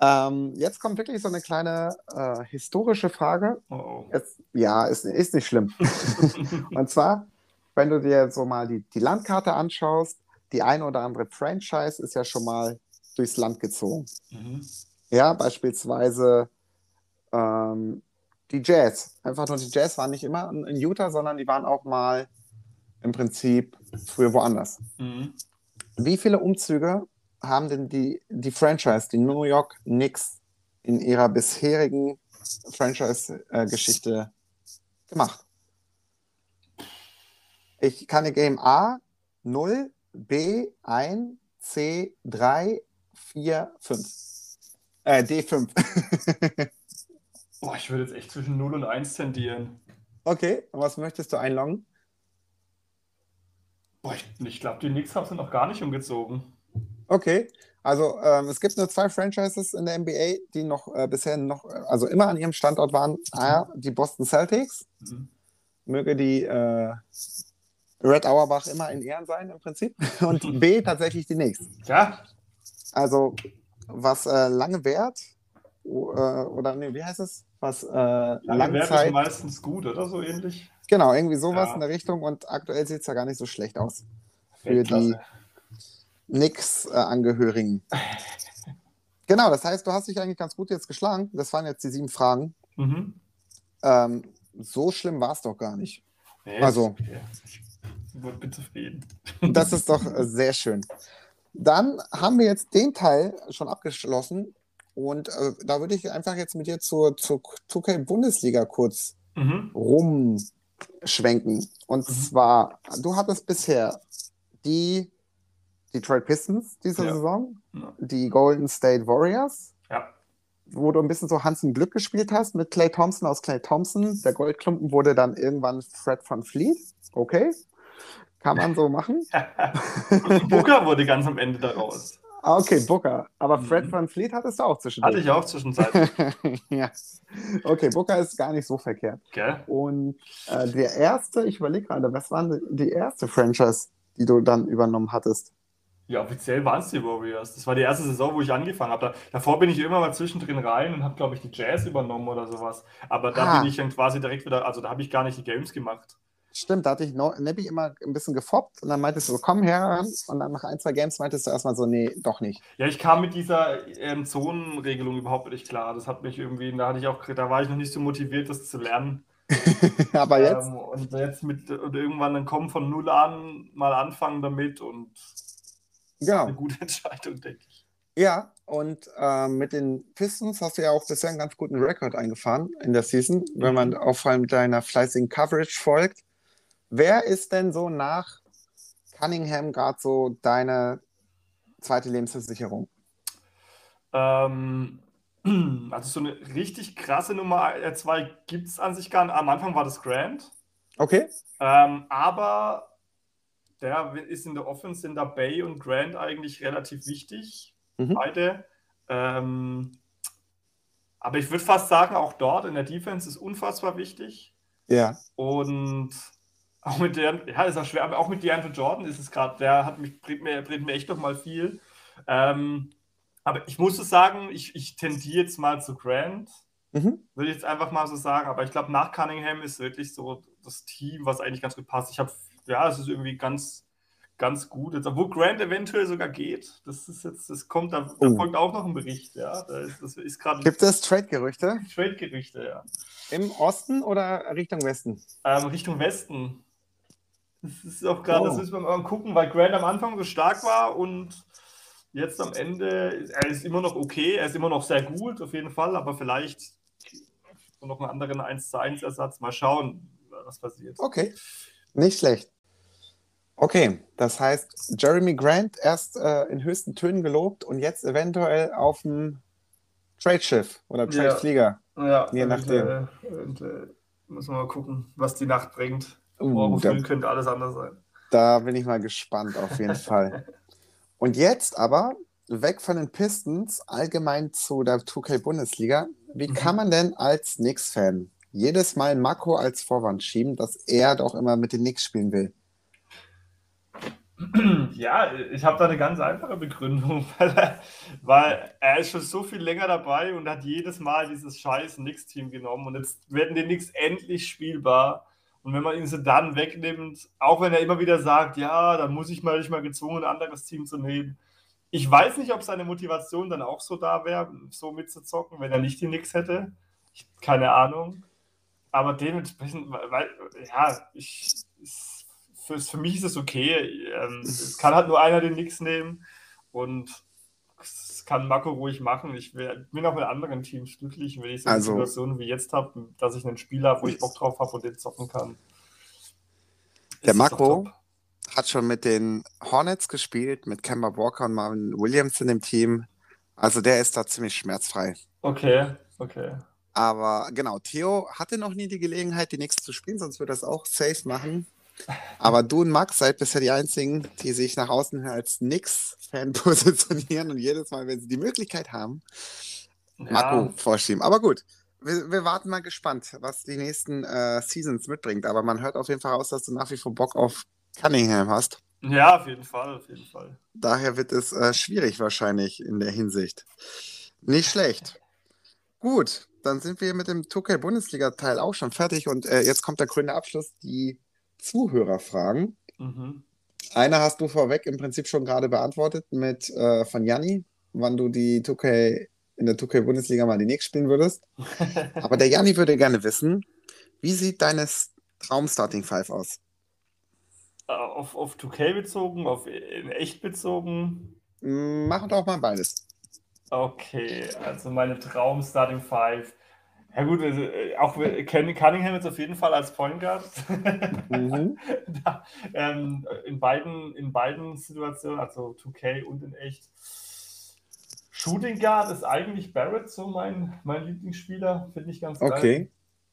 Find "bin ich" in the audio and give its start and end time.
149.58-149.80, 153.58-153.76, 278.60-278.84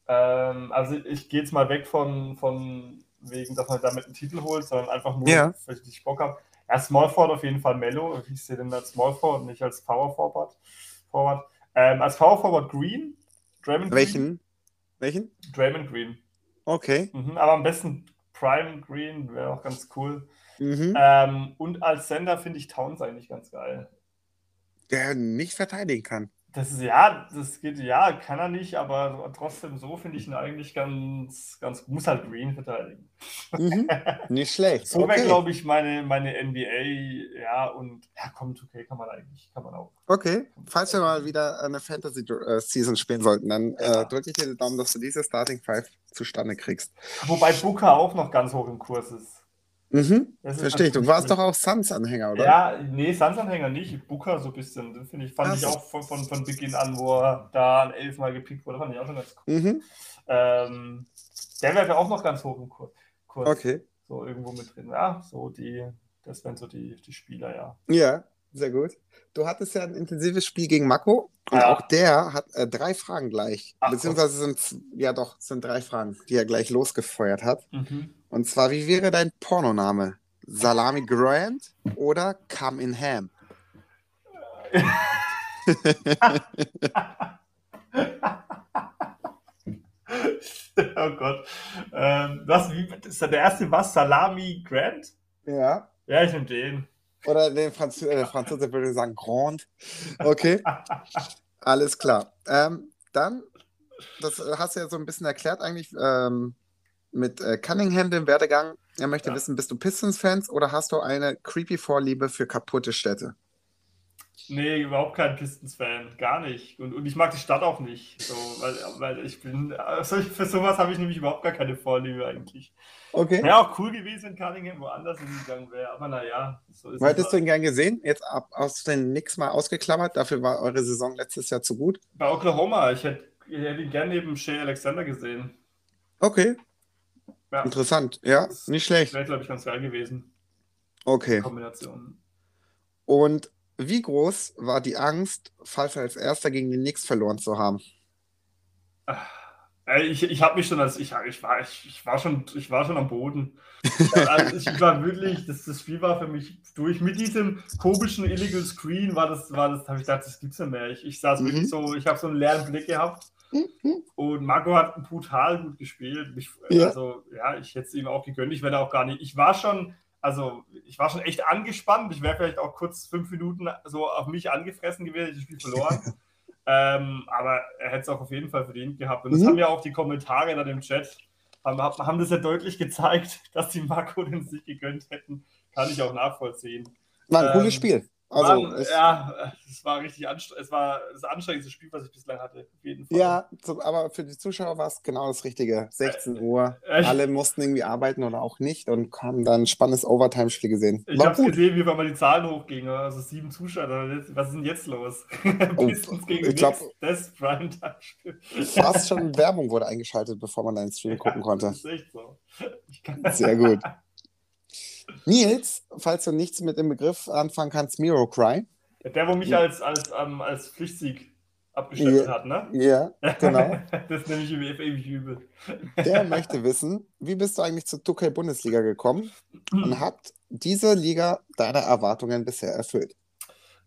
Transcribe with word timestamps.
Ähm, 0.08 0.72
also 0.72 0.96
ich 0.96 1.30
gehe 1.30 1.42
jetzt 1.42 1.52
mal 1.52 1.68
weg 1.70 1.86
von, 1.86 2.38
von 2.38 3.04
wegen, 3.20 3.54
dass 3.56 3.68
man 3.68 3.82
damit 3.82 4.06
einen 4.06 4.14
Titel 4.14 4.42
holt, 4.42 4.64
sondern 4.64 4.90
einfach 4.90 5.18
nur, 5.18 5.28
Ja. 5.28 5.54
weil 5.66 5.78
ich 5.88 6.04
Bock 6.04 6.22
habe. 6.22 6.38
Ja, 6.70 6.80
Small 6.80 7.10
Forward 7.10 7.38
auf 7.38 7.44
jeden 7.44 7.60
Fall 7.60 7.76
Mello. 7.76 8.22
Ich 8.32 8.44
sehe 8.44 8.56
den 8.56 8.74
als 8.74 8.92
Small 8.92 9.14
Forward 9.14 9.42
und 9.42 9.48
nicht 9.48 9.62
als 9.62 9.82
Power 9.82 10.16
Forward. 10.16 10.58
Forward. 11.12 11.46
Ähm, 11.76 12.02
als 12.02 12.18
Power 12.18 12.40
Forward 12.42 12.72
Green. 12.72 13.16
Draymond 13.64 13.92
Green. 13.92 13.98
Welchen? 13.98 14.40
Welchen? 15.00 15.32
Draymond 15.54 15.90
Green. 15.90 16.18
Okay. 16.66 17.10
Mhm, 17.14 17.38
aber 17.38 17.54
am 17.54 17.64
besten 17.64 18.06
Prime 18.34 18.82
Green 18.82 19.34
wäre 19.34 19.50
auch 19.52 19.64
ganz 19.64 19.90
cool. 19.96 20.28
Mhm. 20.60 20.94
Ähm, 20.98 21.56
und 21.58 21.82
als 21.82 22.08
Sender 22.08 22.38
finde 22.38 22.60
ich 22.60 22.68
Towns 22.68 23.02
eigentlich 23.02 23.30
ganz 23.30 23.52
geil. 23.52 23.90
Der 24.92 25.16
nicht 25.16 25.54
verteidigen 25.54 26.04
kann. 26.04 26.30
Das 26.54 26.72
ist 26.72 26.82
ja, 26.82 27.28
das 27.34 27.62
geht, 27.62 27.80
ja, 27.80 28.12
kann 28.14 28.38
er 28.38 28.48
nicht, 28.48 28.76
aber 28.76 29.32
trotzdem 29.36 29.78
so 29.78 29.98
finde 29.98 30.18
ich 30.18 30.28
ihn 30.28 30.36
eigentlich 30.36 30.76
ganz, 30.76 31.58
ganz, 31.60 31.88
muss 31.88 32.06
halt 32.06 32.30
Green 32.30 32.54
verteidigen. 32.54 33.10
Mhm. 33.58 33.88
Nicht 34.30 34.54
schlecht. 34.54 34.88
So 34.88 35.00
wäre, 35.00 35.12
Okay. 35.14 35.26
glaube 35.26 35.50
ich, 35.50 35.66
meine, 35.66 36.04
meine 36.04 36.34
NBA, 36.44 37.40
ja, 37.42 37.68
und 37.70 38.06
ja, 38.16 38.32
komm, 38.36 38.54
2K 38.54 38.84
kann 38.88 38.98
man 39.00 39.10
eigentlich, 39.10 39.50
kann 39.54 39.64
man 39.64 39.74
auch. 39.74 39.92
Okay, 40.06 40.46
falls 40.68 40.94
wir 40.94 41.00
mal 41.00 41.26
wieder 41.26 41.60
eine 41.64 41.80
Fantasy-Season 41.80 42.98
spielen 42.98 43.22
sollten, 43.22 43.50
dann 43.50 43.76
Ja. 43.80 44.02
äh, 44.04 44.06
drücke 44.08 44.30
ich 44.30 44.34
dir 44.36 44.46
den 44.46 44.58
Daumen, 44.58 44.78
dass 44.78 44.94
du 44.94 45.00
diese 45.00 45.24
Starting 45.24 45.60
Five 45.60 45.88
zustande 46.12 46.56
kriegst. 46.56 46.94
Wobei 47.26 47.52
Booker 47.54 47.98
auch 47.98 48.14
noch 48.14 48.30
ganz 48.30 48.54
hoch 48.54 48.68
im 48.68 48.78
Kurs 48.78 49.12
ist. 49.12 49.43
Mhm. 49.94 50.36
Verstehe 50.44 50.88
ich. 50.88 50.94
Du 50.94 51.06
warst 51.06 51.30
doch 51.30 51.38
auch 51.38 51.54
Suns-Anhänger, 51.54 52.32
oder? 52.32 52.46
Ja, 52.46 52.80
nee, 52.82 53.14
Suns-Anhänger 53.14 53.70
nicht, 53.70 54.08
Booker 54.08 54.40
so 54.40 54.48
ein 54.50 54.54
bisschen. 54.54 55.06
Finde 55.06 55.28
ich, 55.28 55.34
fand 55.34 55.52
Ach 55.52 55.56
ich 55.56 55.66
auch 55.68 55.84
von, 55.84 56.02
von, 56.02 56.26
von 56.26 56.44
Beginn 56.44 56.74
an, 56.74 56.98
wo 56.98 57.20
er 57.20 57.50
da 57.54 57.92
elfmal 57.92 58.34
gepickt 58.34 58.66
wurde, 58.66 58.80
fand 58.80 58.92
ich 58.94 59.00
auch 59.00 59.06
schon 59.06 59.16
ganz 59.16 59.36
cool. 59.48 59.54
Mhm. 59.60 59.82
Ähm, 60.28 61.06
der 61.62 61.76
wäre 61.76 61.96
auch 61.96 62.10
noch 62.10 62.24
ganz 62.24 62.44
hoch 62.44 62.58
im 62.58 62.70
Kurs. 62.70 62.90
Kurs. 63.28 63.48
Okay. 63.48 63.82
So 64.08 64.26
irgendwo 64.26 64.52
mit 64.52 64.76
drin. 64.76 64.90
Ja, 64.90 65.22
so 65.30 65.50
die, 65.50 65.86
das 66.26 66.44
wären 66.44 66.58
so 66.58 66.66
die, 66.66 66.96
die 66.96 67.14
Spieler, 67.14 67.56
ja. 67.56 67.78
Ja, 67.88 68.24
sehr 68.52 68.72
gut. 68.72 68.98
Du 69.36 69.46
hattest 69.46 69.76
ja 69.76 69.84
ein 69.84 69.94
intensives 69.94 70.44
Spiel 70.44 70.68
gegen 70.68 70.88
Mako 70.88 71.30
und 71.52 71.58
Ja. 71.60 71.72
auch 71.72 71.82
der 71.88 72.34
hat 72.34 72.46
äh, 72.54 72.68
drei 72.68 72.94
Fragen 72.96 73.30
gleich. 73.30 73.76
Ach, 73.80 73.92
Beziehungsweise 73.92 74.38
sind 74.40 74.58
es, 74.58 74.76
ja 74.96 75.14
doch, 75.14 75.40
sind 75.40 75.64
drei 75.64 75.82
Fragen, 75.82 76.18
die 76.30 76.36
er 76.36 76.46
gleich 76.46 76.70
losgefeuert 76.72 77.44
hat. 77.44 77.68
Mhm. 77.72 78.14
Und 78.34 78.46
zwar, 78.46 78.72
wie 78.72 78.88
wäre 78.88 79.12
dein 79.12 79.32
Pornoname? 79.40 80.18
Salami 80.48 81.06
Grant 81.06 81.72
oder 81.96 82.34
Come 82.50 82.82
in 82.82 83.00
Ham? 83.00 83.30
oh 90.96 91.16
Gott. 91.16 91.48
Ähm, 91.94 92.42
was, 92.48 92.72
wie, 92.72 92.92
ist 93.06 93.22
der 93.22 93.34
erste 93.34 93.70
was? 93.70 93.94
Salami 93.94 94.64
Grant? 94.68 95.14
Ja. 95.46 95.88
Ja, 96.08 96.24
ich 96.24 96.34
nehme 96.34 96.46
den. 96.46 96.88
Oder 97.28 97.52
den 97.52 97.72
Franz 97.72 98.02
äh, 98.02 98.26
Franzose 98.26 98.74
würde 98.74 98.94
sagen 98.94 99.14
Grand. 99.14 99.68
Okay. 100.18 100.60
Alles 101.60 102.00
klar. 102.00 102.34
Ähm, 102.48 102.92
dann, 103.12 103.44
das 104.22 104.42
hast 104.58 104.76
du 104.76 104.80
ja 104.80 104.90
so 104.90 104.98
ein 104.98 105.06
bisschen 105.06 105.28
erklärt 105.28 105.62
eigentlich 105.62 105.94
ähm, 105.94 106.56
mit 107.14 107.42
äh, 107.42 107.58
Cunningham, 107.58 108.10
dem 108.12 108.28
Werdegang. 108.28 108.76
Er 109.00 109.08
möchte 109.08 109.30
Ja. 109.30 109.36
wissen, 109.36 109.56
bist 109.56 109.72
du 109.72 109.78
Pistons-Fans 109.78 110.50
oder 110.50 110.72
hast 110.72 110.92
du 110.92 111.00
eine 111.00 111.36
creepy 111.38 111.78
Vorliebe 111.78 112.30
für 112.30 112.46
kaputte 112.48 112.94
Städte? 112.94 113.36
Nee, 114.50 114.82
überhaupt 114.82 115.16
kein 115.16 115.36
Pistons-Fan. 115.38 116.18
Gar 116.18 116.42
nicht. 116.42 116.78
Und, 116.80 116.94
und 116.94 117.06
ich 117.06 117.16
mag 117.16 117.32
die 117.32 117.38
Stadt 117.38 117.62
auch 117.64 117.80
nicht. 117.80 118.22
So, 118.22 118.34
weil, 118.62 118.76
weil 119.00 119.26
ich 119.26 119.42
bin. 119.42 119.72
Also 119.74 120.18
für 120.22 120.46
sowas 120.46 120.78
habe 120.78 120.92
ich 120.92 120.98
nämlich 120.98 121.18
überhaupt 121.18 121.44
gar 121.44 121.54
keine 121.54 121.78
Vorliebe 121.78 122.26
eigentlich. 122.26 122.74
Okay. 123.14 123.42
Wäre 123.42 123.58
auch 123.58 123.80
cool 123.80 123.92
gewesen, 123.92 124.24
wenn 124.24 124.36
Cunningham 124.36 124.82
woanders 124.82 125.20
hingegangen 125.20 125.72
wäre. 125.72 125.92
Aber 125.92 126.10
naja, 126.10 126.62
so 126.70 126.92
ist 126.92 127.00
Wo 127.00 127.06
hättest 127.06 127.32
du 127.32 127.38
es. 127.38 127.42
ihn 127.42 127.46
gern 127.46 127.62
gesehen? 127.62 128.02
Jetzt 128.04 128.24
ab, 128.26 128.50
aus 128.52 128.84
den 128.84 129.12
Knicks 129.12 129.38
mal 129.38 129.50
ausgeklammert. 129.50 130.18
Dafür 130.18 130.42
war 130.42 130.60
eure 130.62 130.84
Saison 130.84 131.16
letztes 131.16 131.50
Jahr 131.50 131.62
zu 131.62 131.78
gut. 131.78 132.00
Bei 132.14 132.30
Oklahoma, 132.30 132.92
ich 132.92 133.04
hätte, 133.04 133.24
ich 133.48 133.60
hätte 133.60 133.82
ihn 133.82 133.92
gerne 133.92 134.14
neben 134.14 134.36
Shea 134.36 134.60
Alexander 134.60 135.06
gesehen. 135.06 135.58
Okay, 136.20 136.58
Ja, 137.54 137.62
interessant. 137.64 138.20
Ja, 138.24 138.50
nicht 138.68 138.86
schlecht. 138.86 139.14
wäre, 139.14 139.26
glaube 139.26 139.44
ich, 139.44 139.48
ganz 139.48 139.64
geil 139.66 139.80
gewesen. 139.80 140.34
Okay. 141.06 141.42
Kombination. 141.42 142.18
Und 143.06 143.52
wie 143.78 144.02
groß 144.02 144.54
war 144.58 144.82
die 144.82 144.98
Angst, 144.98 145.52
falls 145.64 145.98
als 145.98 146.16
erster 146.16 146.52
gegen 146.52 146.72
die 146.72 146.78
Knicks 146.78 147.06
verloren 147.06 147.38
zu 147.38 147.58
haben? 147.58 147.80
Ey, 149.86 150.08
Ich, 150.08 150.24
ich 150.24 150.42
habe 150.42 150.56
mich 150.56 150.68
schon 150.68 150.80
als 150.80 150.98
ich, 150.98 151.14
ich 151.28 151.44
war 151.44 151.60
ich, 151.60 151.86
ich 151.86 152.06
war 152.06 152.18
schon 152.18 152.46
ich 152.56 152.72
war 152.72 152.86
schon 152.86 152.96
am 152.98 153.10
Boden. 153.10 153.60
Also 154.26 154.56
ich 154.56 154.80
war 154.80 155.04
wirklich 155.04 155.46
das, 155.46 155.66
das 155.66 155.82
Spiel 155.82 156.02
war 156.02 156.20
für 156.20 156.28
mich 156.28 156.58
durch 156.74 157.02
mit 157.02 157.20
diesem 157.20 157.62
komischen 157.80 158.24
illegal 158.24 158.62
Screen 158.64 159.14
war 159.14 159.28
das 159.28 159.52
war 159.52 159.70
das 159.70 159.86
habe 159.90 160.00
ich 160.00 160.06
gedacht 160.06 160.24
das 160.26 160.40
gibt's 160.40 160.58
nicht 160.60 160.72
mehr. 160.72 160.90
Ich, 160.90 161.04
ich 161.06 161.20
saß 161.20 161.42
Mhm. 161.42 161.46
wirklich 161.48 161.70
so 161.70 161.94
ich 161.96 162.08
habe 162.08 162.18
so 162.18 162.28
einen 162.28 162.38
leeren 162.38 162.72
Blick 162.72 162.88
gehabt 162.88 163.33
und 164.16 164.46
Marco 164.46 164.76
hat 164.76 165.02
brutal 165.10 165.62
gut 165.62 165.78
gespielt. 165.78 166.36
Mich, 166.36 166.50
Ja. 166.70 166.88
Also 166.88 167.24
ja 167.36 167.58
ich 167.58 167.76
hätte 167.76 167.88
es 167.88 167.94
ihm 167.94 168.08
auch 168.08 168.26
gegönnt. 168.26 168.54
Ich 168.54 168.62
werde 168.62 168.80
auch 168.80 168.90
gar 168.90 169.06
nicht. 169.06 169.22
Ich 169.22 169.36
war 169.38 169.54
schon 169.54 169.96
also 170.22 170.64
ich 170.86 170.98
war 171.00 171.10
schon 171.10 171.22
echt 171.22 171.46
angespannt. 171.46 172.14
Ich 172.14 172.22
wäre 172.22 172.36
vielleicht 172.38 172.58
auch 172.58 172.76
kurz 172.76 173.06
fünf 173.08 173.30
Minuten 173.32 173.68
so 173.84 174.08
auf 174.10 174.28
mich 174.28 174.52
angefressen 174.52 175.06
gewesen, 175.06 175.26
hätte 175.28 175.38
ich 175.40 175.46
das 175.48 175.62
Spiel 175.62 175.72
verloren. 175.72 176.00
Ähm, 176.66 177.24
aber 177.28 177.60
er 177.78 177.90
hätte 177.90 178.04
es 178.04 178.08
auch 178.08 178.22
auf 178.22 178.32
jeden 178.32 178.48
Fall 178.50 178.64
verdient 178.64 178.98
gehabt. 178.98 179.26
Und 179.26 179.32
das 179.34 179.42
Mhm. 179.42 179.48
haben 179.48 179.58
ja 179.58 179.68
auch 179.68 179.82
die 179.82 179.92
Kommentare 179.92 180.56
dann 180.56 180.70
im 180.70 180.80
Chat, 180.80 181.18
haben, 181.62 181.78
haben 181.78 182.20
das 182.20 182.30
ja 182.30 182.38
deutlich 182.38 182.78
gezeigt, 182.78 183.42
dass 183.54 183.68
die 183.68 183.82
Marco 183.82 184.24
den 184.24 184.48
sich 184.48 184.64
gegönnt 184.64 185.08
hätten. 185.10 185.44
Kann 185.76 185.90
ich 185.90 186.02
auch 186.02 186.14
nachvollziehen. 186.14 186.88
War 187.28 187.42
ein 187.42 187.48
Ähm, 187.48 187.52
cooles 187.60 187.74
Spiel. 187.74 188.08
Also, 188.34 188.64
War- 188.64 188.80
es, 188.80 188.90
ja, 188.90 189.54
es 189.70 189.86
war 189.86 190.02
richtig 190.02 190.28
anstrengend. 190.28 190.66
Es 190.66 190.72
war 190.72 191.00
das 191.14 191.24
anstrengendste 191.24 191.72
Spiel, 191.72 191.90
was 191.92 192.06
ich 192.06 192.12
bislang 192.12 192.40
hatte. 192.40 192.68
Ja, 193.10 193.48
so, 193.64 193.82
aber 193.82 194.10
für 194.10 194.24
die 194.24 194.38
Zuschauer 194.38 194.78
war 194.78 194.88
es 194.88 195.02
genau 195.04 195.28
das 195.28 195.44
Richtige. 195.44 195.88
16 195.92 196.40
Uhr. 196.42 196.78
Echt? 196.88 197.08
Alle 197.08 197.28
mussten 197.28 197.62
irgendwie 197.62 197.84
arbeiten 197.84 198.24
oder 198.24 198.42
auch 198.42 198.60
nicht 198.60 198.90
und 198.90 199.16
haben 199.22 199.44
dann 199.46 199.62
ein 199.62 199.68
spannendes 199.68 200.06
Overtime-Spiel 200.06 200.70
gesehen. 200.70 201.06
Ich 201.08 201.24
habe 201.24 201.44
gesehen, 201.44 201.76
wie 201.76 201.82
auf 201.84 201.88
einmal 201.90 202.08
die 202.08 202.14
Zahlen 202.16 202.50
hochgingen. 202.50 202.90
Also 202.90 203.22
sieben 203.22 203.52
Zuschauer. 203.52 204.10
Was 204.30 204.48
ist 204.48 204.54
denn 204.54 204.66
jetzt 204.66 204.88
los? 204.88 205.26
Oh, 205.78 205.88
ich 205.88 206.56
glaub- 206.56 206.78
Knicks, 206.78 206.96
das 207.00 207.32
Primetime-Spiel. 207.34 208.40
Fast 208.66 209.08
schon 209.10 209.36
Werbung 209.38 209.70
wurde 209.70 209.86
eingeschaltet, 209.88 210.40
bevor 210.40 210.64
man 210.64 210.76
deinen 210.76 210.92
Stream 210.92 211.18
gucken 211.18 211.42
konnte. 211.42 211.68
Das 211.68 211.78
ist 211.78 211.86
echt 211.86 212.12
so. 212.12 212.38
Sehr 213.32 213.56
gut. 213.56 213.80
Nils, 215.26 215.84
falls 215.98 216.26
du 216.26 216.32
nichts 216.32 216.62
mit 216.62 216.78
dem 216.78 216.90
Begriff 216.90 217.28
anfangen 217.30 217.72
kannst, 217.72 218.00
Miro 218.00 218.28
Cry. 218.28 218.66
Der, 219.04 219.28
wo 219.28 219.36
mich 219.36 219.50
Ja. 219.50 219.60
als, 219.60 219.82
als, 219.82 220.12
ähm, 220.18 220.42
als 220.42 220.70
Pflichtsieg 220.70 221.32
abgestempelt 221.74 222.26
Ja. 222.28 222.34
hat, 222.34 222.46
ne? 222.46 222.68
Ja, 222.74 223.12
genau. 223.40 223.78
das 224.10 224.28
nehme 224.28 224.44
ich 224.44 224.52
ihm 224.52 224.62
ewig 224.62 225.06
übel. 225.08 225.38
Der 226.06 226.24
möchte 226.24 226.64
wissen, 226.64 227.08
wie 227.20 227.36
bist 227.36 227.58
du 227.58 227.62
eigentlich 227.64 227.86
zur 227.86 228.00
2K 228.00 228.30
Bundesliga 228.30 228.82
gekommen 228.82 229.32
und 229.72 230.00
hat 230.00 230.34
diese 230.50 230.94
Liga 230.94 231.40
deine 231.58 231.80
Erwartungen 231.80 232.46
bisher 232.46 232.74
erfüllt? 232.74 233.16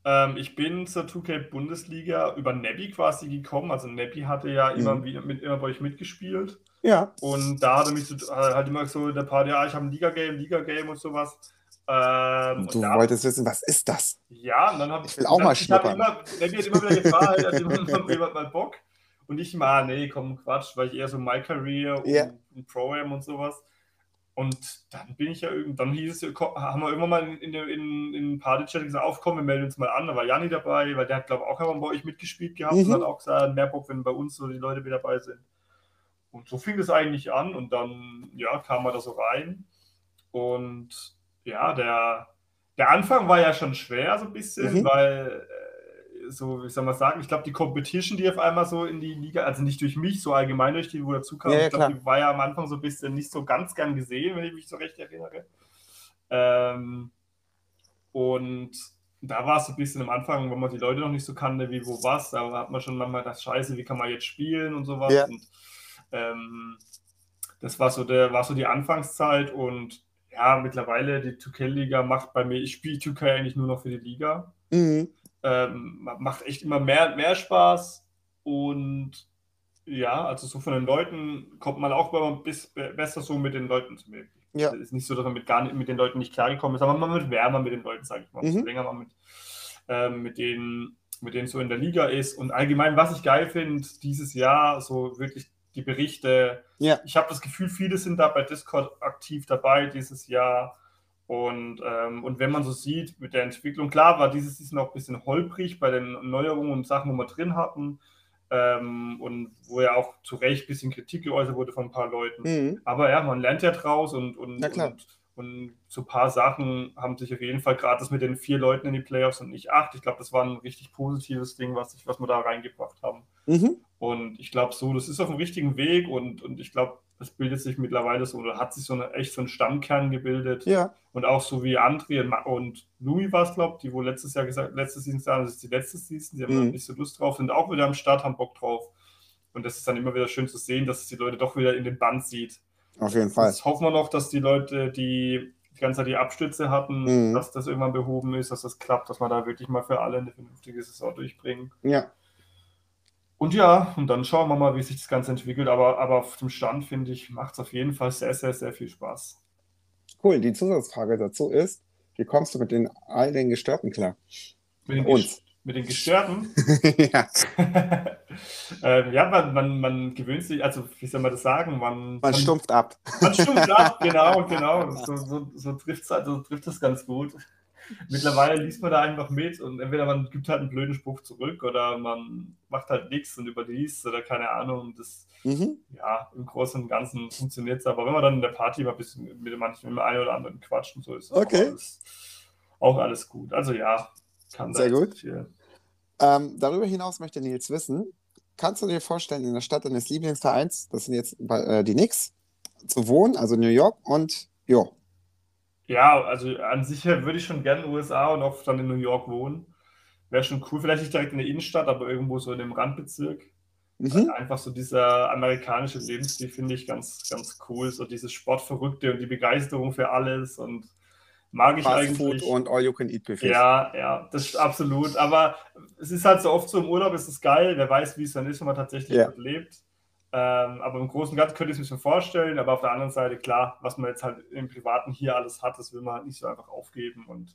Ähm, 0.04 0.36
ich 0.36 0.54
bin 0.54 0.86
zur 0.86 1.04
2K 1.06 1.38
Bundesliga 1.50 2.34
über 2.36 2.52
Nebby 2.52 2.90
quasi 2.90 3.28
gekommen. 3.28 3.70
Also 3.70 3.88
Nebby 3.88 4.22
hatte 4.22 4.50
ja 4.50 4.70
immer, 4.70 4.96
Mhm. 4.96 5.04
wieder 5.04 5.22
mit, 5.22 5.42
immer 5.42 5.56
bei 5.56 5.68
euch 5.68 5.80
mitgespielt. 5.80 6.58
Ja. 6.86 7.12
Und 7.20 7.60
da 7.62 7.78
hat 7.80 7.86
er 7.86 7.92
mich 7.92 8.06
so, 8.06 8.14
äh, 8.14 8.36
halt 8.36 8.68
immer 8.68 8.86
so 8.86 9.10
der 9.10 9.24
Part, 9.24 9.48
ja, 9.48 9.66
ich 9.66 9.74
habe 9.74 9.86
ein 9.86 9.90
Liga-Game, 9.90 10.36
Liga-Game 10.36 10.88
und 10.88 10.98
sowas. 11.00 11.36
Ähm, 11.88 12.60
und 12.62 12.74
Du 12.74 12.80
da, 12.80 12.94
wolltest 12.96 13.24
wissen, 13.24 13.44
was 13.46 13.62
ist 13.62 13.88
das? 13.88 14.18
ja, 14.28 14.72
und 14.72 14.78
dann 14.78 14.90
habe 14.90 15.06
Ich 15.06 15.16
will 15.18 15.26
auch 15.26 15.38
mal 15.38 15.52
ich 15.52 15.70
hab 15.70 15.82
schnuppern. 15.82 15.94
immer, 15.94 16.22
Nebby 16.40 16.56
hat 16.56 16.66
immer 16.66 16.82
wieder 16.90 17.00
gefragt, 17.02 17.44
hat 17.46 17.58
jemand, 18.08 18.34
mal 18.34 18.46
Bock? 18.46 18.74
Und 19.28 19.38
ich 19.38 19.54
mal, 19.54 19.84
nee, 19.86 20.08
komm, 20.08 20.36
Quatsch, 20.36 20.76
weil 20.76 20.88
ich 20.88 20.94
eher 20.94 21.08
so 21.08 21.18
My 21.18 21.42
Career 21.42 21.98
und, 21.98 22.06
Ja. 22.06 22.30
und 22.54 22.66
Pro-Am 22.68 23.10
und 23.12 23.24
sowas. 23.24 23.62
Und 24.34 24.56
dann 24.90 25.16
bin 25.16 25.32
ich 25.32 25.40
ja 25.40 25.50
irgend, 25.50 25.80
dann 25.80 25.92
hieß 25.92 26.22
es, 26.22 26.34
haben 26.56 26.82
wir 26.82 26.92
immer 26.92 27.06
mal 27.06 27.26
in, 27.38 27.52
der- 27.52 27.68
in, 27.68 28.12
in 28.14 28.38
Party-Chat 28.38 28.82
gesagt, 28.84 29.04
aufkommen, 29.04 29.38
wir 29.38 29.44
melden 29.44 29.64
uns 29.64 29.78
mal 29.78 29.88
an. 29.88 30.06
Da 30.06 30.14
war 30.14 30.24
Janni 30.24 30.48
dabei, 30.48 30.94
weil 30.96 31.06
der 31.06 31.16
hat, 31.16 31.26
glaube 31.26 31.44
ich, 31.44 31.50
auch 31.50 31.58
einmal 31.60 31.80
bei 31.80 31.86
euch 31.96 32.04
mitgespielt 32.04 32.54
gehabt 32.56 32.76
Mhm. 32.76 32.86
und 32.86 32.92
hat 32.92 33.02
auch 33.02 33.18
gesagt, 33.18 33.54
mehr 33.54 33.66
Bock, 33.66 33.88
wenn 33.88 34.02
bei 34.02 34.10
uns 34.10 34.36
so 34.36 34.46
die 34.46 34.58
Leute 34.58 34.84
wieder 34.84 34.98
dabei 34.98 35.18
sind. 35.18 35.40
Und 36.36 36.48
so 36.48 36.58
fing 36.58 36.78
es 36.78 36.90
eigentlich 36.90 37.32
an 37.32 37.54
und 37.54 37.72
dann 37.72 38.30
ja, 38.34 38.58
kam 38.58 38.84
man 38.84 38.92
da 38.92 39.00
so 39.00 39.12
rein. 39.12 39.64
Und 40.30 41.14
ja, 41.44 41.72
der, 41.72 42.28
der 42.76 42.90
Anfang 42.90 43.28
war 43.28 43.40
ja 43.40 43.52
schon 43.52 43.74
schwer, 43.74 44.18
so 44.18 44.26
ein 44.26 44.32
bisschen, 44.32 44.80
Mhm. 44.80 44.84
weil, 44.84 45.46
äh, 45.48 46.30
so, 46.30 46.64
wie 46.64 46.68
soll 46.68 46.84
man 46.84 46.94
sagen, 46.94 47.20
ich 47.20 47.28
glaube, 47.28 47.44
die 47.44 47.52
Competition, 47.52 48.18
die 48.18 48.28
auf 48.28 48.38
einmal 48.38 48.66
so 48.66 48.84
in 48.84 49.00
die 49.00 49.14
Liga, 49.14 49.44
also 49.44 49.62
nicht 49.62 49.80
durch 49.80 49.96
mich, 49.96 50.22
so 50.22 50.34
allgemein 50.34 50.74
durch 50.74 50.88
die, 50.88 51.04
wo 51.04 51.12
dazu 51.12 51.38
kam, 51.38 51.52
Ja, 51.52 51.58
ja, 51.58 51.64
ich 51.66 51.72
glaube, 51.72 51.94
die 51.94 52.04
war 52.04 52.18
ja 52.18 52.30
am 52.30 52.40
Anfang 52.40 52.66
so 52.66 52.74
ein 52.74 52.80
bisschen 52.80 53.14
nicht 53.14 53.30
so 53.30 53.44
ganz 53.44 53.74
gern 53.74 53.94
gesehen, 53.94 54.36
wenn 54.36 54.44
ich 54.44 54.52
mich 54.52 54.66
so 54.68 54.76
recht 54.76 54.98
erinnere. 54.98 55.46
Ähm, 56.30 57.10
und 58.12 58.72
da 59.20 59.46
war 59.46 59.58
es 59.58 59.66
so 59.66 59.72
ein 59.72 59.76
bisschen 59.76 60.02
am 60.02 60.10
Anfang, 60.10 60.50
wo 60.50 60.56
man 60.56 60.70
die 60.70 60.78
Leute 60.78 61.00
noch 61.00 61.08
nicht 61.10 61.24
so 61.24 61.34
kannte, 61.34 61.70
wie 61.70 61.84
wo 61.86 62.02
was, 62.02 62.30
da 62.30 62.50
hat 62.52 62.70
man 62.70 62.80
schon 62.80 62.96
manchmal 62.96 63.22
das 63.22 63.42
Scheiße, 63.42 63.76
wie 63.76 63.84
kann 63.84 63.98
man 63.98 64.10
jetzt 64.10 64.26
spielen 64.26 64.74
und 64.74 64.84
sowas. 64.84 65.12
Ja. 65.12 65.24
Und 65.24 65.40
ähm, 66.12 66.76
das 67.60 67.78
war 67.78 67.90
so 67.90 68.04
der, 68.04 68.32
war 68.32 68.44
so 68.44 68.54
die 68.54 68.66
Anfangszeit 68.66 69.52
und 69.52 70.04
ja, 70.30 70.60
mittlerweile 70.62 71.20
die 71.20 71.38
2K-Liga 71.38 72.02
macht 72.02 72.32
bei 72.32 72.44
mir, 72.44 72.60
ich 72.60 72.72
spiele 72.72 72.98
2K 72.98 73.36
eigentlich 73.36 73.56
nur 73.56 73.66
noch 73.66 73.82
für 73.82 73.88
die 73.90 73.96
Liga. 73.96 74.52
Mhm. 74.70 75.08
Ähm, 75.42 75.98
ma- 76.00 76.18
macht 76.18 76.42
echt 76.42 76.62
immer 76.62 76.80
mehr 76.80 77.10
und 77.10 77.16
mehr 77.16 77.34
Spaß 77.34 78.04
und 78.42 79.28
ja, 79.84 80.24
also 80.24 80.46
so 80.46 80.58
von 80.60 80.74
den 80.74 80.84
Leuten 80.84 81.58
kommt 81.60 81.78
man 81.78 81.92
auch 81.92 82.12
immer 82.12 82.42
bisschen 82.42 82.96
besser 82.96 83.22
so 83.22 83.38
mit 83.38 83.54
den 83.54 83.68
Leuten 83.68 83.96
zu 83.96 84.10
mir. 84.10 84.26
Ja. 84.52 84.74
Es 84.74 84.80
ist 84.80 84.92
nicht 84.92 85.06
so, 85.06 85.14
dass 85.14 85.24
man 85.24 85.34
mit, 85.34 85.46
gar 85.46 85.62
nicht, 85.62 85.74
mit 85.74 85.86
den 85.86 85.96
Leuten 85.96 86.18
nicht 86.18 86.32
klargekommen 86.32 86.74
ist, 86.76 86.82
aber 86.82 86.98
man 86.98 87.12
wird 87.12 87.30
wärmer 87.30 87.60
mit 87.60 87.72
den 87.72 87.82
Leuten, 87.82 88.04
sage 88.04 88.24
ich 88.24 88.32
mal. 88.32 88.42
Mhm. 88.44 88.64
Länger 88.64 88.82
man 88.82 88.98
mit, 88.98 89.08
ähm, 89.88 90.22
mit, 90.22 90.38
denen, 90.38 90.96
mit 91.20 91.34
denen 91.34 91.46
so 91.46 91.60
in 91.60 91.68
der 91.68 91.78
Liga 91.78 92.06
ist. 92.06 92.36
Und 92.36 92.50
allgemein, 92.50 92.96
was 92.96 93.16
ich 93.16 93.22
geil 93.22 93.48
finde, 93.48 93.86
dieses 94.02 94.34
Jahr, 94.34 94.80
so 94.80 95.18
wirklich 95.18 95.50
die 95.76 95.82
Berichte. 95.82 96.64
Ja. 96.78 96.98
Ich 97.04 97.16
habe 97.16 97.28
das 97.28 97.40
Gefühl, 97.40 97.68
viele 97.68 97.98
sind 97.98 98.16
da 98.16 98.28
bei 98.28 98.42
Discord 98.42 98.90
aktiv 99.00 99.46
dabei 99.46 99.86
dieses 99.86 100.26
Jahr. 100.26 100.76
Und, 101.26 101.80
ähm, 101.84 102.24
und 102.24 102.38
wenn 102.38 102.50
man 102.50 102.62
so 102.62 102.72
sieht 102.72 103.20
mit 103.20 103.34
der 103.34 103.42
Entwicklung, 103.42 103.90
klar 103.90 104.18
war 104.18 104.30
dieses 104.30 104.58
Season 104.58 104.78
auch 104.78 104.88
ein 104.88 104.94
bisschen 104.94 105.24
holprig 105.24 105.80
bei 105.80 105.90
den 105.90 106.30
Neuerungen 106.30 106.72
und 106.72 106.86
Sachen, 106.86 107.12
wo 107.12 107.16
wir 107.16 107.26
drin 107.26 107.54
hatten. 107.54 108.00
Ähm, 108.48 109.20
und 109.20 109.50
wo 109.66 109.80
ja 109.80 109.96
auch 109.96 110.14
zu 110.22 110.36
Recht 110.36 110.64
ein 110.64 110.68
bisschen 110.68 110.92
Kritik 110.92 111.24
geäußert 111.24 111.56
wurde 111.56 111.72
von 111.72 111.86
ein 111.86 111.90
paar 111.90 112.08
Leuten. 112.08 112.42
Mhm. 112.42 112.80
Aber 112.84 113.10
ja, 113.10 113.20
man 113.20 113.40
lernt 113.40 113.62
ja 113.62 113.72
draus 113.72 114.14
und, 114.14 114.36
und, 114.36 114.64
und, 114.64 115.06
und 115.34 115.74
so 115.88 116.02
ein 116.02 116.06
paar 116.06 116.30
Sachen 116.30 116.92
haben 116.96 117.18
sich 117.18 117.34
auf 117.34 117.40
jeden 117.40 117.58
Fall 117.58 117.74
gerade 117.74 117.98
das 117.98 118.12
mit 118.12 118.22
den 118.22 118.36
vier 118.36 118.58
Leuten 118.58 118.86
in 118.86 118.92
die 118.92 119.00
Playoffs 119.00 119.40
und 119.40 119.50
nicht 119.50 119.72
acht. 119.72 119.96
Ich 119.96 120.00
glaube, 120.00 120.18
das 120.18 120.32
war 120.32 120.44
ein 120.44 120.58
richtig 120.58 120.92
positives 120.92 121.56
Ding, 121.56 121.74
was, 121.74 121.94
ich, 121.94 122.06
was 122.06 122.20
wir 122.20 122.28
da 122.28 122.38
reingebracht 122.38 123.02
haben. 123.02 123.24
Mhm. 123.46 123.78
Und 123.98 124.38
ich 124.38 124.50
glaube 124.50 124.74
so, 124.74 124.92
das 124.92 125.08
ist 125.08 125.20
auf 125.20 125.28
dem 125.28 125.36
richtigen 125.36 125.76
Weg 125.76 126.08
und, 126.08 126.42
und 126.42 126.60
ich 126.60 126.70
glaube, 126.72 126.98
das 127.18 127.30
bildet 127.30 127.60
sich 127.62 127.78
mittlerweile 127.78 128.26
so, 128.26 128.36
oder 128.38 128.58
hat 128.58 128.74
sich 128.74 128.84
so 128.84 128.92
eine, 128.92 129.10
echt 129.14 129.32
so 129.32 129.40
ein 129.40 129.48
Stammkern 129.48 130.10
gebildet. 130.10 130.66
Ja. 130.66 130.92
Und 131.12 131.24
auch 131.24 131.40
so 131.40 131.64
wie 131.64 131.78
André 131.78 132.20
und 132.20 132.34
und 132.44 132.86
Louis 133.00 133.32
war 133.32 133.44
es, 133.44 133.54
glaube 133.54 133.76
ich, 133.76 133.80
die 133.82 133.92
wohl 133.94 134.04
letztes 134.04 134.34
Jahr 134.34 134.44
gesagt, 134.44 134.74
letztes 134.74 135.04
Season 135.04 135.20
sagen, 135.20 135.44
das 135.46 135.54
ist 135.54 135.62
die 135.62 135.68
letzte 135.68 135.96
Season, 135.96 136.36
die 136.38 136.44
haben 136.44 136.66
Mhm. 136.66 136.70
nicht 136.72 136.84
so 136.84 136.92
Lust 136.92 137.18
drauf, 137.18 137.38
sind 137.38 137.50
auch 137.50 137.70
wieder 137.70 137.86
am 137.86 137.94
Start, 137.94 138.22
haben 138.22 138.36
Bock 138.36 138.54
drauf. 138.56 138.84
Und 139.54 139.64
das 139.64 139.78
ist 139.78 139.88
dann 139.88 139.96
immer 139.96 140.14
wieder 140.14 140.28
schön 140.28 140.46
zu 140.46 140.58
sehen, 140.58 140.84
dass 140.84 141.00
es 141.00 141.08
die 141.08 141.16
Leute 141.16 141.38
doch 141.38 141.56
wieder 141.56 141.74
in 141.74 141.84
den 141.84 141.98
Band 141.98 142.26
sieht. 142.26 142.60
Auf 142.98 143.14
jeden 143.14 143.30
Fall. 143.30 143.46
Jetzt 143.48 143.64
hoffen 143.64 143.84
wir 143.86 143.90
noch, 143.90 144.10
dass 144.10 144.28
die 144.28 144.38
Leute, 144.40 144.90
die 144.90 145.54
die 145.74 145.80
ganze 145.80 145.98
Zeit 145.98 146.06
die 146.08 146.16
Abstütze 146.16 146.68
hatten, 146.70 147.30
Mhm. 147.30 147.34
dass 147.34 147.50
das 147.50 147.66
irgendwann 147.66 147.92
behoben 147.94 148.34
ist, 148.34 148.50
dass 148.50 148.60
das 148.62 148.78
klappt, 148.78 149.08
dass 149.08 149.20
wir 149.20 149.28
da 149.30 149.46
wirklich 149.46 149.68
mal 149.70 149.82
für 149.82 150.00
alle 150.00 150.18
eine 150.18 150.32
vernünftige 150.32 150.82
Saison 150.82 151.14
durchbringen. 151.14 151.72
Ja. 151.82 152.10
Und 153.38 153.52
ja, 153.52 153.92
und 153.96 154.06
dann 154.06 154.24
schauen 154.24 154.48
wir 154.48 154.56
mal, 154.56 154.74
wie 154.76 154.82
sich 154.82 154.96
das 154.96 155.08
Ganze 155.08 155.30
entwickelt. 155.30 155.68
Aber, 155.68 155.98
aber 155.98 156.20
auf 156.20 156.36
dem 156.38 156.48
Stand, 156.48 156.86
finde 156.86 157.12
ich, 157.12 157.30
macht 157.30 157.54
es 157.54 157.60
auf 157.60 157.72
jeden 157.72 157.92
Fall 157.92 158.10
sehr, 158.10 158.32
sehr, 158.34 158.54
sehr 158.54 158.72
viel 158.72 158.88
Spaß. 158.88 159.42
Cool. 160.22 160.40
Die 160.40 160.52
Zusatzfrage 160.54 161.18
dazu 161.18 161.50
ist, 161.50 161.82
wie 162.16 162.24
kommst 162.24 162.54
du 162.54 162.58
mit 162.58 162.72
den 162.72 162.88
all 163.06 163.32
den 163.32 163.50
Gestörten 163.50 163.90
klar? 163.90 164.16
Mit 164.86 164.98
den, 164.98 165.06
Uns. 165.06 165.24
Ges- 165.24 165.40
mit 165.64 165.76
den 165.76 165.84
Gestörten. 165.84 166.48
ja. 167.12 167.28
ähm, 168.82 169.12
ja, 169.12 169.28
man, 169.28 169.52
man, 169.54 169.80
man 169.80 170.14
gewöhnt 170.14 170.44
sich, 170.44 170.62
also 170.64 170.88
wie 170.98 171.06
soll 171.06 171.20
man 171.20 171.32
das 171.32 171.42
sagen? 171.42 171.78
Man, 171.78 172.20
Man 172.20 172.34
stumpft 172.34 172.70
ab. 172.70 172.96
Man 173.20 173.34
stumpft 173.34 173.70
ab, 173.70 173.98
genau, 174.02 174.46
genau. 174.46 174.90
So, 174.92 175.16
so, 175.16 175.48
so 175.54 175.72
trifft 175.74 176.02
es 176.02 176.08
so 176.08 176.38
trifft 176.40 176.66
es 176.66 176.80
ganz 176.80 177.04
gut. 177.04 177.34
Mittlerweile 178.08 178.62
liest 178.62 178.82
man 178.82 178.90
da 178.90 179.00
einfach 179.00 179.30
mit 179.30 179.60
und 179.60 179.80
entweder 179.80 180.06
man 180.06 180.28
gibt 180.30 180.48
halt 180.48 180.60
einen 180.60 180.70
blöden 180.70 180.94
Spruch 180.94 181.22
zurück 181.22 181.62
oder 181.62 181.98
man 181.98 182.56
macht 182.68 182.88
halt 182.90 183.10
nichts 183.10 183.36
und 183.38 183.46
überliest 183.46 184.06
oder 184.06 184.22
keine 184.22 184.50
Ahnung. 184.50 184.94
Das, 184.96 185.26
Mhm. 185.44 185.78
ja, 185.90 186.28
im 186.34 186.44
Großen 186.44 186.82
und 186.82 186.88
Ganzen 186.88 187.30
funktioniert 187.30 187.80
es. 187.80 187.86
Aber 187.86 188.04
wenn 188.04 188.12
man 188.12 188.22
dann 188.22 188.34
in 188.34 188.40
der 188.40 188.48
Party 188.48 188.82
mal 188.82 188.92
ein 188.92 188.96
bisschen 188.96 189.24
mit 189.40 189.58
manchen 189.58 189.90
mit 189.90 189.98
dem 189.98 190.04
einen 190.04 190.22
oder 190.22 190.34
anderen 190.34 190.60
quatscht 190.60 190.96
und 190.96 191.04
so, 191.04 191.14
ist 191.14 191.30
das 191.30 191.38
Okay. 191.38 191.62
auch, 191.62 191.70
alles, 191.70 192.00
auch 192.80 192.98
alles 192.98 193.28
gut. 193.28 193.52
Also 193.52 193.72
ja, 193.72 194.08
kann 194.52 194.74
Sehr 194.74 194.90
gut. 194.90 195.18
viel. 195.18 195.48
Ähm, 196.18 196.58
darüber 196.58 196.86
hinaus 196.86 197.20
möchte 197.20 197.40
Nils 197.40 197.70
wissen, 197.70 198.12
kannst 198.56 198.82
du 198.82 198.88
dir 198.88 199.00
vorstellen, 199.00 199.44
in 199.44 199.54
der 199.54 199.60
Stadt 199.60 199.84
deines 199.84 200.08
Lieblingsvereins, 200.08 200.88
das 200.88 201.04
sind 201.04 201.14
jetzt 201.14 201.36
äh, 201.48 201.84
die 201.84 201.92
Knicks, 201.94 202.32
zu 202.86 203.06
wohnen, 203.08 203.36
also 203.36 203.56
New 203.56 203.68
York 203.68 203.96
und 204.04 204.48
jo. 204.66 204.92
Ja, 205.88 206.20
also 206.22 206.56
an 206.56 206.84
sich 206.84 207.04
würde 207.04 207.38
ich 207.38 207.44
schon 207.44 207.62
gerne 207.62 207.82
in 207.82 207.86
den 207.86 207.94
USA 207.94 208.28
und 208.28 208.42
auch 208.42 208.62
dann 208.64 208.78
in 208.80 208.88
New 208.88 208.94
York 208.94 209.28
wohnen. 209.28 209.66
Wäre 210.30 210.42
schon 210.42 210.64
cool, 210.70 210.80
vielleicht 210.80 211.02
nicht 211.02 211.12
direkt 211.14 211.32
in 211.32 211.38
der 211.38 211.46
Innenstadt, 211.46 211.86
aber 211.86 212.08
irgendwo 212.08 212.38
so 212.38 212.52
in 212.52 212.58
dem 212.58 212.72
Randbezirk. 212.72 213.42
Mhm. 213.98 214.30
Einfach 214.30 214.58
so 214.58 214.70
dieser 214.72 215.30
amerikanische 215.30 215.98
Lebensstil 216.00 216.48
finde 216.50 216.74
ich 216.74 216.86
ganz, 216.86 217.28
ganz 217.30 217.58
cool. 217.68 217.90
So 217.92 218.04
dieses 218.04 218.32
Sportverrückte 218.32 219.12
und 219.12 219.20
die 219.20 219.26
Begeisterung 219.26 219.92
für 219.92 220.10
alles 220.10 220.58
und 220.58 220.84
mag 221.52 221.78
ich 221.78 221.84
Fast 221.84 222.16
Food 222.16 222.32
eigentlich. 222.32 222.42
und 222.42 222.68
All-You-Can-Eat-Buffet. 222.68 223.48
ja, 223.48 223.92
ja, 223.96 224.28
das 224.32 224.46
ist 224.46 224.56
absolut. 224.56 225.16
Aber 225.16 225.54
es 225.98 226.10
ist 226.10 226.24
halt 226.24 226.42
so 226.42 226.50
oft 226.50 226.68
so 226.68 226.78
im 226.78 226.88
Urlaub, 226.90 227.14
ist 227.14 227.28
es 227.28 227.40
geil. 227.40 227.76
Wer 227.78 227.88
weiß, 227.88 228.18
wie 228.18 228.24
es 228.24 228.32
dann 228.32 228.46
ist, 228.46 228.60
wenn 228.60 228.66
man 228.66 228.76
tatsächlich 228.76 229.16
Ja. 229.16 229.26
dort 229.26 229.38
lebt. 229.38 229.85
Ähm, 230.32 230.80
aber 230.82 230.98
im 231.00 231.08
Großen 231.08 231.32
und 231.32 231.36
Ganzen 231.36 231.56
könnte 231.56 231.70
ich 231.72 231.76
es 231.76 231.80
mir 231.80 231.86
schon 231.86 231.98
vorstellen. 231.98 232.58
Aber 232.58 232.72
auf 232.74 232.80
der 232.80 232.92
anderen 232.92 233.12
Seite, 233.12 233.36
klar, 233.38 233.78
was 233.82 233.96
man 233.96 234.10
jetzt 234.10 234.22
halt 234.22 234.44
im 234.50 234.68
Privaten 234.68 235.12
hier 235.12 235.36
alles 235.36 235.62
hat, 235.62 235.78
das 235.78 235.92
will 235.92 236.02
man 236.02 236.14
halt 236.16 236.26
nicht 236.26 236.38
so 236.38 236.46
einfach 236.46 236.68
aufgeben. 236.68 237.26
Und 237.26 237.54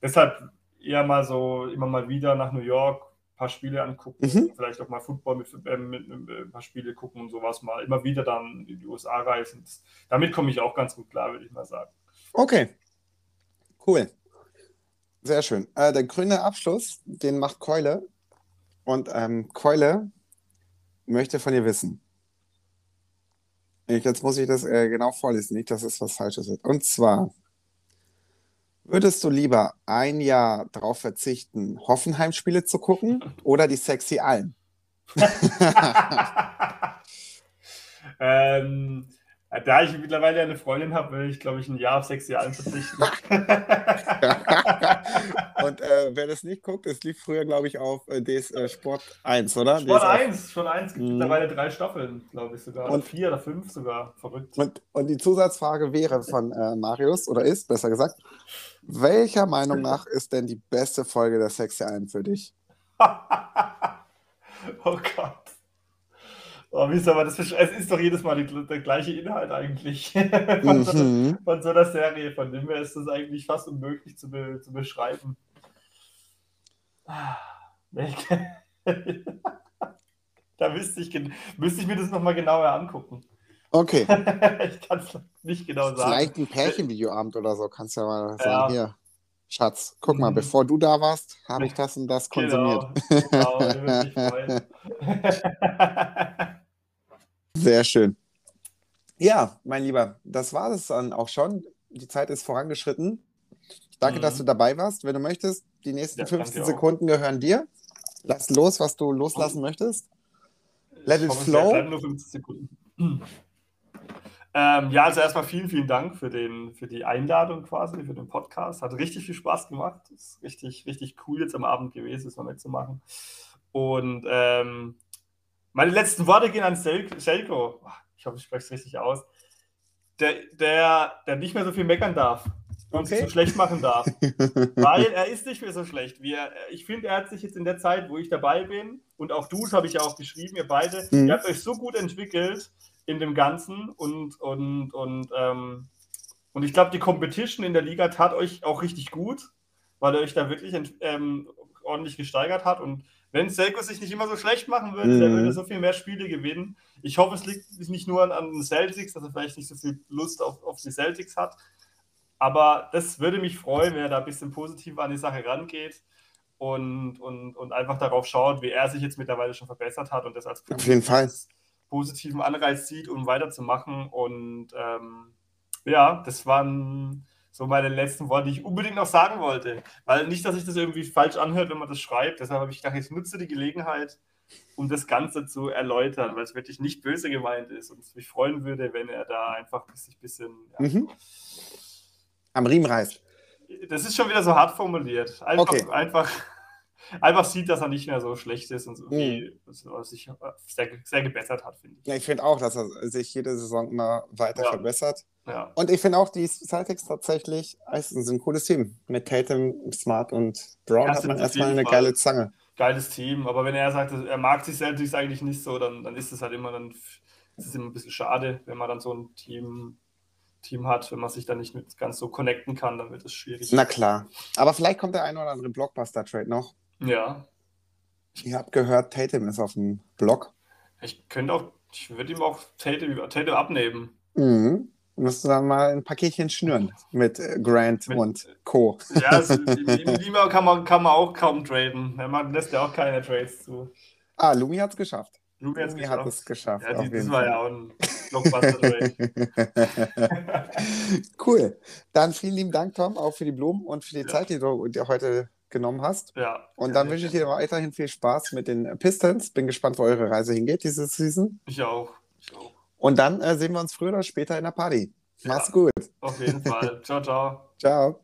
deshalb 0.00 0.50
eher 0.80 1.04
mal 1.04 1.24
so 1.24 1.66
immer 1.66 1.86
mal 1.86 2.08
wieder 2.08 2.34
nach 2.34 2.52
New 2.52 2.60
York 2.60 3.02
ein 3.02 3.36
paar 3.36 3.48
Spiele 3.48 3.82
angucken, 3.82 4.24
Mhm. 4.24 4.52
vielleicht 4.54 4.80
auch 4.80 4.88
mal 4.88 5.00
Football 5.00 5.36
mit, 5.36 5.52
äh, 5.66 5.76
mit, 5.76 6.08
mit 6.08 6.30
ein 6.30 6.50
paar 6.52 6.62
Spiele 6.62 6.94
gucken 6.94 7.20
und 7.22 7.30
sowas 7.30 7.62
mal. 7.62 7.82
Immer 7.84 8.04
wieder 8.04 8.22
dann 8.22 8.66
in 8.68 8.78
die 8.78 8.86
USA 8.86 9.20
reisen. 9.20 9.62
Das, 9.64 9.82
damit 10.08 10.32
komme 10.32 10.50
ich 10.50 10.60
auch 10.60 10.74
ganz 10.74 10.94
gut 10.94 11.10
klar, 11.10 11.32
würde 11.32 11.44
ich 11.44 11.50
mal 11.50 11.64
sagen. 11.64 11.90
Okay. 12.32 12.68
Cool. 13.86 14.08
Sehr 15.22 15.42
schön. 15.42 15.66
Äh, 15.74 15.92
der 15.92 16.04
grüne 16.04 16.40
Abschluss, 16.42 17.00
den 17.04 17.38
macht 17.38 17.58
Keule. 17.58 18.06
Und 18.84 19.08
ähm, 19.12 19.48
Keule 19.52 20.10
möchte 21.06 21.38
von 21.38 21.52
dir 21.52 21.64
wissen. 21.64 22.00
Jetzt 23.98 24.22
muss 24.22 24.38
ich 24.38 24.46
das 24.46 24.64
äh, 24.64 24.88
genau 24.88 25.12
vorlesen, 25.12 25.56
nicht, 25.56 25.70
dass 25.70 25.82
es 25.82 26.00
was 26.00 26.12
Falsches 26.12 26.48
wird. 26.48 26.64
Und 26.64 26.84
zwar, 26.84 27.30
würdest 28.84 29.22
du 29.24 29.30
lieber 29.30 29.74
ein 29.86 30.20
Jahr 30.20 30.66
darauf 30.72 30.98
verzichten, 30.98 31.78
Hoffenheim-Spiele 31.80 32.64
zu 32.64 32.78
gucken 32.78 33.24
oder 33.42 33.68
die 33.68 33.76
Sexy 33.76 34.18
Alm? 34.18 34.54
ähm, 38.20 39.08
da 39.64 39.82
ich 39.82 39.98
mittlerweile 39.98 40.40
eine 40.40 40.56
Freundin 40.56 40.94
habe, 40.94 41.18
will 41.18 41.30
ich, 41.30 41.40
glaube 41.40 41.60
ich, 41.60 41.68
ein 41.68 41.76
Jahr 41.76 41.98
auf 41.98 42.06
sechs 42.06 42.28
Jahre 42.28 42.52
verzichten. 42.52 43.02
Und 45.64 45.80
äh, 45.80 46.10
wer 46.14 46.26
das 46.26 46.42
nicht 46.44 46.62
guckt, 46.62 46.86
es 46.86 47.02
lief 47.02 47.20
früher, 47.22 47.44
glaube 47.44 47.66
ich, 47.68 47.78
auf 47.78 48.06
äh, 48.08 48.20
DS 48.22 48.50
äh, 48.52 48.68
Sport 48.68 49.02
1, 49.22 49.56
oder? 49.56 49.78
Sport 49.80 50.02
DSF. 50.02 50.10
1, 50.10 50.50
schon 50.52 50.66
1, 50.66 50.94
gibt 50.94 51.04
Mhm. 51.06 51.12
mittlerweile 51.18 51.48
drei 51.48 51.70
Staffeln, 51.70 52.28
glaube 52.30 52.56
ich 52.56 52.62
sogar. 52.62 52.90
Und- 52.90 53.04
vier 53.04 53.28
oder 53.28 53.38
fünf 53.38 53.70
sogar. 53.70 54.14
Verrückt. 54.16 54.58
Und, 54.58 54.82
und 54.92 55.06
die 55.08 55.16
Zusatzfrage 55.16 55.92
wäre 55.92 56.22
von 56.22 56.52
äh, 56.52 56.76
Marius, 56.76 57.28
oder 57.28 57.42
ist, 57.44 57.68
besser 57.68 57.90
gesagt, 57.90 58.16
welcher 58.82 59.46
Meinung 59.46 59.80
nach 59.82 60.06
ist 60.06 60.32
denn 60.32 60.46
die 60.46 60.60
beste 60.70 61.04
Folge 61.04 61.38
der 61.38 61.50
Sexy 61.50 61.84
Alm 61.84 62.08
für 62.08 62.22
dich? 62.22 62.54
oh 64.84 64.98
Gott. 65.16 65.38
Oh, 66.74 66.88
wie 66.88 66.98
soll 66.98 67.14
man 67.14 67.26
das? 67.26 67.38
Es 67.38 67.52
ist 67.52 67.90
doch 67.92 68.00
jedes 68.00 68.22
Mal 68.22 68.42
die, 68.42 68.66
der 68.66 68.80
gleiche 68.80 69.12
Inhalt 69.12 69.50
eigentlich. 69.50 70.10
von, 70.62 70.84
so 70.84 70.90
einer, 70.92 71.02
Mhm. 71.02 71.38
von 71.44 71.62
so 71.62 71.68
einer 71.68 71.84
Serie. 71.84 72.32
Von 72.32 72.50
dem 72.50 72.66
her 72.66 72.80
ist 72.80 72.96
das 72.96 73.08
eigentlich 73.08 73.44
fast 73.44 73.68
unmöglich 73.68 74.16
zu, 74.16 74.30
be, 74.30 74.58
zu 74.62 74.72
beschreiben. 74.72 75.36
Ah, 77.06 77.36
da 80.56 80.68
müsste 80.70 81.00
ich, 81.00 81.12
müsste 81.58 81.80
ich 81.82 81.86
mir 81.86 81.96
das 81.96 82.10
nochmal 82.10 82.34
genauer 82.34 82.68
angucken. 82.68 83.24
Okay, 83.70 84.02
ich 84.68 84.80
kann 84.88 84.98
es 85.00 85.18
nicht 85.42 85.66
genau 85.66 85.94
sagen. 85.94 86.10
vielleicht 86.12 86.36
ein 86.36 86.46
Pärchenvideoabend 86.46 87.36
oder 87.36 87.56
so, 87.56 87.68
kannst 87.68 87.96
ja 87.96 88.04
mal 88.04 88.30
Ja. 88.32 88.38
sagen, 88.38 88.72
hier, 88.72 88.94
Schatz, 89.48 89.96
guck 90.00 90.18
mal, 90.18 90.30
Mhm. 90.30 90.34
bevor 90.36 90.64
du 90.64 90.78
da 90.78 91.00
warst, 91.00 91.36
habe 91.48 91.66
ich 91.66 91.74
das 91.74 91.96
und 91.96 92.06
das 92.08 92.28
konsumiert. 92.30 92.84
Genau, 93.08 93.58
genau. 93.58 94.36
Sehr 97.56 97.84
schön. 97.84 98.16
Ja, 99.18 99.60
mein 99.64 99.84
Lieber, 99.84 100.18
das 100.24 100.52
war 100.52 100.70
es 100.72 100.86
dann 100.88 101.12
auch 101.12 101.28
schon. 101.28 101.64
Die 101.90 102.08
Zeit 102.08 102.30
ist 102.30 102.42
vorangeschritten. 102.44 103.22
Ich 103.90 103.98
danke, 103.98 104.18
Mhm. 104.18 104.22
dass 104.22 104.36
du 104.38 104.42
dabei 104.42 104.76
warst. 104.76 105.04
Wenn 105.04 105.14
du 105.14 105.20
möchtest, 105.20 105.64
die 105.84 105.92
nächsten 105.92 106.20
Ja, 106.20 106.26
danke 106.26 106.44
15 106.44 106.62
auch. 106.62 106.66
Sekunden 106.66 107.06
gehören 107.06 107.40
dir. 107.40 107.66
Lass 108.24 108.50
los, 108.50 108.80
was 108.80 108.96
du 108.96 109.12
loslassen 109.12 109.60
möchtest. 109.60 110.08
Let 111.04 111.22
it 111.22 111.32
flow. 111.32 111.82
nur 111.82 112.00
15 112.00 112.18
Sekunden. 112.18 112.68
Ähm, 114.54 114.90
ja, 114.90 115.04
also 115.04 115.20
erstmal 115.20 115.44
vielen, 115.44 115.70
vielen 115.70 115.86
Dank 115.86 116.16
für, 116.16 116.28
den, 116.28 116.74
für 116.74 116.86
die 116.86 117.06
Einladung 117.06 117.62
quasi, 117.62 118.04
für 118.04 118.12
den 118.12 118.28
Podcast. 118.28 118.82
Hat 118.82 118.92
richtig 118.92 119.24
viel 119.24 119.34
Spaß 119.34 119.68
gemacht. 119.68 120.10
Ist 120.10 120.42
richtig, 120.42 120.84
richtig 120.84 121.16
cool 121.26 121.40
jetzt 121.40 121.54
am 121.54 121.64
Abend 121.64 121.94
gewesen, 121.94 122.26
das 122.26 122.36
mal 122.36 122.44
mitzumachen. 122.44 123.00
Und 123.72 124.26
ähm, 124.28 124.96
meine 125.72 125.90
letzten 125.90 126.26
Worte 126.26 126.50
gehen 126.50 126.64
an 126.64 126.76
Sel 126.76 127.08
Selko. 127.18 127.80
Ich 128.18 128.26
hoffe, 128.26 128.36
ich 128.36 128.42
spreche 128.42 128.64
es 128.64 128.70
richtig 128.70 128.98
aus. 128.98 129.24
Der, 130.20 130.34
der, 130.52 131.14
der 131.26 131.36
nicht 131.36 131.54
mehr 131.54 131.64
so 131.64 131.72
viel 131.72 131.84
meckern 131.84 132.14
darf 132.14 132.44
und 132.92 133.00
Okay. 133.00 133.16
sich 133.16 133.20
so 133.24 133.28
schlecht 133.30 133.56
machen 133.56 133.80
darf. 133.82 134.06
Weil 134.76 135.04
er 135.06 135.26
ist 135.26 135.46
nicht 135.46 135.62
mehr 135.62 135.72
so 135.72 135.84
schlecht. 135.84 136.22
Wie 136.22 136.34
er, 136.34 136.52
ich 136.70 136.84
finde, 136.86 137.08
er 137.08 137.16
hat 137.16 137.28
sich 137.30 137.42
jetzt 137.42 137.56
in 137.56 137.64
der 137.64 137.78
Zeit, 137.78 138.08
wo 138.10 138.18
ich 138.18 138.28
dabei 138.28 138.64
bin, 138.64 139.00
und 139.16 139.32
auch 139.32 139.48
du, 139.48 139.62
das 139.62 139.72
habe 139.72 139.86
ich 139.86 139.94
ja 139.94 140.02
auch 140.02 140.16
geschrieben, 140.16 140.56
ihr 140.56 140.66
beide, 140.68 141.08
Mhm. 141.10 141.26
ihr 141.28 141.34
habt 141.34 141.46
euch 141.46 141.60
so 141.62 141.74
gut 141.74 141.94
entwickelt 141.96 142.70
in 143.06 143.18
dem 143.18 143.34
Ganzen 143.34 143.88
und, 143.90 144.40
und, 144.40 144.92
und, 144.94 145.28
ähm, 145.36 145.88
und 146.52 146.62
ich 146.64 146.72
glaube, 146.72 146.90
die 146.90 146.98
Competition 146.98 147.64
in 147.64 147.72
der 147.72 147.82
Liga 147.82 148.08
tat 148.08 148.34
euch 148.34 148.64
auch 148.64 148.82
richtig 148.82 149.10
gut, 149.10 149.50
weil 150.00 150.14
er 150.14 150.20
euch 150.20 150.34
da 150.34 150.48
wirklich 150.50 150.74
ähm, 151.00 151.48
ordentlich 151.82 152.16
gesteigert 152.16 152.64
hat. 152.64 152.80
Und 152.80 153.04
wenn 153.32 153.48
Selko 153.48 153.82
sich 153.82 154.00
nicht 154.00 154.12
immer 154.12 154.28
so 154.28 154.36
schlecht 154.36 154.68
machen 154.68 154.94
würde, 154.94 155.28
Mhm. 155.28 155.32
würde 155.32 155.52
so 155.52 155.64
viel 155.64 155.80
mehr 155.80 155.94
Spiele 155.94 156.28
gewinnen. 156.28 156.76
Ich 157.00 157.18
hoffe, 157.18 157.34
es 157.34 157.46
liegt 157.46 157.64
nicht 157.88 158.06
nur 158.06 158.22
an, 158.22 158.30
an 158.32 158.52
den 158.52 158.62
Celtics, 158.62 159.14
dass 159.14 159.22
er 159.24 159.30
vielleicht 159.32 159.56
nicht 159.56 159.68
so 159.68 159.74
viel 159.74 160.00
Lust 160.08 160.42
auf, 160.42 160.62
auf 160.62 160.80
die 160.82 160.90
Celtics 160.90 161.36
hat. 161.36 161.56
Aber 162.42 162.88
das 162.90 163.20
würde 163.20 163.38
mich 163.38 163.56
freuen, 163.56 163.94
wenn 163.94 164.02
er 164.02 164.08
da 164.08 164.18
ein 164.18 164.24
bisschen 164.24 164.50
positiver 164.50 165.04
an 165.04 165.12
die 165.12 165.16
Sache 165.16 165.44
rangeht 165.46 166.02
und, 166.58 167.20
und, 167.20 167.56
und 167.56 167.72
einfach 167.72 167.98
darauf 167.98 168.26
schaut, 168.26 168.62
wie 168.62 168.70
er 168.72 168.88
sich 168.88 169.00
jetzt 169.00 169.16
mittlerweile 169.16 169.54
schon 169.54 169.68
verbessert 169.68 170.10
hat 170.10 170.24
und 170.24 170.34
das 170.34 170.48
als 170.48 170.60
Fall. 170.62 170.76
positiven 171.88 172.40
Anreiz 172.40 172.88
sieht, 172.88 173.08
um 173.08 173.26
weiterzumachen. 173.26 174.08
Und 174.08 174.72
ähm, 174.76 175.34
ja, 175.84 176.20
das 176.26 176.44
waren 176.44 177.28
so 177.52 177.68
meine 177.68 177.88
letzten 177.88 178.28
Worte, 178.28 178.46
die 178.50 178.58
ich 178.58 178.64
unbedingt 178.64 178.96
noch 178.96 179.06
sagen 179.06 179.40
wollte. 179.40 179.84
Weil 180.04 180.26
nicht, 180.26 180.44
dass 180.44 180.56
sich 180.56 180.64
das 180.64 180.74
irgendwie 180.74 181.04
falsch 181.04 181.36
anhört, 181.36 181.70
wenn 181.70 181.78
man 181.78 181.88
das 181.88 182.00
schreibt. 182.00 182.40
Deshalb 182.40 182.60
habe 182.60 182.72
ich 182.72 182.82
gedacht, 182.82 182.98
ich 182.98 183.08
nutze 183.12 183.38
die 183.38 183.46
Gelegenheit, 183.46 184.18
um 184.74 184.88
das 184.88 185.06
Ganze 185.06 185.46
zu 185.46 185.68
erläutern, 185.68 186.34
weil 186.34 186.42
es 186.42 186.56
wirklich 186.56 186.80
nicht 186.80 187.02
böse 187.02 187.30
gemeint 187.30 187.70
ist 187.70 187.92
und 187.92 188.00
es 188.00 188.16
mich 188.16 188.26
freuen 188.26 188.64
würde, 188.64 188.92
wenn 188.92 189.08
er 189.08 189.26
da 189.26 189.52
einfach 189.52 189.84
sich 189.94 190.16
ein 190.16 190.20
bisschen. 190.20 190.50
Ja, 190.72 190.88
Mhm. 190.88 191.08
Am 192.54 192.66
Riemen 192.66 192.86
reißt. 192.86 193.20
Das 193.88 194.04
ist 194.04 194.14
schon 194.14 194.28
wieder 194.28 194.42
so 194.42 194.54
hart 194.54 194.76
formuliert. 194.76 195.42
Einfach, 195.42 195.62
Okay. 195.72 195.86
einfach, 195.90 196.30
einfach 197.20 197.44
sieht, 197.44 197.68
dass 197.68 197.80
er 197.80 197.88
nicht 197.88 198.06
mehr 198.06 198.20
so 198.20 198.36
schlecht 198.36 198.70
ist 198.70 198.86
und 198.86 198.96
so, 198.96 199.06
Mhm. 199.08 199.58
sich 200.02 200.28
sehr, 200.66 200.88
sehr 201.04 201.22
gebessert 201.22 201.64
hat, 201.64 201.76
finde 201.78 201.96
ich. 202.00 202.06
Ja, 202.06 202.14
ich 202.14 202.24
finde 202.24 202.44
auch, 202.44 202.58
dass 202.58 202.76
er 202.76 202.86
sich 203.08 203.32
jede 203.34 203.56
Saison 203.56 203.90
immer 203.90 204.24
weiter 204.30 204.62
Ja. 204.62 204.70
verbessert. 204.70 205.24
Ja. 205.46 205.72
Und 205.74 205.90
ich 205.90 206.00
finde 206.00 206.18
auch, 206.18 206.28
die 206.28 206.46
Celtics 206.46 207.04
tatsächlich 207.06 207.78
sind 208.00 208.28
ein 208.28 208.38
cooles 208.38 208.64
Team. 208.64 208.96
Mit 209.08 209.26
Tatum, 209.26 209.90
Smart 209.92 210.32
und 210.32 210.60
Brown 210.86 211.08
Ja, 211.08 211.14
hat 211.14 211.24
man 211.24 211.38
erstmal 211.38 211.70
eine 211.70 211.82
Fall. 211.82 211.90
geile 211.92 212.14
Zange. 212.14 212.52
geiles 212.76 213.10
Team, 213.10 213.46
aber 213.46 213.64
wenn 213.64 213.74
er 213.74 213.90
sagt, 213.92 214.12
er 214.12 214.36
mag 214.38 214.64
sich 214.64 214.76
Celtics 214.76 215.14
eigentlich 215.14 215.42
nicht 215.42 215.62
so, 215.62 215.78
dann, 215.78 216.02
dann 216.02 216.16
ist 216.16 216.32
es 216.32 216.42
halt 216.42 216.52
immer, 216.52 216.72
dann 216.72 216.90
ist 217.56 217.66
es 217.66 217.74
immer 217.74 217.86
ein 217.86 217.92
bisschen 217.92 218.10
schade, 218.10 218.60
wenn 218.66 218.78
man 218.78 218.88
dann 218.88 219.00
so 219.00 219.12
ein 219.12 219.34
Team, 219.34 219.98
Team 220.62 220.86
hat, 220.86 221.10
wenn 221.12 221.18
man 221.18 221.28
sich 221.30 221.44
dann 221.46 221.58
nicht 221.58 221.74
mit 221.74 221.96
ganz 221.98 222.18
so 222.18 222.28
connecten 222.28 222.74
kann, 222.74 222.96
dann 222.98 223.10
wird 223.10 223.24
es 223.24 223.32
schwierig. 223.32 223.70
Na 223.72 223.84
klar. 223.84 224.26
Aber 224.56 224.72
vielleicht 224.74 224.98
kommt 224.98 225.14
der 225.14 225.24
ein 225.24 225.36
oder 225.36 225.50
andere 225.50 225.68
Blockbuster-Trade 225.70 226.48
noch. 226.48 226.74
Ja, 227.00 227.44
Ich 228.34 228.54
habe 228.54 228.70
gehört, 228.70 229.12
Tatum 229.12 229.48
ist 229.48 229.58
auf 229.58 229.74
dem 229.74 230.00
Block. 230.16 230.52
ich 231.02 231.28
könnte 231.28 231.52
auch, 231.52 231.72
ich 231.92 232.08
würde 232.16 232.32
ihm 232.32 232.40
auch 232.40 232.60
Tatum, 232.78 233.16
Tatum 233.28 233.54
abnehmen. 233.54 234.16
Mhm. 234.34 234.88
Müsste 235.16 235.48
dann 235.48 235.66
mal 235.66 235.90
ein 235.92 236.02
Paketchen 236.04 236.48
schnüren 236.48 236.90
mit 237.10 237.38
äh, 237.38 237.60
Grant 237.60 238.08
Mit- 238.08 238.16
und 238.18 238.56
Co. 238.64 238.98
Ja, 239.14 239.28
also, 239.28 239.54
Lima 239.56 240.48
kann 240.48 240.64
man, 240.64 240.84
kann 240.86 241.02
man 241.02 241.12
auch 241.12 241.34
kaum 241.34 241.64
traden. 241.66 242.16
Man 242.16 242.52
lässt 242.54 242.72
ja 242.72 242.86
auch 242.86 242.94
keine 242.94 243.20
Trades 243.20 243.64
zu. 243.64 243.90
Ah, 244.36 244.54
Lumi 244.54 244.78
hat 244.78 244.92
es 244.92 244.96
geschafft. 244.96 245.41
Hat's 245.62 245.92
Lumi 245.94 246.02
hat 246.04 246.26
es 246.26 246.44
geschafft. 246.44 246.84
Ja, 246.88 247.02
das 247.08 247.30
war 247.30 247.44
ja 247.46 247.58
auch 247.58 247.66
ein 247.66 247.92
Blockbuster-Trade. 248.30 249.12
cool. 251.46 251.78
Dann 252.12 252.32
vielen 252.32 252.54
lieben 252.54 252.72
Dank, 252.72 252.94
Tom, 252.94 253.16
auch 253.16 253.34
für 253.34 253.44
die 253.44 253.52
Blumen 253.52 253.84
und 253.86 254.04
für 254.04 254.14
die 254.14 254.22
Ja. 254.22 254.26
Zeit, 254.26 254.50
die 254.50 254.58
du 254.58 254.86
dir 254.88 255.06
heute 255.08 255.48
genommen 255.70 256.02
hast. 256.02 256.32
ja. 256.36 256.68
Und 256.76 256.94
dann 256.94 257.08
wünsche 257.08 257.26
ich 257.26 257.32
dir 257.32 257.46
weiterhin 257.46 257.92
viel 257.92 258.08
Spaß 258.08 258.52
mit 258.52 258.68
den 258.68 258.98
Pistons. 258.98 259.50
Bin 259.50 259.66
gespannt, 259.66 259.98
wo 259.98 260.02
eure 260.02 260.28
Reise 260.30 260.52
hingeht 260.52 260.84
diese 260.84 261.06
Season. 261.06 261.60
Ich 261.66 261.82
auch. 261.82 262.10
Ich 262.40 262.54
auch. 262.56 262.72
Und 262.98 263.18
dann 263.18 263.40
äh, 263.40 263.56
sehen 263.56 263.72
wir 263.72 263.80
uns 263.80 263.94
früher 263.94 264.10
oder 264.10 264.22
später 264.22 264.58
in 264.58 264.64
der 264.64 264.70
Party. 264.72 265.12
Ja. 265.38 265.54
Mach's 265.54 265.72
gut. 265.72 265.90
Auf 266.20 266.38
jeden 266.40 266.62
Fall. 266.62 267.00
Ciao, 267.04 267.20
ciao. 267.22 267.60
Ciao. 267.78 268.20